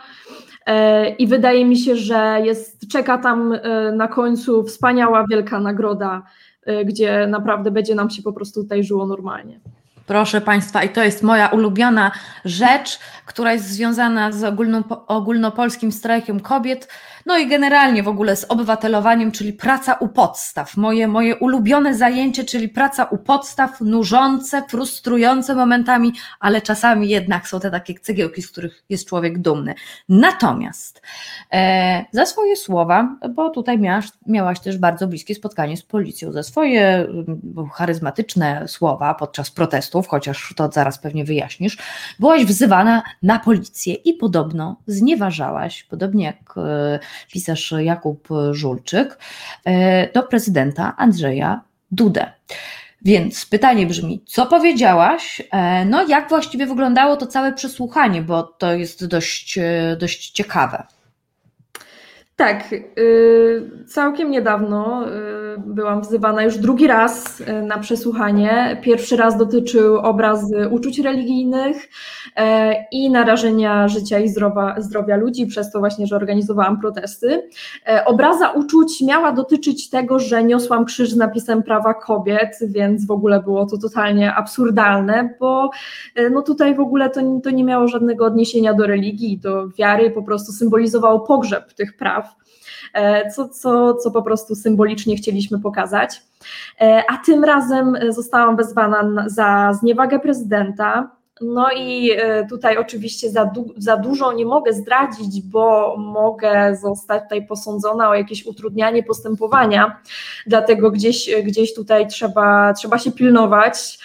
[0.66, 6.24] E, I wydaje mi się, że jest, czeka tam e, na końcu wspaniała, wielka nagroda,
[6.66, 9.60] e, gdzie naprawdę będzie nam się po prostu tutaj żyło normalnie.
[10.10, 12.12] Proszę Państwa, i to jest moja ulubiona
[12.46, 16.88] rzecz, która jest związana z ogólno, ogólnopolskim strajkiem kobiet,
[17.30, 20.78] no i generalnie w ogóle z obywatelowaniem, czyli praca u podstaw.
[20.78, 27.60] Moje, moje ulubione zajęcie, czyli praca u podstaw, nużące, frustrujące momentami, ale czasami jednak są
[27.60, 29.76] te takie cegiełki, z których jest człowiek dumny.
[30.10, 31.02] Natomiast
[31.52, 36.44] e, za swoje słowa, bo tutaj miałaś, miałaś też bardzo bliskie spotkanie z policją, za
[36.44, 41.78] swoje mm, charyzmatyczne słowa podczas protestów, chociaż to zaraz pewnie wyjaśnisz,
[42.20, 47.00] byłaś wzywana na policję i podobno znieważałaś, podobnie jak e,
[47.32, 49.18] pisarz Jakub Żulczyk,
[49.66, 52.32] e, do prezydenta Andrzeja Dudę.
[53.02, 55.42] Więc pytanie brzmi, co powiedziałaś?
[55.52, 60.84] E, no, jak właściwie wyglądało to całe przesłuchanie, bo to jest dość, e, dość ciekawe.
[62.40, 65.10] Tak, y, całkiem niedawno y,
[65.58, 68.78] byłam wzywana już drugi raz y, na przesłuchanie.
[68.82, 71.90] Pierwszy raz dotyczył obrazy uczuć religijnych
[72.92, 77.50] i narażenia życia i zdrowia, zdrowia ludzi, przez to właśnie, że organizowałam protesty.
[78.06, 83.44] Obraza uczuć miała dotyczyć tego, że niosłam krzyż z napisem prawa kobiet, więc w ogóle
[83.44, 85.70] było to totalnie absurdalne, bo
[86.32, 90.24] no tutaj w ogóle to, to nie miało żadnego odniesienia do religii, do wiary, po
[90.24, 92.29] prostu symbolizowało pogrzeb tych praw.
[92.94, 96.22] E, co, co, co po prostu symbolicznie chcieliśmy pokazać.
[96.82, 101.12] E, a tym razem zostałam wezwana za zniewagę prezydenta.
[101.42, 107.24] No i e, tutaj oczywiście za, du za dużo nie mogę zdradzić, bo mogę zostać
[107.24, 110.02] tutaj posądzona o jakieś utrudnianie postępowania,
[110.48, 114.00] dlatego gdzieś, gdzieś tutaj trzeba, trzeba się pilnować.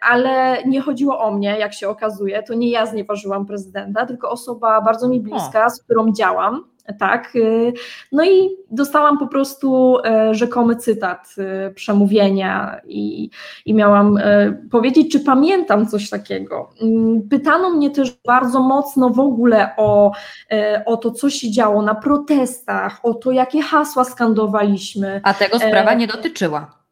[0.00, 4.80] Ale nie chodziło o mnie, jak się okazuje, to nie ja znieważyłam prezydenta, tylko osoba
[4.80, 7.36] bardzo mi bliska, z którą działam tak.
[7.36, 7.72] Y,
[8.12, 11.34] no i dostałam po prostu e, rzekomy cytat
[11.68, 13.30] y, przemówienia i,
[13.66, 16.70] i miałam e, powiedzieć, czy pamiętam coś takiego.
[16.82, 20.12] Mm, pytano mnie też bardzo mocno w ogóle o,
[20.50, 25.20] e, o to, co się działo na protestach, o to, jakie hasła skandowaliśmy.
[25.24, 26.84] A tego sprawa nie dotyczyła.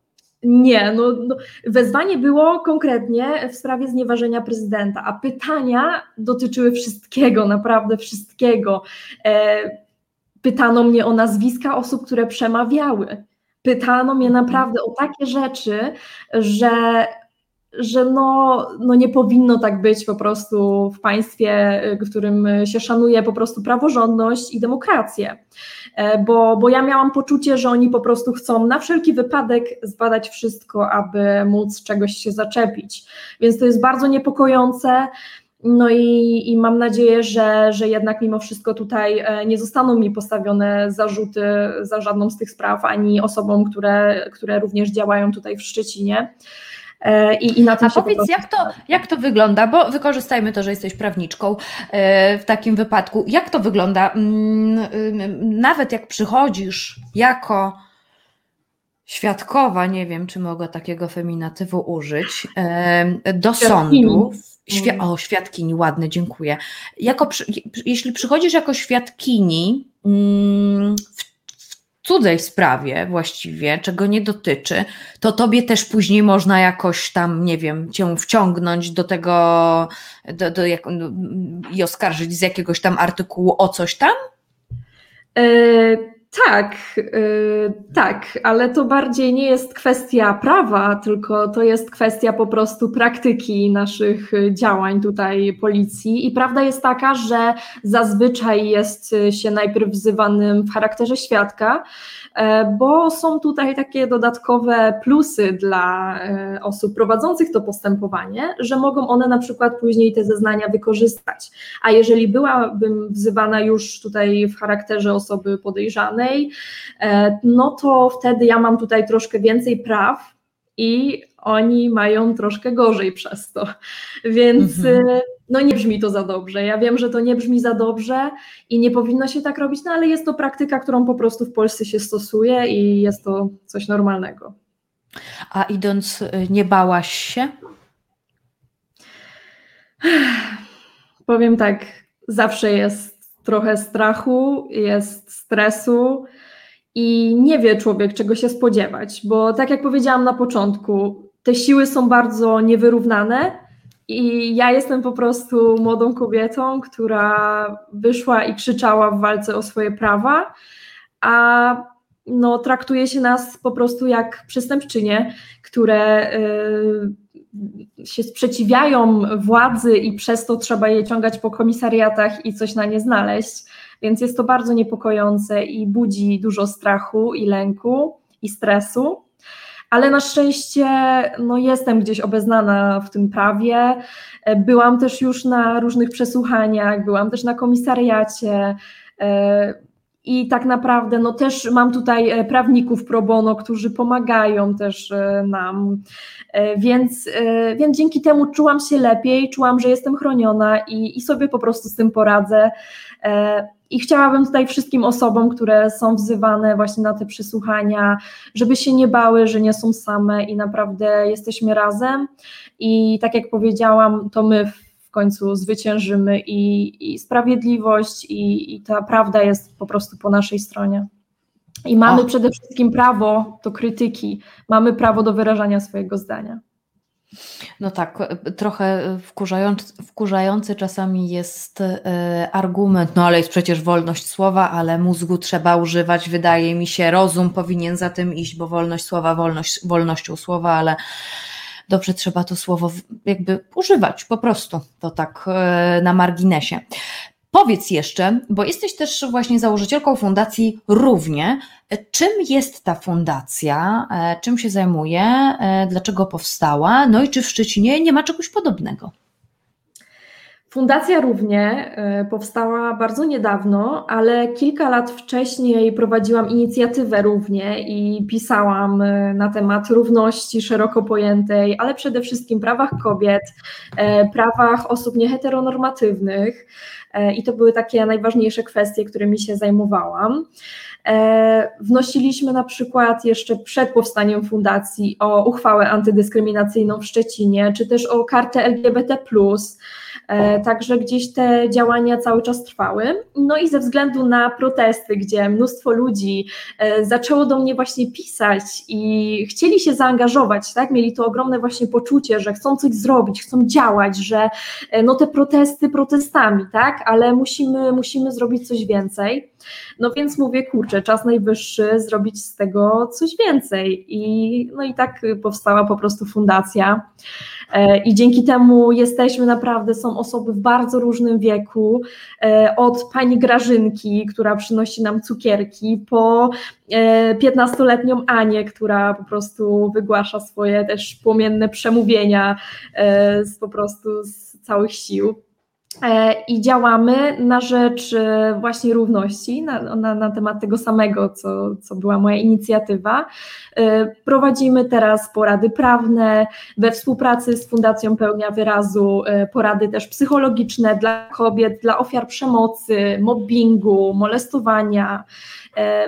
[0.43, 1.37] Nie, no, no,
[1.67, 8.83] wezwanie było konkretnie w sprawie znieważenia prezydenta, a pytania dotyczyły wszystkiego, naprawdę wszystkiego.
[9.25, 9.82] E,
[10.43, 13.25] pytano mnie o nazwiska osób, które przemawiały.
[13.63, 14.45] Pytano mnie mhm.
[14.45, 15.93] naprawdę o takie rzeczy,
[16.33, 17.07] że
[17.79, 23.23] że no, no nie powinno tak być po prostu w państwie, w którym się szanuje
[23.23, 25.37] po prostu praworządność i demokrację.
[25.97, 30.29] E, bo, bo ja miałam poczucie, że oni po prostu chcą na wszelki wypadek zbadać
[30.29, 33.05] wszystko, aby móc czegoś się zaczepić.
[33.41, 35.09] Więc to jest bardzo niepokojące.
[35.63, 40.11] No i, i mam nadzieję, że, że jednak mimo wszystko tutaj e, nie zostaną mi
[40.11, 41.43] postawione zarzuty
[41.83, 46.35] za żadną z tych spraw, ani osobom, które, które również działają tutaj w Szczecinie.
[47.01, 48.57] E, I, i na tym A powiedz, jak, to,
[48.89, 51.57] jak to wygląda, bo wykorzystajmy to, że jesteś prawniczką
[51.91, 53.25] e, w takim wypadku.
[53.29, 54.11] Jak to wygląda?
[54.11, 54.81] Mm,
[55.61, 57.79] nawet jak przychodzisz jako
[59.13, 62.49] świadkowa, nie wiem, czy mogę takiego feminatywu użyć,
[63.35, 64.33] do sądu.
[64.69, 66.57] Świ o, świadkini, ładne, dziękuję.
[66.97, 67.29] Jako,
[67.87, 70.97] jeśli przychodzisz jako świadkini mm,
[71.59, 74.85] w cudzej sprawie właściwie, czego nie dotyczy,
[75.21, 79.89] to tobie też później można jakoś tam, nie wiem, cię wciągnąć do tego
[80.25, 80.83] do, do jak,
[81.73, 84.15] i oskarżyć z jakiegoś tam artykułu o coś tam?
[85.39, 85.43] E,
[86.47, 92.47] tak, yy, tak, ale to bardziej nie jest kwestia prawa, tylko to jest kwestia po
[92.47, 96.27] prostu praktyki naszych działań tutaj policji.
[96.27, 101.85] I prawda jest taka, że zazwyczaj jest się najpierw wzywanym w charakterze świadka,
[102.35, 109.09] E, bo są tutaj takie dodatkowe plusy dla e, osób prowadzących to postępowanie, że mogą
[109.09, 111.51] one na przykład później te zeznania wykorzystać.
[111.83, 116.22] A jeżeli byłabym wzywana już tutaj w charakterze osoby podejrzanej,
[117.01, 120.35] e, no to wtedy ja mam tutaj troszkę więcej praw
[120.77, 123.67] i oni mają troszkę gorzej przez to.
[124.25, 125.21] Więc mhm
[125.53, 126.65] no nie brzmi to za dobrze.
[126.65, 128.31] Ja wiem, że to nie brzmi za dobrze
[128.71, 131.53] i nie powinno się tak robić, no ale jest to praktyka, którą po prostu w
[131.53, 134.55] Polsce się stosuje i jest to coś normalnego.
[135.51, 137.49] A idąc, y, nie bałaś się?
[141.27, 141.87] Powiem tak,
[142.29, 143.12] zawsze jest
[143.45, 146.25] trochę strachu, jest stresu
[146.95, 151.87] i nie wie człowiek, czego się spodziewać, bo tak jak powiedziałam na początku, te siły
[151.87, 153.59] są bardzo niewyrównane
[154.09, 159.93] i ja jestem po prostu młodą kobietą, która wyszła i krzyczała w walce o swoje
[159.93, 160.55] prawa,
[161.21, 161.77] a
[162.27, 167.22] no, traktuje się nas po prostu jak przestępczynie, które y,
[168.05, 173.01] się sprzeciwiają władzy i przez to trzeba je ciągać po komisariatach i coś na nie
[173.01, 173.65] znaleźć.
[174.03, 179.23] Więc jest to bardzo niepokojące i budzi dużo strachu i lęku i stresu
[179.93, 180.87] ale na szczęście
[181.39, 183.97] no, jestem gdzieś obeznana w tym prawie.
[184.57, 188.77] Byłam też już na różnych przesłuchaniach, byłam też na komisariacie.
[190.27, 195.13] E, I tak naprawdę no też mam tutaj e, prawników pro bono, którzy pomagają też
[195.13, 196.03] e, nam,
[196.77, 197.29] więc,
[197.77, 201.89] więc dzięki temu czułam się lepiej, czułam, że jestem chroniona i, i sobie po prostu
[201.89, 202.71] z tym poradzę.
[203.91, 208.17] I chciałabym tutaj wszystkim osobom, które są wzywane właśnie na te przesłuchania,
[208.55, 212.29] żeby się nie bały, że nie są same i naprawdę jesteśmy razem.
[212.79, 214.82] I tak jak powiedziałam, to my w
[215.13, 221.07] końcu zwyciężymy i, i sprawiedliwość, i, i ta prawda jest po prostu po naszej stronie.
[221.85, 226.61] I mamy przede wszystkim prawo do krytyki, mamy prawo do wyrażania swojego zdania.
[227.81, 228.19] No tak,
[228.57, 235.39] trochę wkurzający, wkurzający czasami jest e, argument, no ale jest przecież wolność słowa, ale mózgu
[235.39, 240.37] trzeba używać, wydaje mi się, rozum powinien za tym iść, bo wolność słowa, wolność, wolnością
[240.37, 240.97] słowa, ale
[241.89, 242.93] dobrze trzeba to słowo
[243.25, 246.81] jakby używać po prostu, to tak e, na marginesie.
[247.51, 251.61] Powiedz jeszcze, bo jesteś też właśnie założycielką Fundacji Równie.
[252.11, 254.07] Czym jest ta fundacja?
[254.11, 255.23] E, czym się zajmuje?
[255.23, 257.07] E, dlaczego powstała?
[257.07, 259.13] No i czy w Szczecinie nie ma czegoś podobnego?
[260.73, 269.03] Fundacja Równie e, powstała bardzo niedawno, ale kilka lat wcześniej prowadziłam inicjatywę Równie i pisałam
[269.35, 273.43] na temat równości szeroko pojętej, ale przede wszystkim prawach kobiet,
[274.33, 276.67] prawach osób nieheteronormatywnych.
[277.13, 280.45] E, i to były takie najważniejsze kwestie, którymi się zajmowałam.
[281.07, 288.07] E, wnosiliśmy na przykład jeszcze przed powstaniem fundacji o uchwałę antydyskryminacyjną w Szczecinie, czy też
[288.07, 289.19] o kartę LGBT.
[290.33, 293.25] E, także gdzieś te działania cały czas trwały.
[293.37, 296.47] No i ze względu na protesty, gdzie mnóstwo ludzi
[297.03, 300.91] zaczęło do mnie właśnie pisać i chcieli się zaangażować, tak?
[300.91, 304.49] Mieli to ogromne właśnie poczucie, że chcą coś zrobić, chcą działać, że
[305.05, 307.03] no te protesty protestami, tak?
[307.07, 309.52] ale musimy, musimy zrobić coś więcej.
[309.99, 314.05] No więc mówię, kurczę, czas najwyższy zrobić z tego coś więcej.
[314.09, 317.03] I, no i tak powstała po prostu fundacja.
[317.73, 322.03] E, I dzięki temu jesteśmy naprawdę, są osoby w bardzo różnym wieku,
[322.43, 326.51] e, od pani Grażynki, która przynosi nam cukierki, po
[327.43, 332.57] 15-letnią e, Anię, która po prostu wygłasza swoje też płomienne przemówienia
[333.43, 335.43] z, po prostu z całych sił.
[336.03, 341.77] E, i działamy na rzecz e, właśnie równości, na, na, na, temat tego samego, co,
[341.77, 343.27] co była moja inicjatywa.
[343.77, 346.47] E, prowadzimy teraz porady prawne
[346.79, 354.15] we współpracy z Fundacją Pełnia Wyrazu, porady też psychologiczne dla kobiet, dla ofiar przemocy, mobbingu,
[354.15, 355.25] molestowania.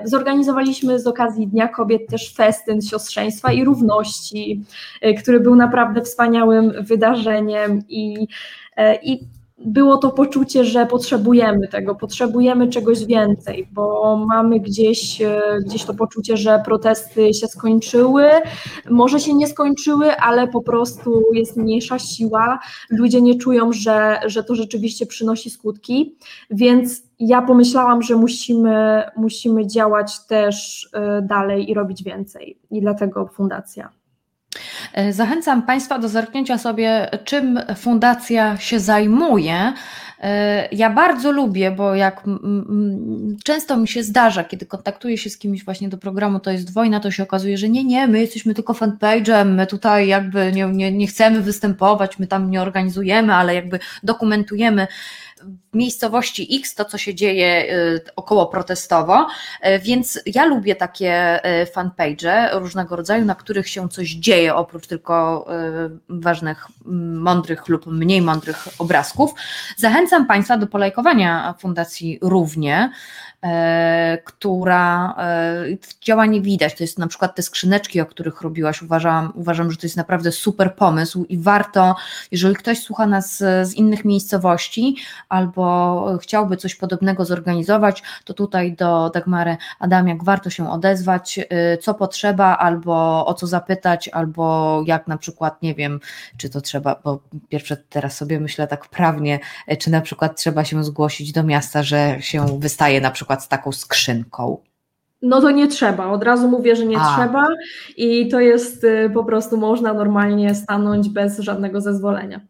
[0.05, 4.63] Zorganizowaliśmy z okazji Dnia Kobiet też festyn siostrzeństwa i równości,
[5.23, 8.29] który był naprawdę wspaniałym wydarzeniem i,
[9.03, 9.21] i
[9.65, 15.95] było to poczucie, że potrzebujemy tego, potrzebujemy czegoś więcej, bo mamy gdzieś, e, gdzieś to
[15.95, 18.27] poczucie, że protesty się skończyły,
[18.91, 22.59] może się nie skończyły, ale po prostu jest mniejsza siła,
[22.91, 26.17] ludzie nie czują, że, że to rzeczywiście przynosi skutki,
[26.51, 32.59] więc ja pomyślałam, że musimy, musimy działać też e, dalej i robić więcej.
[32.71, 34.04] I dlatego fundacja.
[34.93, 39.73] E, zachęcam Państwa do zerknięcia sobie, czym fundacja się zajmuje.
[40.21, 42.25] E, ja bardzo lubię, bo jak
[43.45, 47.01] często mi się zdarza, kiedy kontaktuję się z kimś właśnie do programu To jest wojna,
[47.01, 50.93] to się okazuje, że nie, nie, my jesteśmy tylko fanpage'em, my tutaj jakby nie, nie,
[50.93, 54.87] nie chcemy występować, my tam nie organizujemy, ale jakby dokumentujemy
[55.43, 59.27] w miejscowości X to, co się dzieje y, około protestowo,
[59.67, 64.87] y, więc ja lubię takie y, fanpage różnego rodzaju, na których się coś dzieje, oprócz
[64.87, 65.47] tylko
[66.09, 66.67] ważnych,
[67.15, 69.35] mądrych lub mniej mądrych obrazków.
[69.77, 72.91] Zachęcam Państwa do polajkowania Fundacji Równie.
[73.45, 75.65] E, która e,
[76.01, 76.75] działanie widać.
[76.75, 78.83] To jest na przykład te skrzyneczki, o których robiłaś.
[78.83, 81.97] Uważam, uważam, że to jest naprawdę super pomysł i warto,
[82.31, 84.97] jeżeli ktoś słucha nas z innych miejscowości
[85.29, 91.95] albo chciałby coś podobnego zorganizować, to tutaj do Dagmary Adamiak warto się odezwać, e, co
[91.95, 96.01] potrzeba, albo o co zapytać, albo jak na przykład, nie wiem,
[96.37, 99.41] czy to trzeba, bo pierwsze teraz sobie myślę tak prawnie,
[99.79, 103.49] czy na przykład trzeba się zgłosić do miasta, że się wystaje na przykład przykład z
[103.49, 104.59] taką skrzynką?
[105.23, 107.17] No to nie trzeba, od razu mówię, że nie A.
[107.17, 107.47] trzeba
[107.97, 112.41] i to jest y, po prostu można normalnie stanąć bez żadnego zezwolenia.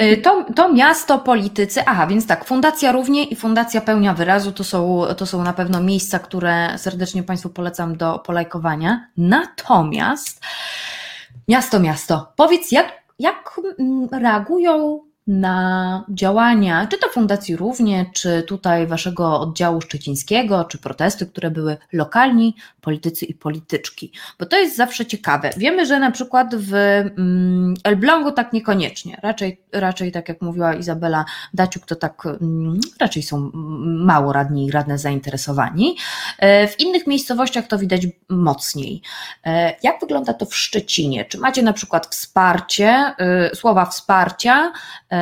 [0.00, 4.64] Y, to, to miasto, politycy, aha, więc tak, Fundacja Równie i Fundacja Pełnia Wyrazu to
[4.64, 9.06] są, to są na pewno miejsca, które serdecznie Państwu polecam do polajkowania.
[9.16, 10.40] Natomiast
[11.48, 18.86] miasto, miasto, powiedz, jak, jak mm, reagują na działania, czy to Fundacji Równie, czy tutaj
[18.86, 24.12] Waszego oddziału szczecińskiego, czy protesty, które były lokalni, politycy i polityczki.
[24.38, 25.50] Bo to jest zawsze ciekawe.
[25.56, 29.18] Wiemy, że na przykład w mm, Elblągu tak niekoniecznie.
[29.22, 31.24] Raczej, raczej tak jak mówiła Izabela
[31.54, 33.50] Daciuk, to tak mm, raczej są
[33.84, 35.96] mało radni i radne zainteresowani.
[36.38, 39.02] E, w innych miejscowościach to widać mocniej.
[39.46, 41.24] E, jak wygląda to w Szczecinie?
[41.24, 44.72] Czy macie na przykład wsparcie, e, słowa wsparcia,
[45.12, 45.21] E,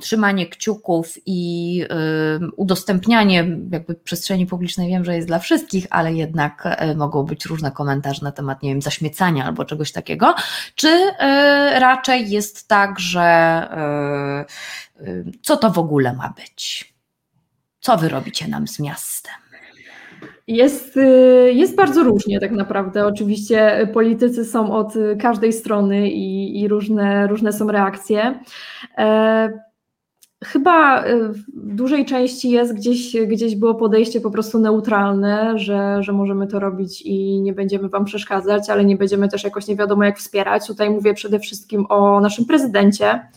[0.00, 1.96] trzymanie kciuków i e,
[2.56, 3.36] udostępnianie
[3.72, 8.24] jakby przestrzeni publicznej wiem, że jest dla wszystkich, ale jednak e, mogą być różne komentarze
[8.24, 10.34] na temat, nie wiem, zaśmiecania albo czegoś takiego,
[10.74, 11.10] czy
[11.78, 13.20] raczej jest tak, że
[15.42, 16.94] co to w ogóle ma być?
[17.80, 19.49] Co wy robicie nam z miastem?
[20.50, 23.06] Jest, y, jest bardzo różnie tak naprawdę.
[23.06, 28.40] Oczywiście politycy są od każdej strony i, i różne, różne są reakcje.
[28.98, 29.60] E,
[30.44, 36.12] chyba y, w dużej części jest gdzieś, gdzieś było podejście po prostu neutralne, że, że
[36.12, 40.04] możemy to robić i nie będziemy Wam przeszkadzać, ale nie będziemy też jakoś nie wiadomo
[40.04, 40.66] jak wspierać.
[40.66, 43.28] Tutaj mówię przede wszystkim o naszym prezydencie,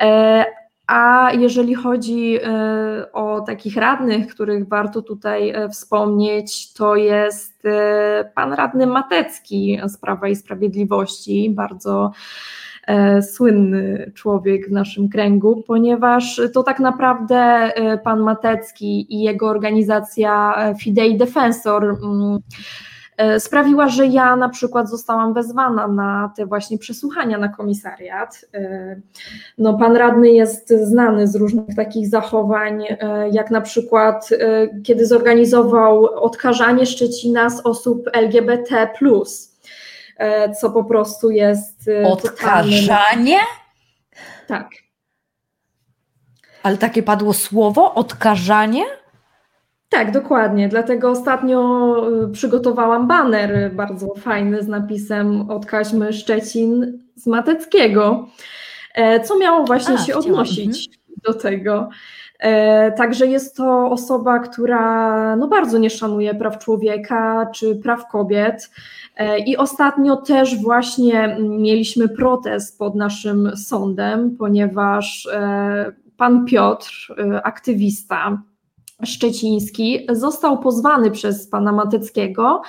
[0.00, 0.44] e,
[0.90, 8.30] a jeżeli chodzi e, o takich radnych, których warto tutaj e, wspomnieć, to jest e,
[8.34, 12.12] pan radny Matecki z Prawa i Sprawiedliwości, bardzo
[13.22, 17.72] słynny człowiek w naszym kręgu, ponieważ to tak naprawdę
[18.04, 22.38] pan Matecki i jego organizacja Fidei Defensor mm,
[23.38, 28.44] sprawiła, że ja na przykład zostałam wezwana na te właśnie przesłuchania na komisariat.
[28.54, 29.00] E,
[29.58, 34.28] no, pan radny jest znany z różnych takich zachowań, e, jak na przykład
[34.84, 38.88] kiedy zorganizował odkażanie Szczecina z osób LGBT,
[40.60, 41.90] co po prostu jest.
[42.04, 43.38] Odkażanie?
[44.48, 44.68] Tak.
[46.62, 48.84] Ale takie padło słowo odkażanie?
[49.90, 50.68] Tak, dokładnie.
[50.68, 58.28] Dlatego ostatnio y, przygotowałam baner bardzo fajny z napisem od Kaśmy Szczecin z Mateckiego,
[58.94, 60.90] e, co miało właśnie A, się widziałam, odnosić
[61.22, 61.88] do tego.
[62.38, 68.70] E, Także jest to osoba, która no bardzo nie szanuje praw człowieka czy praw kobiet.
[69.16, 75.28] E, I ostatnio też właśnie mieliśmy protest pod naszym sądem, ponieważ
[76.16, 77.14] pan Piotr,
[77.44, 78.38] aktywista
[79.04, 82.62] szczeciński, został pozwany przez pana Mateckiego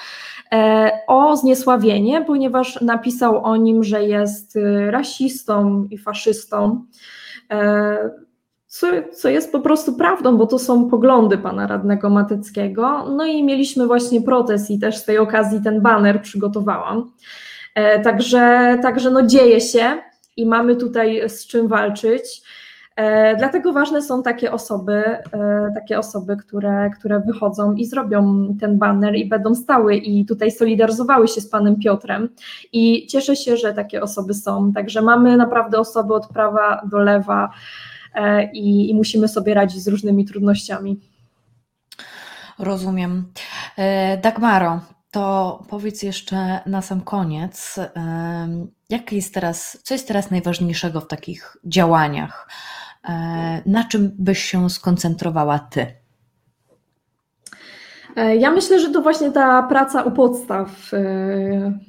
[0.51, 6.85] e, o zniesławienie, ponieważ napisał o nim, że jest e, rasistą i faszystą.
[7.51, 8.09] E,
[8.67, 13.05] co, co jest po prostu prawdą, bo to są poglądy pana radnego Mateckiego.
[13.09, 17.11] No i mieliśmy właśnie protest i też z tej okazji ten baner przygotowałam.
[18.03, 20.01] Także, także no dzieje się
[20.37, 22.41] i mamy tutaj z czym walczyć.
[22.95, 25.03] E, Dlatego ważne są takie osoby,
[25.33, 30.51] e, takie osoby, które, które wychodzą i zrobią ten baner i będą stały i tutaj
[30.51, 32.29] solidaryzowały się z panem Piotrem.
[32.73, 34.73] I cieszę się, że takie osoby są.
[34.73, 37.49] Także mamy naprawdę osoby od prawa do lewa
[38.15, 40.99] e, i, i musimy sobie radzić z różnymi trudnościami.
[42.59, 43.25] Rozumiem.
[44.23, 44.79] Dagmaro,
[45.11, 47.79] to powiedz jeszcze na sam koniec,
[49.15, 52.47] jest teraz, co jest teraz najważniejszego w takich działaniach?
[53.09, 55.87] E, Na czym byś się skoncentrowała ty?
[58.15, 61.79] E, Ja myślę, że to właśnie ta praca u podstaw, e,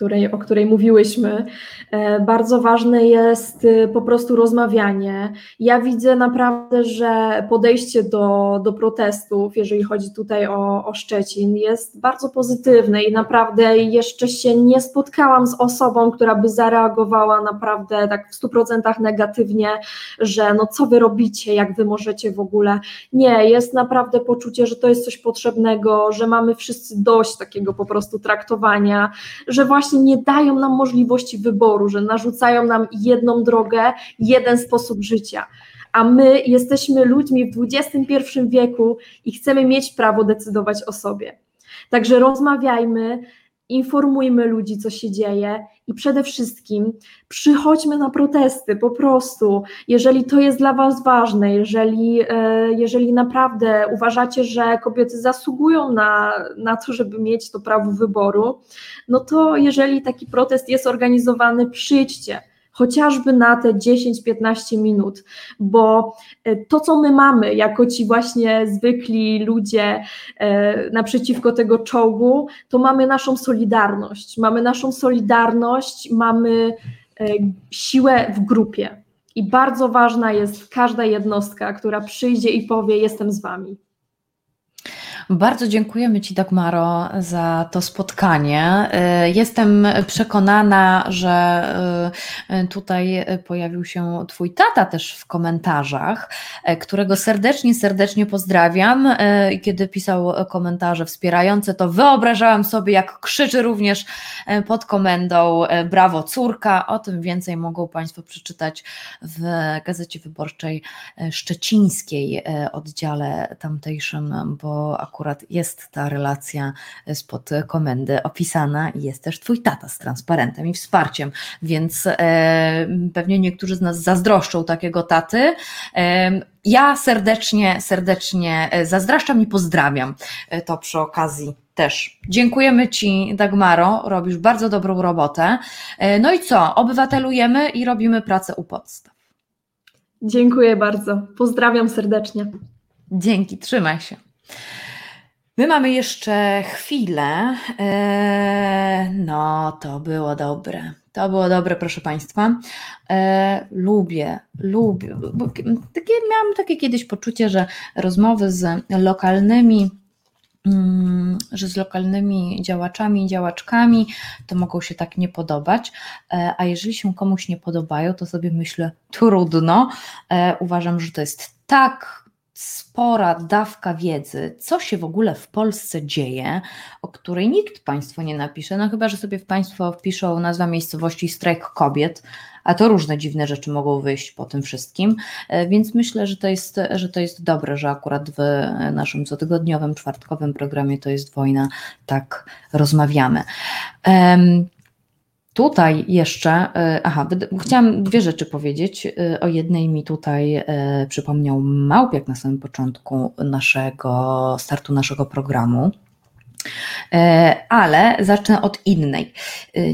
[0.00, 1.46] której, o której mówiłyśmy.
[1.90, 5.32] E, Bardzo ważne jest e, po prostu rozmawianie.
[5.58, 12.00] Ja widzę naprawdę, że podejście do, do protestów, jeżeli chodzi tutaj o, o Szczecin, jest
[12.00, 18.30] bardzo pozytywne i naprawdę jeszcze się nie spotkałam z osobą, która by zareagowała naprawdę tak
[18.30, 19.68] w 100% negatywnie,
[20.18, 22.80] że no co wy robicie, jak wy możecie w ogóle.
[23.12, 27.84] Nie, jest naprawdę poczucie, że to jest coś potrzebnego, że mamy wszyscy dość takiego po
[27.84, 29.10] prostu traktowania,
[29.48, 35.46] że właśnie nie dają nam możliwości wyboru, że narzucają nam jedną drogę, jeden sposób życia.
[35.92, 41.38] A my jesteśmy ludźmi w XXI wieku i chcemy mieć prawo decydować o sobie.
[41.90, 43.22] Także rozmawiajmy,
[43.70, 46.92] informujmy ludzi, co się dzieje i przede wszystkim
[47.28, 49.62] przychodźmy na protesty po prostu.
[49.88, 56.32] Jeżeli to jest dla Was ważne, jeżeli, e, jeżeli naprawdę uważacie, że kobiety zasługują na,
[56.56, 58.60] na to, żeby mieć to prawo wyboru,
[59.08, 62.50] no to jeżeli taki protest jest organizowany, przyjdźcie.
[62.80, 65.24] Chociażby na te 10-15 minut,
[65.58, 70.02] bo e, to, co my mamy jako ci właśnie zwykli ludzie
[70.36, 74.38] e, naprzeciwko tego czołgu, to mamy naszą solidarność.
[74.38, 76.76] Mamy naszą solidarność, mamy
[77.20, 77.26] e,
[77.70, 79.02] siłę w grupie.
[79.34, 83.76] I bardzo ważna jest każda jednostka, która przyjdzie i powie: Jestem z wami.
[85.28, 88.90] Bardzo dziękujemy Ci, Dagmaro, za to spotkanie.
[89.26, 91.64] Y, Jestem przekonana, że
[92.64, 96.30] y, tutaj pojawił się Twój tata też w komentarzach,
[96.68, 99.08] y, którego serdecznie, serdecznie pozdrawiam.
[99.62, 104.04] Kiedy pisał komentarze wspierające, to wyobrażałam sobie, jak krzyczy również
[104.66, 106.86] pod komendą Brawo córka.
[106.86, 108.84] O tym więcej mogą Państwo przeczytać
[109.22, 109.40] w
[109.84, 110.82] Gazecie Wyborczej
[111.30, 115.09] Szczecińskiej, oddziale tamtejszym, bo akurat
[115.50, 116.72] jest ta relacja
[117.14, 121.32] spod komendy opisana i jest też Twój tata z transparentem i wsparciem,
[121.62, 125.54] więc e, pewnie niektórzy z nas zazdroszczą takiego taty.
[125.96, 126.30] E,
[126.64, 130.14] ja serdecznie, serdecznie e, zazdraszczam i pozdrawiam
[130.48, 132.20] e, to przy okazji też.
[132.28, 135.58] Dziękujemy Ci, Dagmaro, robisz bardzo dobrą robotę.
[135.98, 136.74] E, No i co?
[136.74, 139.14] Obywatelujemy i robimy pracę u podstaw.
[140.22, 141.22] Dziękuję bardzo.
[141.38, 142.46] Pozdrawiam serdecznie.
[143.12, 144.16] Dzięki, trzymaj się.
[145.60, 147.56] My mamy jeszcze chwilę.
[147.78, 150.92] Eee, No, to było dobre.
[151.12, 152.54] To było dobre, proszę Państwa.
[153.08, 155.16] Eee, lubię, lubię.
[155.94, 157.66] Takie, miałam takie kiedyś poczucie, że
[157.96, 159.90] rozmowy z lokalnymi,
[160.66, 164.06] mm, że z lokalnymi działaczami i działaczkami
[164.46, 165.92] to mogą się tak nie podobać,
[166.32, 169.90] E, a jeżeli się komuś nie podobają, to sobie myślę, trudno.
[170.32, 172.19] E, Uważam, że to jest tak
[172.60, 176.60] spora dawka wiedzy, co się w ogóle w Polsce dzieje,
[177.02, 181.64] o której nikt Państwu nie napisze, no chyba, że sobie Państwo wpiszą nazwa miejscowości strajk
[181.64, 182.22] kobiet,
[182.64, 185.16] a to różne dziwne rzeczy mogą wyjść po tym wszystkim,
[185.48, 188.38] E, więc myślę, że to jest, że to jest dobre, że akurat w
[188.92, 191.68] naszym cotygodniowym, czwartkowym programie to jest wojna,
[192.06, 193.42] tak rozmawiamy.
[194.02, 194.68] Em,
[195.60, 197.28] tutaj jeszcze, e, aha,
[197.60, 199.06] chciałam dwie rzeczy powiedzieć.
[199.40, 200.64] O jednej mi tutaj
[201.08, 205.90] przypomniał Małpiak na samym początku naszego startu naszego programu.
[207.68, 209.32] Ale zacznę od innej.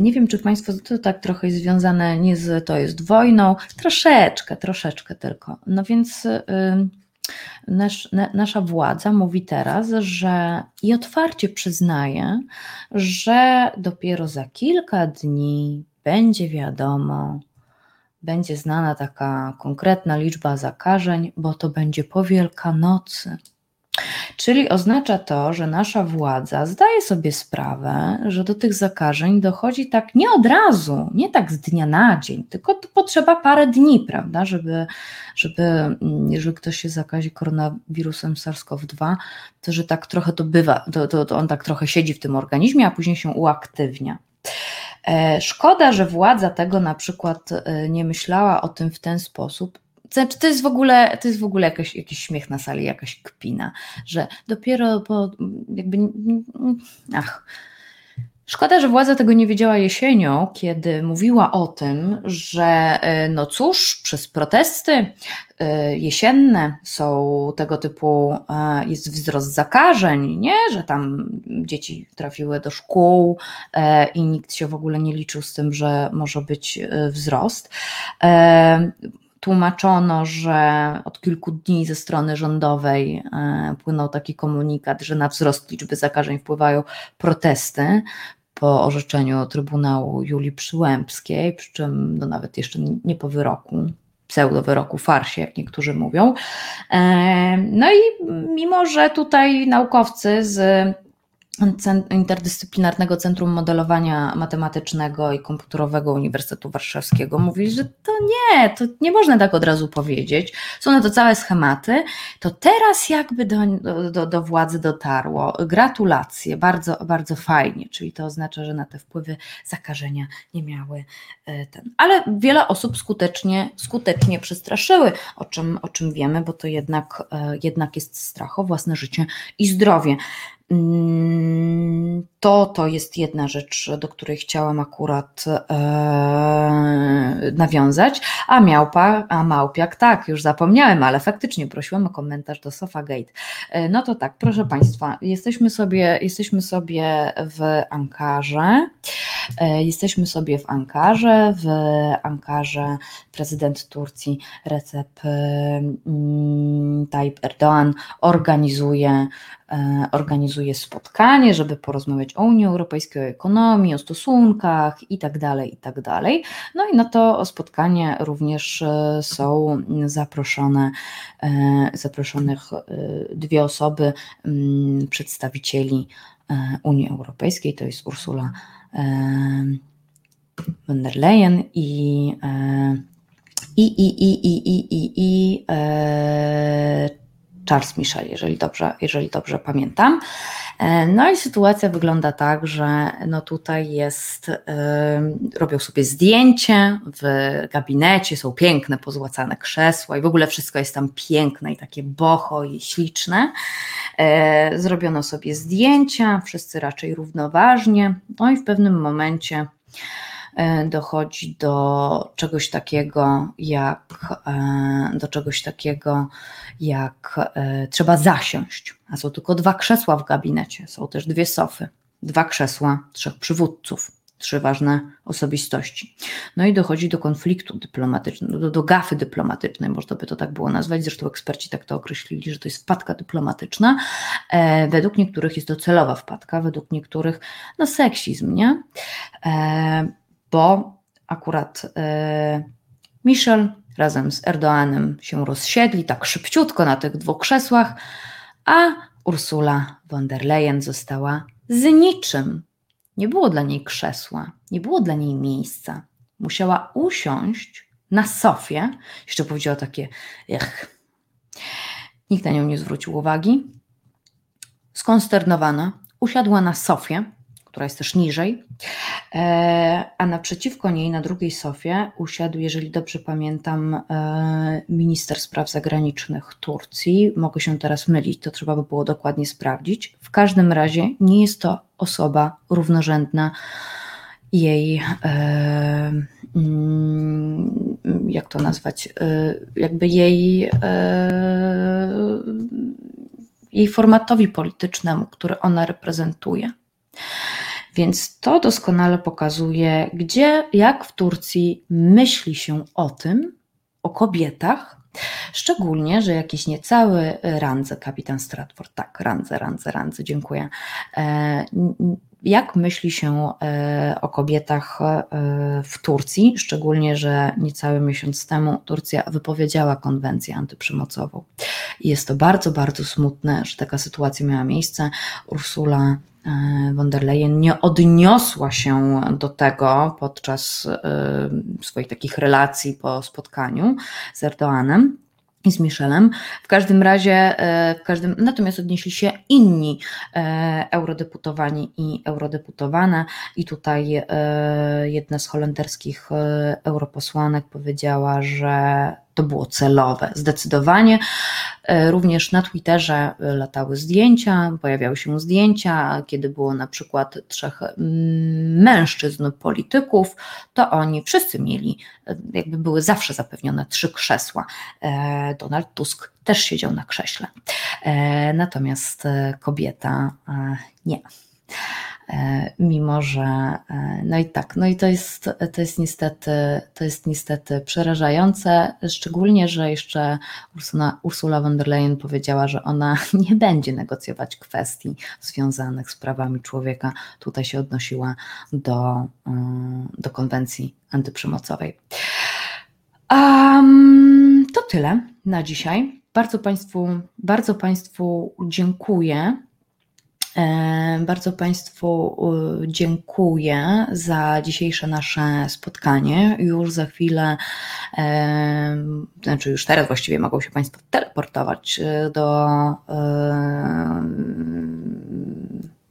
[0.01, 4.57] Nie wiem, czy Państwo to tak trochę jest związane nie z to jest wojną, troszeczkę,
[4.57, 5.59] troszeczkę tylko.
[5.67, 6.29] No więc
[7.69, 12.41] nasz, na, nasza władza mówi teraz, że i otwarcie przyznaje,
[12.91, 17.41] że dopiero za kilka dni będzie wiadomo,
[18.23, 23.37] będzie znana taka konkretna liczba zakażeń, bo to będzie po Wielkanocy.
[24.37, 30.15] Czyli oznacza to, że nasza władza zdaje sobie sprawę, że do tych zakażeń dochodzi tak
[30.15, 34.45] nie od razu, nie tak z dnia na dzień, tylko to potrzeba parę dni, prawda,
[34.45, 34.87] żeby,
[35.37, 39.17] żeby mm, jeżeli ktoś się zakazi koronawirusem SARS-CoV-2,
[39.61, 42.37] to że tak trochę to bywa, to, to, to on tak trochę siedzi w tym
[42.37, 44.19] organizmie, a później się uaktywnia.
[45.09, 49.79] E, szkoda, że władza tego na przykład e, nie myślała o tym w ten sposób,
[50.11, 53.73] znaczy, to jest w ogóle, to jest w ogóle jakiś, śmiech na sali, jakaś kpina,
[54.07, 55.31] że dopiero po
[55.69, 55.99] jakby.
[57.15, 57.47] Ach.
[58.49, 62.65] Szkoda, że władza tego nie wiedziała jesienią, kiedy mówiła o tym, że
[63.01, 65.13] e, no cóż, przez protesty
[65.59, 72.71] e, jesienne są tego typu, e, jest wzrost zakażeń, nie, że tam dzieci trafiły do
[72.71, 73.39] szkół
[74.15, 76.79] i nikt się w ogóle nie liczył z tym, że może być
[77.11, 77.71] wzrost
[79.41, 85.71] tłumaczono, że od kilku dni ze strony rządowej e, płynął taki komunikat, że na wzrost
[85.71, 86.83] liczby zakażeń wpływają
[87.19, 88.03] protesty
[88.55, 93.87] po orzeczeniu Trybunału Julii Przyłębskiej, przy czym no nawet jeszcze nie po wyroku,
[94.27, 96.35] pseudo wyroku farsie, jak niektórzy mówią.
[96.91, 101.06] E, no i mimo, że tutaj naukowcy z
[102.11, 109.39] Interdyscyplinarnego Centrum Modelowania Matematycznego i Komputerowego Uniwersytetu Warszawskiego mówili, że to nie, to nie można
[109.39, 110.53] tak od razu powiedzieć.
[110.81, 112.05] Są na to całe schematy.
[112.41, 113.57] To teraz jakby do,
[114.11, 115.53] do, do władzy dotarło.
[115.67, 121.05] Gratulacje, bardzo, bardzo fajnie, czyli to oznacza, że na te wpływy zakażenia nie miały
[121.47, 121.91] e, ten.
[121.97, 127.59] Ale wiele osób skutecznie, skutecznie przestraszyły, o czym, o czym wiemy, bo to jednak, e,
[127.63, 129.27] jednak jest strach o własne życie
[129.59, 130.17] i zdrowie.
[130.71, 138.21] Mm, to, to jest jedna rzecz, do której chciałam akurat e, nawiązać.
[138.49, 143.33] A miałpa, a małpiak, tak, już zapomniałem, ale faktycznie prosiłam o komentarz do Sofagate.
[143.71, 148.89] E, no to tak, proszę Państwa, jesteśmy sobie, jesteśmy sobie w Ankarze.
[149.61, 151.55] E, jesteśmy sobie w Ankarze.
[151.57, 151.67] W
[152.23, 152.97] Ankarze
[153.33, 159.29] prezydent Turcji Recep mm, Tayyip Erdoğan organizuje
[160.13, 166.03] organizuje spotkanie, żeby porozmawiać o Unii Europejskiej, o ekonomii, o stosunkach itd., tak itd.
[166.03, 166.25] Tak
[166.75, 170.91] no i na to spotkanie również e, są zaproszone,
[171.43, 172.71] e, zaproszonych
[173.35, 174.13] dwie osoby,
[174.45, 176.09] mm, przedstawicieli
[176.83, 178.51] Unii Europejskiej, to jest Ursula
[180.89, 182.33] von der Leyen i
[183.77, 185.67] i, i, i, i, i, i, i
[187.69, 190.21] Charles Michel, jeżeli dobrze, jeżeli dobrze pamiętam.
[190.79, 197.23] E, no i sytuacja wygląda tak, że no tutaj jest, yy, robią sobie zdjęcie w
[197.73, 202.65] gabinecie, są piękne, pozłacane krzesła i w ogóle wszystko jest tam piękne i takie boho
[202.65, 203.53] i śliczne.
[204.19, 209.67] Yy, zrobiono sobie zdjęcia, wszyscy raczej równoważnie, no i w pewnym momencie
[210.87, 214.37] dochodzi do czegoś takiego jak
[215.15, 216.29] do czegoś takiego
[216.81, 221.89] jak e, trzeba zasiąść, a są tylko dwa krzesła w gabinecie, są też dwie sofy,
[222.23, 226.17] dwa krzesła, trzech przywódców, trzy ważne osobistości.
[226.57, 230.71] No i dochodzi do konfliktu dyplomatycznego, do, do gafy dyplomatycznej, można by to tak było
[230.71, 233.99] nazwać, zresztą eksperci tak to określili, że to jest wpadka dyplomatyczna.
[234.51, 237.41] E, według niektórych jest to celowa wpadka, według niektórych
[237.79, 238.83] no seksizm, nie?
[239.47, 240.26] E,
[240.57, 240.93] bo
[241.27, 242.65] akurat e,
[243.25, 247.95] Michel razem z Erdoanem się rozsiedli tak szybciutko na tych dwóch krzesłach,
[248.65, 248.93] a
[249.25, 252.63] Ursula von der Leyen została z niczym.
[253.17, 256.03] Nie było dla niej krzesła, nie było dla niej miejsca.
[256.39, 258.91] Musiała usiąść na sofie,
[259.27, 260.09] jeszcze powiedziała takie,
[260.49, 260.99] ech.
[262.31, 263.67] Nikt na nią nie zwrócił uwagi.
[264.93, 267.25] Skonsternowana, usiadła na sofie,
[267.77, 268.65] która jest też niżej,
[269.35, 276.55] e, a naprzeciwko niej na drugiej sofie usiadł, jeżeli dobrze pamiętam, e, minister spraw zagranicznych
[276.61, 277.33] Turcji.
[277.37, 280.17] Mogę się teraz mylić, to trzeba by było dokładnie sprawdzić.
[280.21, 283.51] W każdym razie nie jest to osoba równorzędna
[284.53, 286.13] jej, e,
[286.57, 287.97] mm,
[288.29, 289.09] jak to nazwać,
[289.77, 290.71] jakby jej,
[293.73, 296.73] jej formatowi politycznemu, który ona reprezentuje.
[297.97, 303.57] Więc to doskonale pokazuje, gdzie, jak w Turcji myśli się o tym,
[304.03, 304.97] o kobietach,
[305.53, 310.69] Szczególnie, że jakiś niecały Randze, kapitan Stratford, tak, Randze, Randze, Randze, dziękuję.
[311.17, 311.65] E,
[312.43, 315.23] jak myśli się e, o kobietach e,
[315.85, 321.45] w Turcji, szczególnie, że niecały miesiąc temu Turcja wypowiedziała konwencję antyprzemocową.
[322.01, 325.11] Jest to bardzo, bardzo smutne, że taka sytuacja miała miejsce.
[325.47, 326.17] Ursula
[326.95, 330.89] von der Leyen nie odniosła się do tego podczas
[331.83, 333.97] swoich takich relacji po spotkaniu
[334.35, 335.19] z Erdoanem
[335.65, 336.31] i z Michelem.
[336.63, 337.55] W każdym razie,
[338.01, 340.01] w każdym, natomiast odnieśli się inni
[340.91, 343.25] eurodeputowani i eurodeputowane
[343.57, 344.23] i tutaj
[345.05, 346.29] jedna z holenderskich
[346.85, 351.19] europosłanek powiedziała, że to było celowe, zdecydowanie.
[352.11, 357.81] Również na Twitterze latały zdjęcia, pojawiały się zdjęcia, kiedy było na przykład trzech
[358.77, 360.37] mężczyzn polityków,
[360.75, 361.99] to oni wszyscy mieli,
[362.53, 364.67] jakby były zawsze zapewnione trzy krzesła.
[365.59, 367.47] Donald Tusk też siedział na krześle.
[368.55, 369.23] Natomiast
[369.61, 370.33] kobieta
[371.07, 371.21] nie.
[372.29, 373.43] E, mimo że
[373.91, 376.51] e, no i tak, no i to jest, to jest niestety,
[376.95, 380.39] to jest niestety przerażające, szczególnie, że jeszcze
[380.77, 383.17] Ursula, Ursula von der Leyen powiedziała, że ona
[383.49, 387.13] nie będzie negocjować kwestii związanych z prawami człowieka.
[387.39, 388.35] Tutaj się odnosiła
[388.73, 389.53] do, e,
[390.19, 391.97] do konwencji antyprzemocowej.
[393.31, 396.23] Um, to tyle na dzisiaj.
[396.35, 397.09] Bardzo Państwu,
[397.39, 399.57] bardzo Państwu dziękuję
[401.21, 402.37] bardzo Państwu
[402.87, 406.57] dziękuję za dzisiejsze nasze spotkanie.
[406.59, 407.57] Już za chwilę,
[408.19, 408.97] e,
[409.43, 412.67] znaczy już teraz właściwie mogą się Państwo teleportować e, do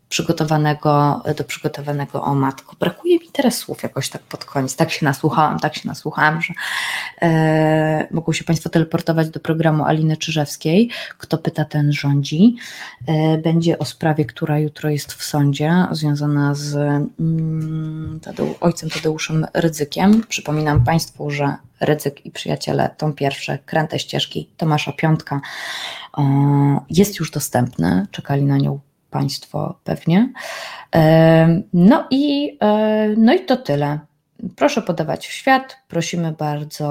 [0.09, 2.75] przygotowanego, do przygotowanego o matko.
[2.79, 4.75] Brakuje mi teraz słów jakoś tak pod koniec.
[4.75, 6.53] Tak się nasłuchałam, tak się nasłuchałam, że
[7.21, 10.89] e, mogą się Państwo teleportować do programu Aliny Czyżewskiej.
[11.17, 12.55] Kto pyta, ten rządzi.
[13.07, 16.75] E, będzie o sprawie, która jutro jest w sądzie, związana z
[17.19, 20.23] mm, Tadeu, ojcem Tadeuszem Rydzykiem.
[20.29, 25.41] Przypominam Państwu, że Rydzyk i przyjaciele, tą pierwsze kręte ścieżki Tomasza Piątka
[26.17, 28.07] e, jest już dostępny.
[28.11, 28.79] Czekali na nią
[29.15, 30.33] Państwo pewnie.
[31.73, 33.99] No i, e, no i to tyle.
[34.55, 36.87] Proszę podawać w świat, prosimy bardzo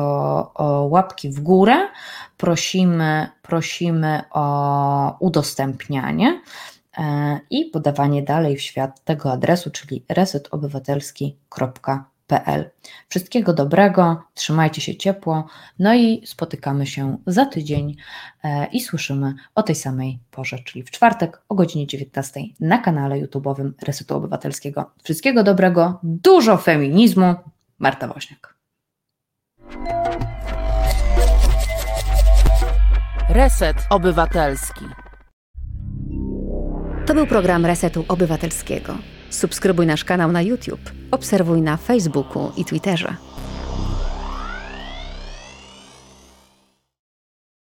[0.54, 1.76] o łapki w górę,
[2.36, 6.40] prosimy, prosimy o udostępnianie
[6.98, 12.13] e, i podawanie dalej w świat tego adresu, czyli resetobywatelski.pl
[13.08, 15.46] Wszystkiego dobrego, trzymajcie się ciepło,
[15.78, 17.96] no i spotykamy się za tydzień
[18.44, 23.16] e, i słyszymy o tej samej porze, czyli w czwartek o godzinie 19 na kanale
[23.16, 24.90] YouTube'owym Resetu Obywatelskiego.
[25.02, 27.34] Wszystkiego dobrego, dużo feminizmu.
[27.78, 28.54] Marta Woźniak.
[33.28, 34.84] Reset Obywatelski.
[37.06, 38.98] To był program Resetu Obywatelskiego.
[39.34, 43.16] Subskrybuj nasz kanał na YouTube, obserwuj na Facebooku i Twitterze.